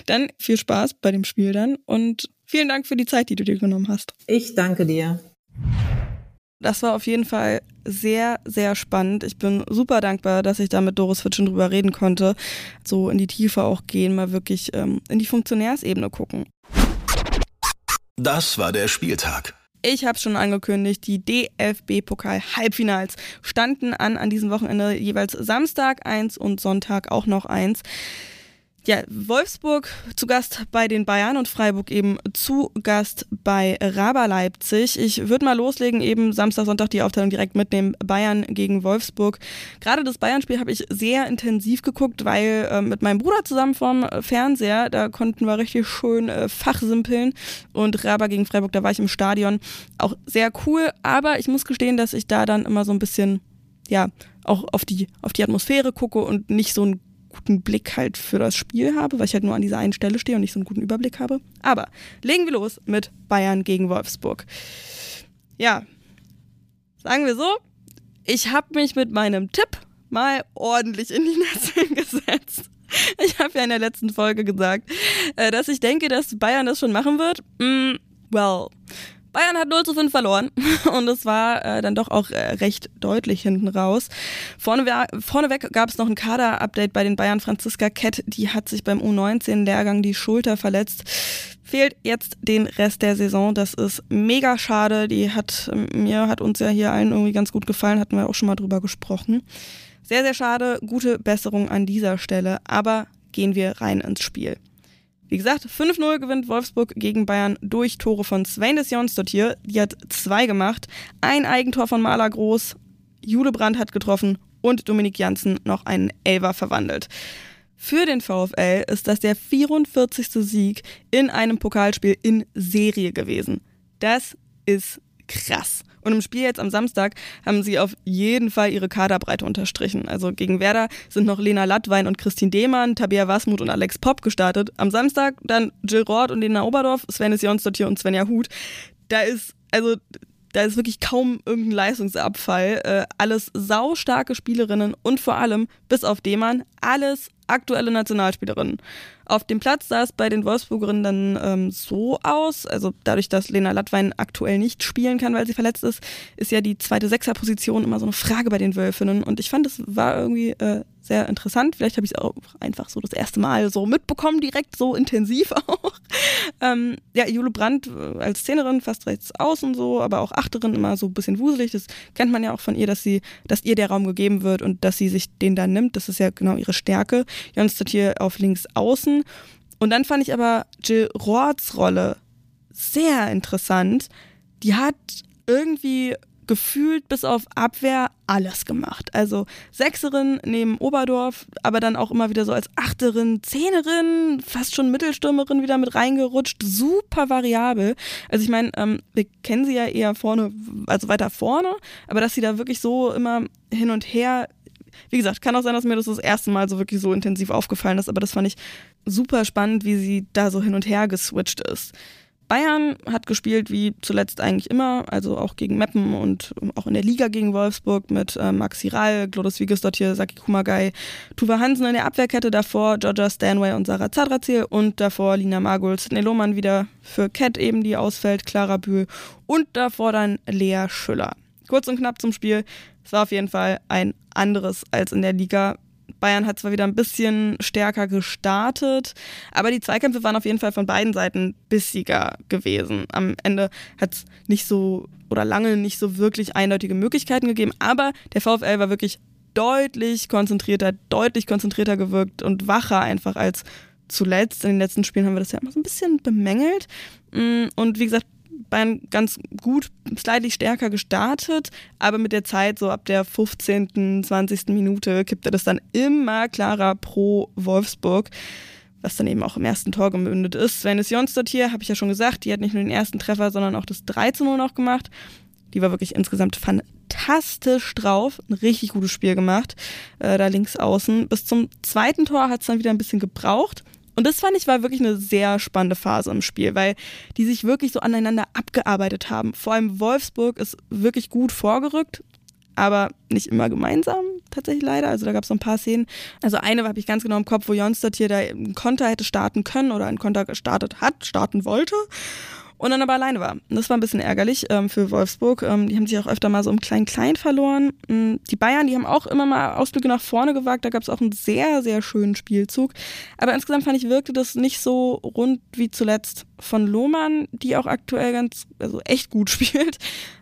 Dann 0.05 0.27
viel 0.37 0.57
Spaß 0.57 0.95
bei 0.95 1.11
dem 1.11 1.23
Spiel 1.23 1.53
dann 1.53 1.77
und 1.85 2.29
vielen 2.45 2.69
Dank 2.69 2.85
für 2.85 2.95
die 2.95 3.05
Zeit, 3.05 3.29
die 3.29 3.35
du 3.35 3.43
dir 3.43 3.57
genommen 3.57 3.87
hast. 3.87 4.13
Ich 4.27 4.55
danke 4.55 4.85
dir. 4.85 5.19
Das 6.59 6.83
war 6.83 6.93
auf 6.93 7.07
jeden 7.07 7.25
Fall 7.25 7.61
sehr, 7.85 8.39
sehr 8.45 8.75
spannend. 8.75 9.23
Ich 9.23 9.37
bin 9.37 9.63
super 9.67 9.99
dankbar, 9.99 10.43
dass 10.43 10.59
ich 10.59 10.69
da 10.69 10.79
mit 10.81 10.99
Doris 10.99 11.21
Fitschen 11.21 11.47
drüber 11.47 11.71
reden 11.71 11.91
konnte. 11.91 12.35
So 12.85 13.09
in 13.09 13.17
die 13.17 13.25
Tiefe 13.25 13.63
auch 13.63 13.87
gehen, 13.87 14.13
mal 14.13 14.31
wirklich 14.31 14.69
ähm, 14.73 15.01
in 15.09 15.17
die 15.17 15.25
Funktionärsebene 15.25 16.11
gucken. 16.11 16.45
Das 18.17 18.59
war 18.59 18.71
der 18.71 18.87
Spieltag. 18.87 19.55
Ich 19.83 20.05
habe 20.05 20.19
schon 20.19 20.35
angekündigt, 20.35 21.07
die 21.07 21.25
DFB-Pokal-Halbfinals 21.25 23.15
standen 23.41 23.95
an 23.95 24.15
an 24.17 24.29
diesem 24.29 24.51
Wochenende 24.51 24.93
jeweils 24.93 25.31
Samstag 25.33 26.05
eins 26.05 26.37
und 26.37 26.59
Sonntag 26.59 27.11
auch 27.11 27.25
noch 27.25 27.45
eins. 27.45 27.81
Ja, 28.87 29.03
Wolfsburg 29.07 29.87
zu 30.15 30.25
Gast 30.25 30.63
bei 30.71 30.87
den 30.87 31.05
Bayern 31.05 31.37
und 31.37 31.47
Freiburg 31.47 31.91
eben 31.91 32.17
zu 32.33 32.71
Gast 32.81 33.27
bei 33.29 33.77
Raber 33.79 34.27
Leipzig. 34.27 34.97
Ich 34.97 35.29
würde 35.29 35.45
mal 35.45 35.55
loslegen, 35.55 36.01
eben 36.01 36.33
Samstag, 36.33 36.65
Sonntag 36.65 36.89
die 36.89 37.03
Aufteilung 37.03 37.29
direkt 37.29 37.55
mitnehmen. 37.55 37.95
Bayern 38.03 38.43
gegen 38.49 38.83
Wolfsburg. 38.83 39.37
Gerade 39.81 40.03
das 40.03 40.17
Bayern-Spiel 40.17 40.59
habe 40.59 40.71
ich 40.71 40.83
sehr 40.89 41.27
intensiv 41.27 41.83
geguckt, 41.83 42.25
weil 42.25 42.67
äh, 42.71 42.81
mit 42.81 43.03
meinem 43.03 43.19
Bruder 43.19 43.43
zusammen 43.43 43.75
vom 43.75 44.03
Fernseher, 44.21 44.89
da 44.89 45.09
konnten 45.09 45.45
wir 45.45 45.59
richtig 45.59 45.87
schön 45.87 46.27
äh, 46.27 46.49
fachsimpeln. 46.49 47.33
Und 47.73 48.03
Raber 48.03 48.29
gegen 48.29 48.47
Freiburg, 48.47 48.71
da 48.71 48.81
war 48.81 48.89
ich 48.89 48.99
im 48.99 49.07
Stadion. 49.07 49.59
Auch 49.99 50.15
sehr 50.25 50.51
cool, 50.65 50.89
aber 51.03 51.37
ich 51.37 51.47
muss 51.47 51.65
gestehen, 51.65 51.97
dass 51.97 52.13
ich 52.13 52.25
da 52.25 52.47
dann 52.47 52.65
immer 52.65 52.83
so 52.83 52.91
ein 52.91 52.99
bisschen, 52.99 53.41
ja, 53.89 54.07
auch 54.43 54.65
auf 54.71 54.85
die, 54.85 55.05
auf 55.21 55.33
die 55.33 55.43
Atmosphäre 55.43 55.93
gucke 55.93 56.17
und 56.23 56.49
nicht 56.49 56.73
so 56.73 56.83
ein 56.83 56.99
guten 57.31 57.61
Blick 57.61 57.97
halt 57.97 58.17
für 58.17 58.39
das 58.39 58.55
Spiel 58.55 58.95
habe, 58.95 59.19
weil 59.19 59.25
ich 59.25 59.33
halt 59.33 59.43
nur 59.43 59.55
an 59.55 59.61
dieser 59.61 59.77
einen 59.77 59.93
Stelle 59.93 60.19
stehe 60.19 60.35
und 60.35 60.41
nicht 60.41 60.53
so 60.53 60.59
einen 60.59 60.65
guten 60.65 60.81
Überblick 60.81 61.19
habe. 61.19 61.39
Aber 61.61 61.87
legen 62.23 62.45
wir 62.45 62.53
los 62.53 62.79
mit 62.85 63.11
Bayern 63.27 63.63
gegen 63.63 63.89
Wolfsburg. 63.89 64.45
Ja, 65.57 65.83
sagen 67.03 67.25
wir 67.25 67.35
so, 67.35 67.47
ich 68.25 68.51
habe 68.51 68.67
mich 68.73 68.95
mit 68.95 69.11
meinem 69.11 69.51
Tipp 69.51 69.69
mal 70.09 70.43
ordentlich 70.53 71.11
in 71.11 71.23
die 71.23 71.37
Netze 71.37 71.93
gesetzt. 71.93 72.69
Ich 73.23 73.39
habe 73.39 73.51
ja 73.53 73.63
in 73.63 73.69
der 73.69 73.79
letzten 73.79 74.09
Folge 74.09 74.43
gesagt, 74.43 74.89
äh, 75.37 75.49
dass 75.49 75.69
ich 75.69 75.79
denke, 75.79 76.09
dass 76.09 76.37
Bayern 76.37 76.65
das 76.65 76.79
schon 76.79 76.91
machen 76.91 77.19
wird. 77.19 77.39
Mm, 77.59 77.97
well, 78.31 78.67
Bayern 79.33 79.57
hat 79.57 79.69
0 79.69 79.83
zu 79.83 79.93
5 79.93 80.11
verloren 80.11 80.49
und 80.93 81.07
es 81.07 81.25
war 81.25 81.63
äh, 81.63 81.81
dann 81.81 81.95
doch 81.95 82.09
auch 82.09 82.29
äh, 82.31 82.55
recht 82.55 82.89
deutlich 82.99 83.41
hinten 83.41 83.67
raus. 83.67 84.09
Vorne, 84.57 85.07
vorneweg 85.19 85.71
gab 85.71 85.89
es 85.89 85.97
noch 85.97 86.07
ein 86.07 86.15
Kader-Update 86.15 86.93
bei 86.93 87.03
den 87.03 87.15
Bayern. 87.15 87.39
Franziska 87.39 87.89
Kett, 87.89 88.23
die 88.27 88.49
hat 88.49 88.67
sich 88.69 88.83
beim 88.83 88.99
U19-Lehrgang 88.99 90.01
die 90.01 90.13
Schulter 90.13 90.57
verletzt. 90.57 91.03
Fehlt 91.63 91.95
jetzt 92.03 92.37
den 92.41 92.67
Rest 92.67 93.01
der 93.01 93.15
Saison. 93.15 93.53
Das 93.53 93.73
ist 93.73 94.03
mega 94.09 94.57
schade. 94.57 95.07
Die 95.07 95.31
hat 95.31 95.71
mir, 95.93 96.27
hat 96.27 96.41
uns 96.41 96.59
ja 96.59 96.67
hier 96.67 96.91
allen 96.91 97.11
irgendwie 97.11 97.31
ganz 97.31 97.51
gut 97.51 97.65
gefallen, 97.65 97.99
hatten 97.99 98.17
wir 98.17 98.27
auch 98.27 98.35
schon 98.35 98.47
mal 98.47 98.55
drüber 98.55 98.81
gesprochen. 98.81 99.43
Sehr, 100.03 100.23
sehr 100.23 100.33
schade. 100.33 100.79
Gute 100.85 101.17
Besserung 101.19 101.69
an 101.69 101.85
dieser 101.85 102.17
Stelle. 102.17 102.57
Aber 102.65 103.07
gehen 103.31 103.55
wir 103.55 103.79
rein 103.79 104.01
ins 104.01 104.21
Spiel. 104.21 104.57
Wie 105.31 105.37
gesagt, 105.37 105.65
5-0 105.65 106.19
gewinnt 106.19 106.49
Wolfsburg 106.49 106.91
gegen 106.97 107.25
Bayern 107.25 107.57
durch 107.61 107.97
Tore 107.97 108.25
von 108.25 108.43
Sven 108.43 108.75
des 108.75 108.89
Jonsdottir. 108.89 109.55
Die 109.63 109.79
hat 109.79 109.95
zwei 110.09 110.45
gemacht. 110.45 110.89
Ein 111.21 111.45
Eigentor 111.45 111.87
von 111.87 112.01
Maler 112.01 112.29
Groß. 112.29 112.75
Jule 113.23 113.53
Brandt 113.53 113.79
hat 113.79 113.93
getroffen 113.93 114.39
und 114.59 114.89
Dominik 114.89 115.17
Janssen 115.17 115.57
noch 115.63 115.85
einen 115.85 116.11
Elver 116.25 116.53
verwandelt. 116.53 117.07
Für 117.77 118.05
den 118.05 118.19
VfL 118.19 118.83
ist 118.91 119.07
das 119.07 119.21
der 119.21 119.37
44. 119.37 120.27
Sieg 120.31 120.83
in 121.11 121.29
einem 121.29 121.59
Pokalspiel 121.59 122.17
in 122.21 122.43
Serie 122.53 123.13
gewesen. 123.13 123.61
Das 123.99 124.35
ist 124.65 124.99
krass. 125.29 125.83
Und 126.01 126.13
im 126.13 126.21
Spiel 126.21 126.41
jetzt 126.41 126.59
am 126.59 126.69
Samstag 126.69 127.15
haben 127.45 127.63
sie 127.63 127.79
auf 127.79 127.93
jeden 128.03 128.51
Fall 128.51 128.71
ihre 128.71 128.89
Kaderbreite 128.89 129.45
unterstrichen. 129.45 130.07
Also 130.07 130.31
gegen 130.31 130.59
Werder 130.59 130.87
sind 131.09 131.25
noch 131.25 131.39
Lena 131.39 131.65
Lattwein 131.65 132.07
und 132.07 132.17
Christine 132.17 132.51
Demann, 132.51 132.95
Tabea 132.95 133.27
Wasmuth 133.27 133.61
und 133.61 133.69
Alex 133.69 133.97
Popp 133.97 134.21
gestartet. 134.21 134.71
Am 134.77 134.91
Samstag 134.91 135.35
dann 135.43 135.71
Jill 135.87 136.03
Roth 136.03 136.31
und 136.31 136.41
Lena 136.41 136.63
Oberdorf, 136.63 137.05
Sven 137.09 137.31
Jonsdottir 137.35 137.87
und 137.87 137.97
Svenja 137.99 138.27
Huth. 138.27 138.47
Da 139.07 139.21
ist, 139.21 139.55
also 139.71 139.95
da 140.53 140.63
ist 140.63 140.75
wirklich 140.75 140.99
kaum 140.99 141.39
irgendein 141.45 141.71
Leistungsabfall. 141.71 142.81
Äh, 142.83 143.05
alles 143.17 143.51
saustarke 143.53 144.35
Spielerinnen 144.35 144.95
und 145.01 145.19
vor 145.19 145.35
allem, 145.35 145.67
bis 145.89 146.03
auf 146.03 146.21
Demann, 146.21 146.63
alles 146.81 147.29
aktuelle 147.47 147.91
Nationalspielerinnen. 147.91 148.77
Auf 149.25 149.43
dem 149.43 149.59
Platz 149.59 149.87
sah 149.87 150.03
es 150.03 150.11
bei 150.11 150.29
den 150.29 150.45
Wolfsburgerinnen 150.45 151.03
dann 151.03 151.39
ähm, 151.41 151.71
so 151.71 152.19
aus, 152.23 152.65
also 152.65 152.93
dadurch, 153.03 153.29
dass 153.29 153.49
Lena 153.49 153.71
Lattwein 153.71 154.13
aktuell 154.17 154.57
nicht 154.57 154.83
spielen 154.83 155.17
kann, 155.17 155.33
weil 155.33 155.45
sie 155.45 155.53
verletzt 155.53 155.83
ist, 155.83 156.01
ist 156.37 156.51
ja 156.51 156.61
die 156.61 156.77
zweite 156.77 157.07
Sechserposition 157.07 157.83
immer 157.83 157.99
so 157.99 158.05
eine 158.05 158.13
Frage 158.13 158.49
bei 158.49 158.57
den 158.57 158.75
Wölfinnen 158.75 159.23
und 159.23 159.39
ich 159.39 159.49
fand, 159.49 159.65
es 159.67 159.81
war 159.85 160.17
irgendwie 160.17 160.51
äh, 160.51 160.83
sehr 161.11 161.27
interessant. 161.27 161.75
Vielleicht 161.75 161.97
habe 161.97 162.05
ich 162.05 162.13
es 162.15 162.17
auch 162.17 162.33
einfach 162.61 162.87
so 162.87 163.01
das 163.01 163.11
erste 163.11 163.41
Mal 163.41 163.69
so 163.69 163.85
mitbekommen, 163.85 164.39
direkt 164.39 164.77
so 164.77 164.95
intensiv 164.95 165.51
auch. 165.67 165.99
ähm, 166.61 166.95
ja, 167.13 167.27
Jule 167.27 167.51
Brandt 167.51 167.87
äh, 167.87 168.17
als 168.19 168.39
Szänerin 168.39 168.79
fast 168.79 169.07
rechts 169.07 169.33
außen 169.37 169.75
so, 169.75 170.01
aber 170.01 170.21
auch 170.21 170.31
Achterin 170.31 170.73
immer 170.73 170.95
so 170.95 171.07
ein 171.07 171.13
bisschen 171.13 171.37
wuselig. 171.37 171.71
Das 171.73 171.87
kennt 172.13 172.31
man 172.31 172.43
ja 172.43 172.53
auch 172.53 172.61
von 172.61 172.75
ihr, 172.75 172.87
dass 172.87 173.03
sie, 173.03 173.21
dass 173.45 173.65
ihr 173.65 173.75
der 173.75 173.89
Raum 173.89 174.05
gegeben 174.05 174.41
wird 174.41 174.61
und 174.61 174.85
dass 174.85 174.97
sie 174.97 175.09
sich 175.09 175.37
den 175.39 175.57
dann 175.57 175.73
nimmt. 175.73 175.97
Das 175.97 176.07
ist 176.07 176.19
ja 176.19 176.29
genau 176.29 176.55
ihre 176.55 176.71
Stärke. 176.71 177.25
Jons 177.57 177.77
hier 177.87 178.15
auf 178.19 178.39
links 178.39 178.65
außen. 178.73 179.25
Und 179.79 179.89
dann 179.89 180.05
fand 180.05 180.23
ich 180.23 180.31
aber 180.31 180.65
Jill 180.81 181.09
Roths 181.13 181.75
Rolle 181.75 182.15
sehr 182.71 183.29
interessant. 183.31 184.07
Die 184.63 184.75
hat 184.75 184.95
irgendwie 185.45 186.15
gefühlt 186.51 187.07
bis 187.07 187.23
auf 187.23 187.43
Abwehr 187.55 188.11
alles 188.27 188.65
gemacht. 188.65 189.15
Also 189.15 189.45
Sechserin 189.71 190.41
neben 190.43 190.77
Oberdorf, 190.79 191.45
aber 191.63 191.79
dann 191.79 191.95
auch 191.95 192.11
immer 192.11 192.29
wieder 192.29 192.43
so 192.43 192.51
als 192.51 192.69
Achterin, 192.75 193.41
Zehnerin, 193.41 194.41
fast 194.45 194.75
schon 194.75 194.91
Mittelstürmerin 194.91 195.61
wieder 195.61 195.77
mit 195.77 195.95
reingerutscht. 195.95 196.61
Super 196.61 197.29
variabel. 197.29 197.95
Also 198.27 198.43
ich 198.43 198.49
meine, 198.49 198.69
ähm, 198.75 198.99
wir 199.13 199.27
kennen 199.43 199.63
sie 199.63 199.75
ja 199.75 199.85
eher 199.85 200.13
vorne, 200.13 200.51
also 200.87 201.07
weiter 201.07 201.29
vorne, 201.29 201.69
aber 202.09 202.19
dass 202.19 202.33
sie 202.33 202.41
da 202.41 202.57
wirklich 202.57 202.81
so 202.81 203.13
immer 203.13 203.45
hin 203.71 203.89
und 203.89 204.03
her 204.03 204.49
wie 205.09 205.17
gesagt, 205.17 205.41
kann 205.41 205.55
auch 205.55 205.61
sein, 205.61 205.73
dass 205.73 205.85
mir 205.85 205.95
das 205.95 206.03
das 206.03 206.19
erste 206.19 206.51
Mal 206.51 206.67
so 206.67 206.77
wirklich 206.77 206.99
so 206.99 207.13
intensiv 207.13 207.49
aufgefallen 207.49 207.97
ist, 207.97 208.09
aber 208.09 208.19
das 208.19 208.33
fand 208.33 208.45
ich 208.45 208.57
super 209.05 209.45
spannend, 209.45 209.85
wie 209.85 209.95
sie 209.95 210.25
da 210.33 210.51
so 210.51 210.61
hin 210.61 210.75
und 210.75 210.85
her 210.85 211.07
geswitcht 211.07 211.61
ist. 211.61 211.93
Bayern 212.51 212.97
hat 213.09 213.27
gespielt 213.27 213.71
wie 213.71 213.95
zuletzt 214.01 214.41
eigentlich 214.41 214.69
immer, 214.69 215.05
also 215.07 215.37
auch 215.37 215.55
gegen 215.55 215.77
Meppen 215.77 216.13
und 216.13 216.53
auch 216.75 216.85
in 216.85 216.95
der 216.95 217.01
Liga 217.01 217.29
gegen 217.29 217.53
Wolfsburg 217.53 218.11
mit 218.11 218.35
äh, 218.35 218.51
Maxi 218.51 218.89
Rall, 218.89 219.29
dort 219.29 219.95
hier, 219.95 220.15
Saki 220.15 220.35
Kumagai, 220.35 220.91
Tuva 221.37 221.59
Hansen 221.59 221.85
in 221.85 221.93
der 221.93 222.03
Abwehrkette, 222.03 222.51
davor 222.51 222.97
Georgia 222.97 223.29
Stanway 223.29 223.71
und 223.71 223.87
Sarah 223.87 224.11
Zadrazil 224.11 224.65
und 224.69 224.99
davor 224.99 225.37
Lina 225.37 225.61
Magul, 225.61 225.97
Sidney 225.97 226.19
Lohmann 226.19 226.57
wieder 226.57 226.87
für 227.01 227.29
Cat 227.29 227.57
eben, 227.57 227.85
die 227.85 227.95
ausfällt, 227.95 228.45
Clara 228.45 228.75
Bühl 228.75 229.07
und 229.45 229.67
davor 229.71 230.11
dann 230.11 230.37
Lea 230.45 230.87
Schüller. 230.89 231.31
Kurz 231.69 231.87
und 231.87 231.99
knapp 231.99 232.19
zum 232.19 232.33
Spiel, 232.33 232.65
es 233.05 233.13
war 233.13 233.23
auf 233.23 233.31
jeden 233.31 233.47
Fall 233.47 233.79
ein 233.87 234.13
anderes 234.33 234.83
als 234.91 235.13
in 235.13 235.21
der 235.21 235.31
Liga. 235.31 235.77
Bayern 236.19 236.45
hat 236.45 236.59
zwar 236.59 236.71
wieder 236.71 236.83
ein 236.83 236.95
bisschen 236.95 237.57
stärker 237.59 238.07
gestartet, 238.07 239.13
aber 239.51 239.71
die 239.71 239.79
Zweikämpfe 239.79 240.23
waren 240.23 240.35
auf 240.35 240.45
jeden 240.45 240.59
Fall 240.59 240.71
von 240.71 240.85
beiden 240.85 241.13
Seiten 241.13 241.55
bissiger 241.69 242.37
gewesen. 242.49 243.05
Am 243.11 243.35
Ende 243.43 243.69
hat 243.99 244.13
es 244.13 244.25
nicht 244.47 244.67
so 244.67 245.07
oder 245.29 245.45
lange 245.45 245.77
nicht 245.77 245.97
so 245.97 246.17
wirklich 246.17 246.55
eindeutige 246.55 246.93
Möglichkeiten 246.93 247.47
gegeben, 247.47 247.71
aber 247.79 248.11
der 248.33 248.41
VfL 248.41 248.79
war 248.79 248.89
wirklich 248.89 249.19
deutlich 249.53 250.29
konzentrierter, 250.29 250.93
deutlich 251.09 251.47
konzentrierter 251.47 251.97
gewirkt 251.97 252.41
und 252.41 252.67
wacher 252.67 252.99
einfach 252.99 253.35
als 253.35 253.63
zuletzt. 254.07 254.63
In 254.63 254.71
den 254.71 254.79
letzten 254.79 255.03
Spielen 255.03 255.25
haben 255.25 255.35
wir 255.35 255.39
das 255.39 255.51
ja 255.51 255.59
immer 255.59 255.71
so 255.71 255.79
ein 255.79 255.83
bisschen 255.83 256.17
bemängelt. 256.17 256.87
Mm, 257.31 257.65
und 257.75 257.99
wie 257.99 258.05
gesagt, 258.05 258.25
Bayern 258.71 259.01
ganz 259.11 259.37
gut, 259.61 259.91
slightly 260.17 260.49
stärker 260.49 260.89
gestartet, 260.89 261.69
aber 261.99 262.17
mit 262.17 262.31
der 262.31 262.43
Zeit, 262.43 262.79
so 262.79 262.89
ab 262.89 263.05
der 263.05 263.23
15., 263.23 264.23
20. 264.23 264.69
Minute, 264.69 265.23
kippte 265.25 265.51
das 265.51 265.63
dann 265.63 265.79
immer 265.91 266.49
klarer 266.49 266.95
pro 266.95 267.49
Wolfsburg, 267.55 268.31
was 269.01 269.17
dann 269.17 269.27
eben 269.27 269.43
auch 269.43 269.57
im 269.57 269.65
ersten 269.65 269.91
Tor 269.91 270.09
gemündet 270.09 270.55
ist. 270.55 270.81
Sven 270.81 270.99
Jonsdott 270.99 271.49
hier, 271.49 271.71
habe 271.71 271.83
ich 271.83 271.89
ja 271.89 271.95
schon 271.95 272.09
gesagt, 272.09 272.45
die 272.45 272.53
hat 272.53 272.61
nicht 272.61 272.73
nur 272.73 272.81
den 272.81 272.91
ersten 272.91 273.19
Treffer, 273.19 273.51
sondern 273.51 273.75
auch 273.75 273.85
das 273.85 274.05
13-0 274.05 274.57
noch 274.57 274.73
gemacht. 274.73 275.11
Die 275.73 275.81
war 275.81 275.91
wirklich 275.91 276.15
insgesamt 276.15 276.55
fantastisch 276.55 277.93
drauf, 277.93 278.39
ein 278.49 278.53
richtig 278.53 278.89
gutes 278.89 279.11
Spiel 279.11 279.35
gemacht, 279.35 279.75
äh, 280.19 280.37
da 280.37 280.47
links 280.47 280.77
außen. 280.77 281.27
Bis 281.27 281.45
zum 281.45 281.69
zweiten 281.81 282.25
Tor 282.25 282.49
hat 282.49 282.61
es 282.61 282.67
dann 282.67 282.79
wieder 282.79 282.89
ein 282.89 282.97
bisschen 282.97 283.19
gebraucht. 283.19 283.83
Und 284.15 284.27
das 284.27 284.39
fand 284.39 284.57
ich 284.57 284.67
war 284.67 284.83
wirklich 284.83 284.99
eine 284.99 285.17
sehr 285.17 285.59
spannende 285.59 285.95
Phase 285.95 286.31
im 286.31 286.41
Spiel, 286.41 286.75
weil 286.75 286.95
die 287.37 287.45
sich 287.45 287.63
wirklich 287.63 287.91
so 287.91 287.99
aneinander 287.99 288.45
abgearbeitet 288.53 289.29
haben. 289.29 289.53
Vor 289.53 289.73
allem 289.73 289.99
Wolfsburg 289.99 290.59
ist 290.59 290.77
wirklich 290.89 291.29
gut 291.29 291.51
vorgerückt, 291.51 292.23
aber 292.75 293.09
nicht 293.29 293.47
immer 293.47 293.69
gemeinsam, 293.69 294.25
tatsächlich 294.49 294.83
leider. 294.83 295.09
Also 295.09 295.25
da 295.25 295.31
gab 295.31 295.43
es 295.43 295.47
so 295.47 295.55
ein 295.55 295.59
paar 295.59 295.77
Szenen. 295.77 296.07
Also 296.41 296.57
eine 296.57 296.83
habe 296.83 296.99
ich 296.99 297.05
ganz 297.05 297.23
genau 297.23 297.37
im 297.37 297.45
Kopf, 297.45 297.67
wo 297.67 297.73
Jonstadt 297.73 298.15
hier 298.15 298.29
da 298.29 298.37
einen 298.37 298.75
Konter 298.75 299.07
hätte 299.07 299.23
starten 299.23 299.63
können 299.63 299.91
oder 299.91 300.07
einen 300.07 300.19
Konter 300.19 300.45
gestartet 300.45 301.01
hat, 301.01 301.25
starten 301.25 301.65
wollte 301.65 301.95
und 302.81 302.89
dann 302.89 303.03
aber 303.03 303.13
alleine 303.13 303.39
war. 303.39 303.57
Das 303.69 303.91
war 303.91 303.97
ein 303.97 303.99
bisschen 303.99 304.21
ärgerlich 304.21 304.65
ähm, 304.71 304.89
für 304.89 305.11
Wolfsburg. 305.11 305.61
Ähm, 305.61 305.87
die 305.87 305.95
haben 305.95 306.07
sich 306.07 306.17
auch 306.17 306.25
öfter 306.25 306.49
mal 306.49 306.63
so 306.63 306.71
im 306.71 306.79
Klein-Klein 306.79 307.35
verloren. 307.35 307.93
Ähm, 308.09 308.39
die 308.49 308.55
Bayern, 308.55 308.87
die 308.87 308.95
haben 308.95 309.05
auch 309.05 309.27
immer 309.27 309.45
mal 309.45 309.75
Ausblicke 309.75 310.07
nach 310.07 310.19
vorne 310.19 310.55
gewagt. 310.55 310.83
Da 310.83 310.89
gab 310.89 311.03
es 311.03 311.09
auch 311.09 311.21
einen 311.21 311.31
sehr, 311.31 311.83
sehr 311.83 312.01
schönen 312.01 312.35
Spielzug. 312.35 312.93
Aber 313.37 313.53
insgesamt 313.53 313.83
fand 313.83 313.97
ich, 313.97 314.09
wirkte 314.09 314.33
das 314.33 314.55
nicht 314.55 314.79
so 314.79 315.13
rund 315.23 315.61
wie 315.73 315.91
zuletzt 315.91 316.47
von 316.59 316.87
Lohmann, 316.87 317.47
die 317.51 317.77
auch 317.77 317.85
aktuell 317.85 318.31
ganz, 318.31 318.65
also 318.79 318.99
echt 319.01 319.29
gut 319.29 319.49
spielt. 319.51 319.99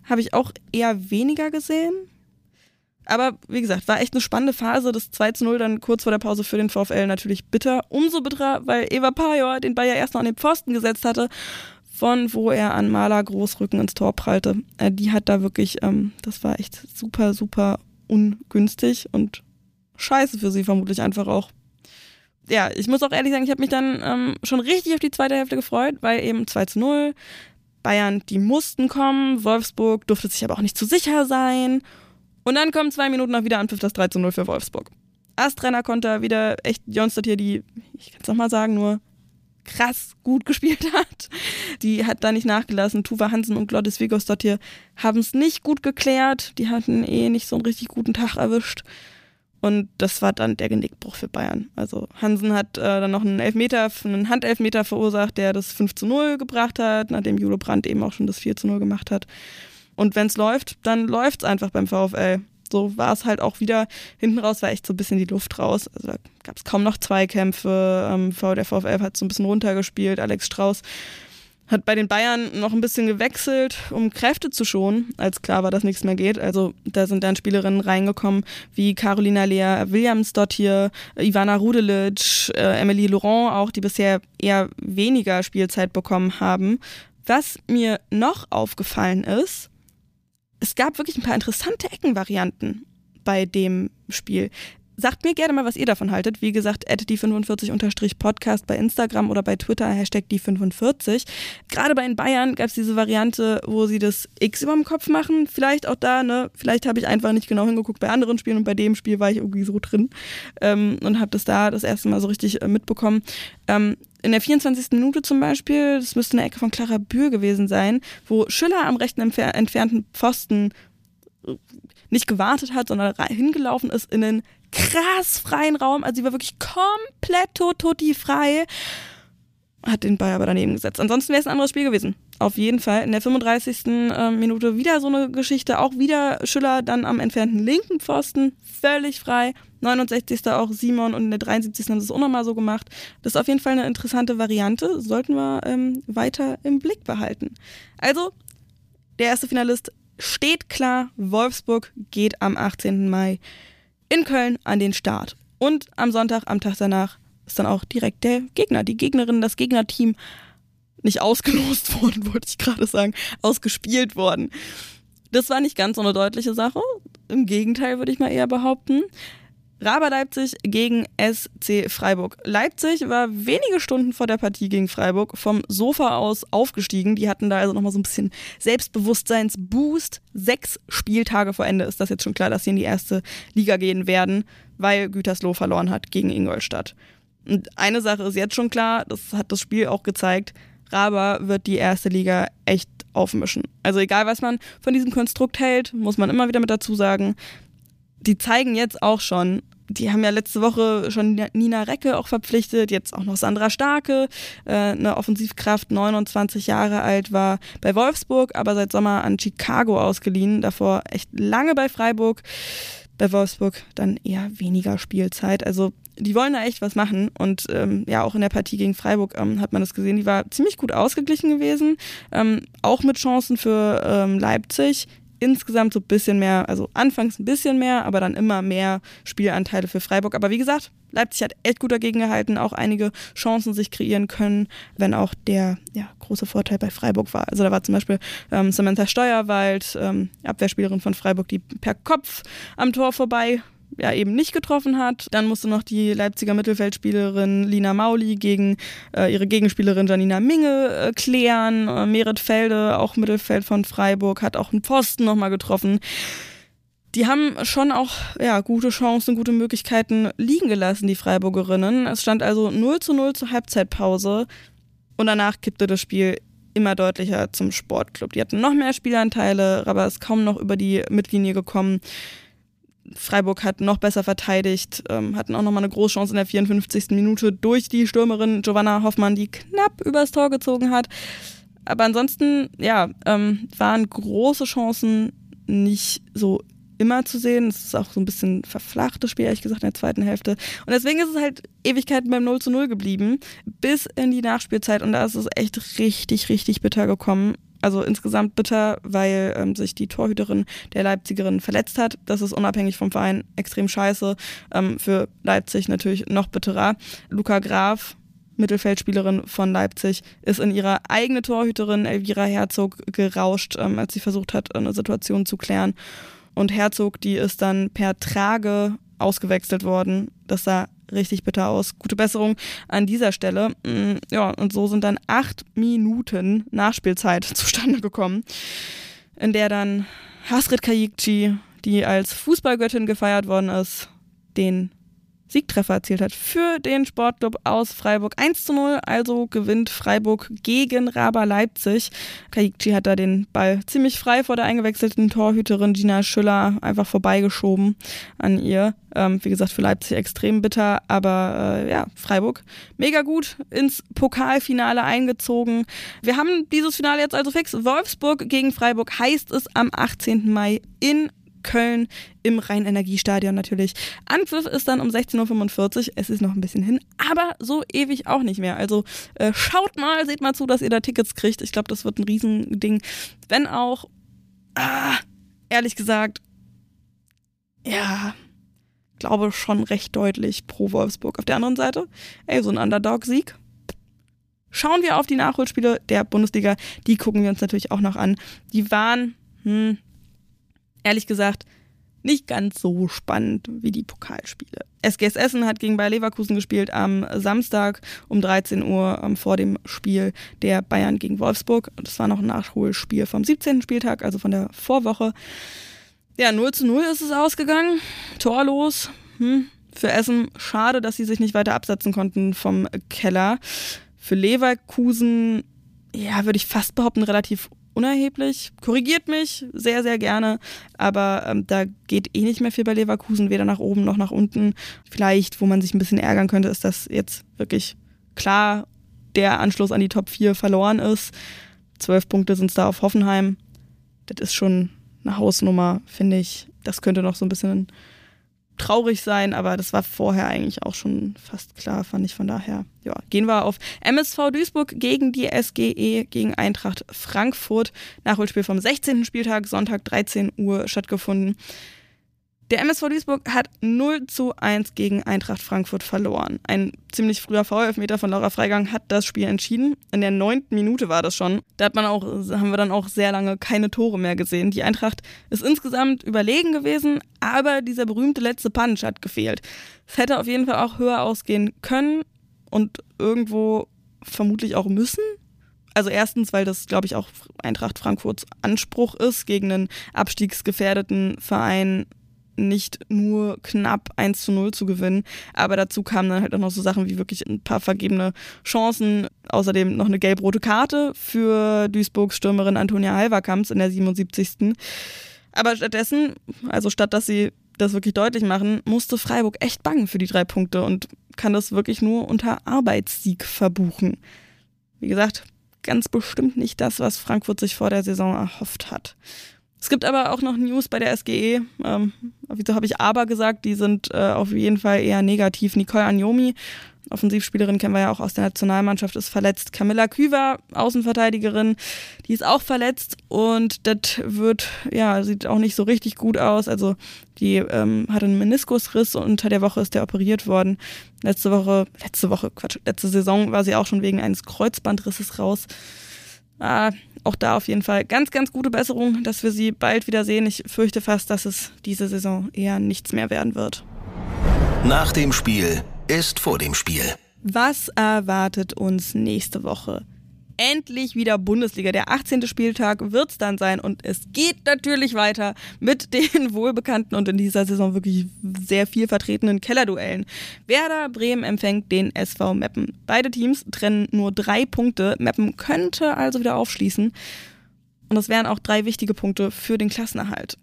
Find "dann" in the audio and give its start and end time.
5.57-5.81, 23.69-23.99, 32.55-32.71, 50.31-50.55, 52.81-53.11, 60.83-61.09, 77.23-77.35, 136.81-137.05, 157.59-157.65, 213.95-214.17, 228.19-228.35, 245.31-245.47, 317.61-317.89, 325.03-325.19, 329.69-330.05, 364.87-365.01, 462.77-462.91, 486.29-486.41, 553.37-553.57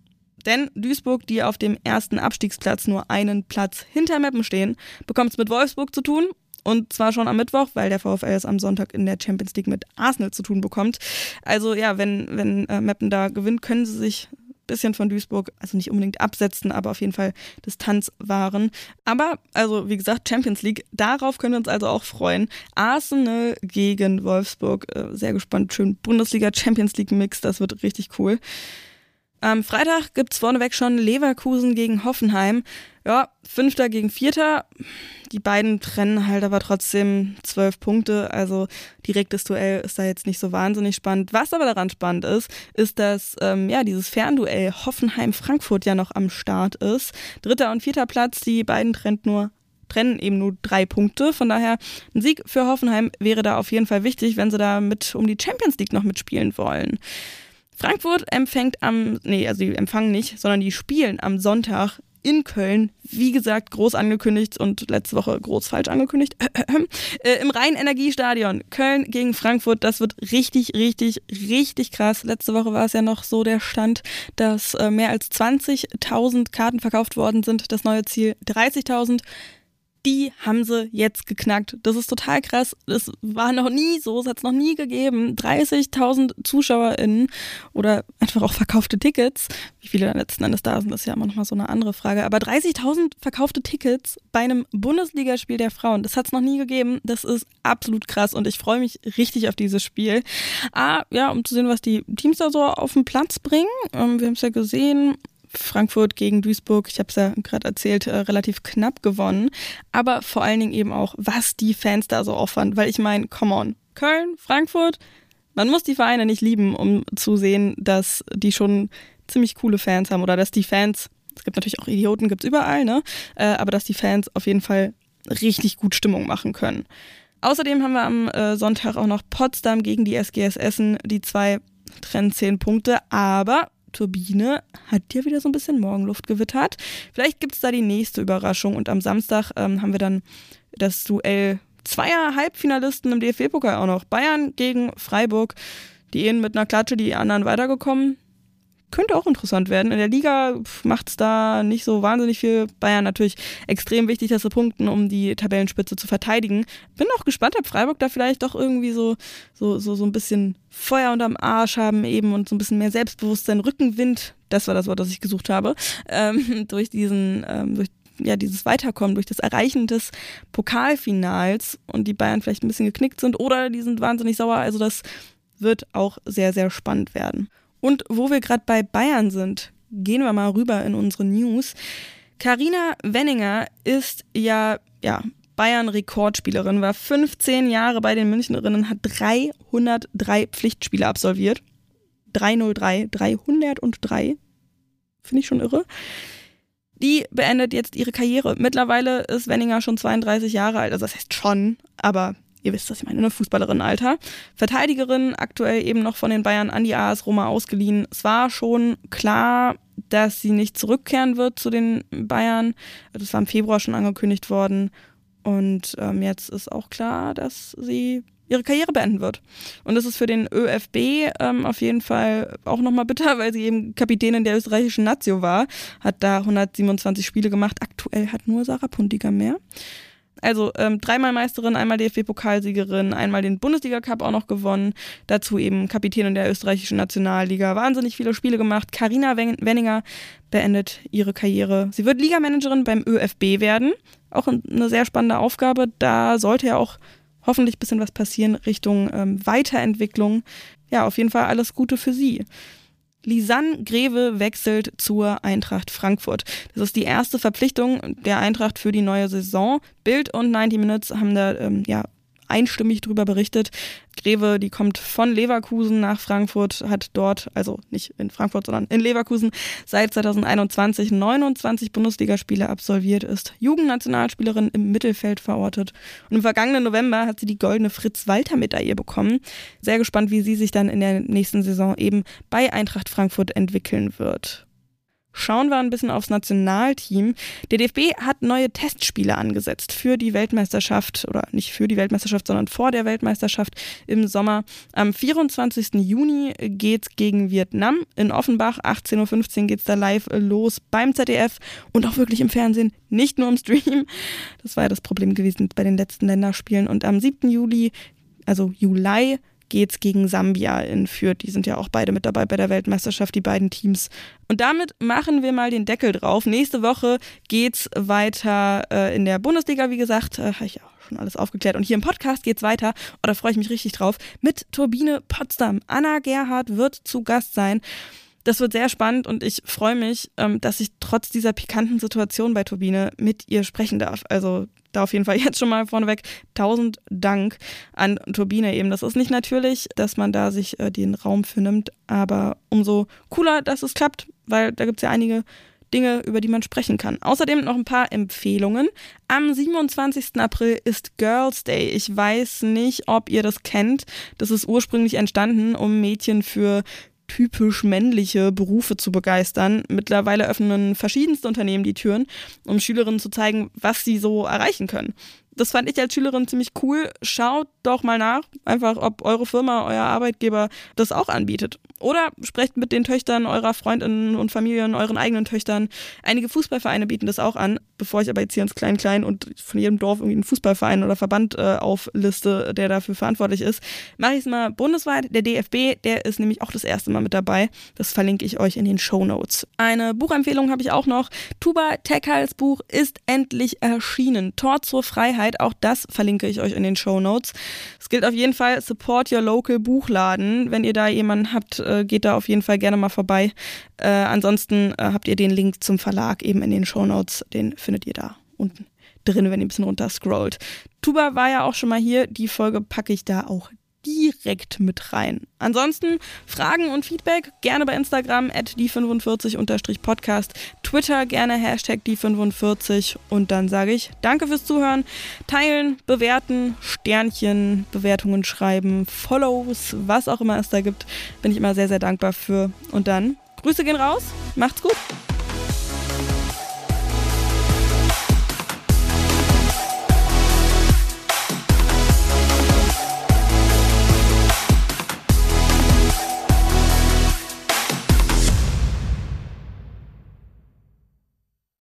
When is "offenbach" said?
298.33-298.79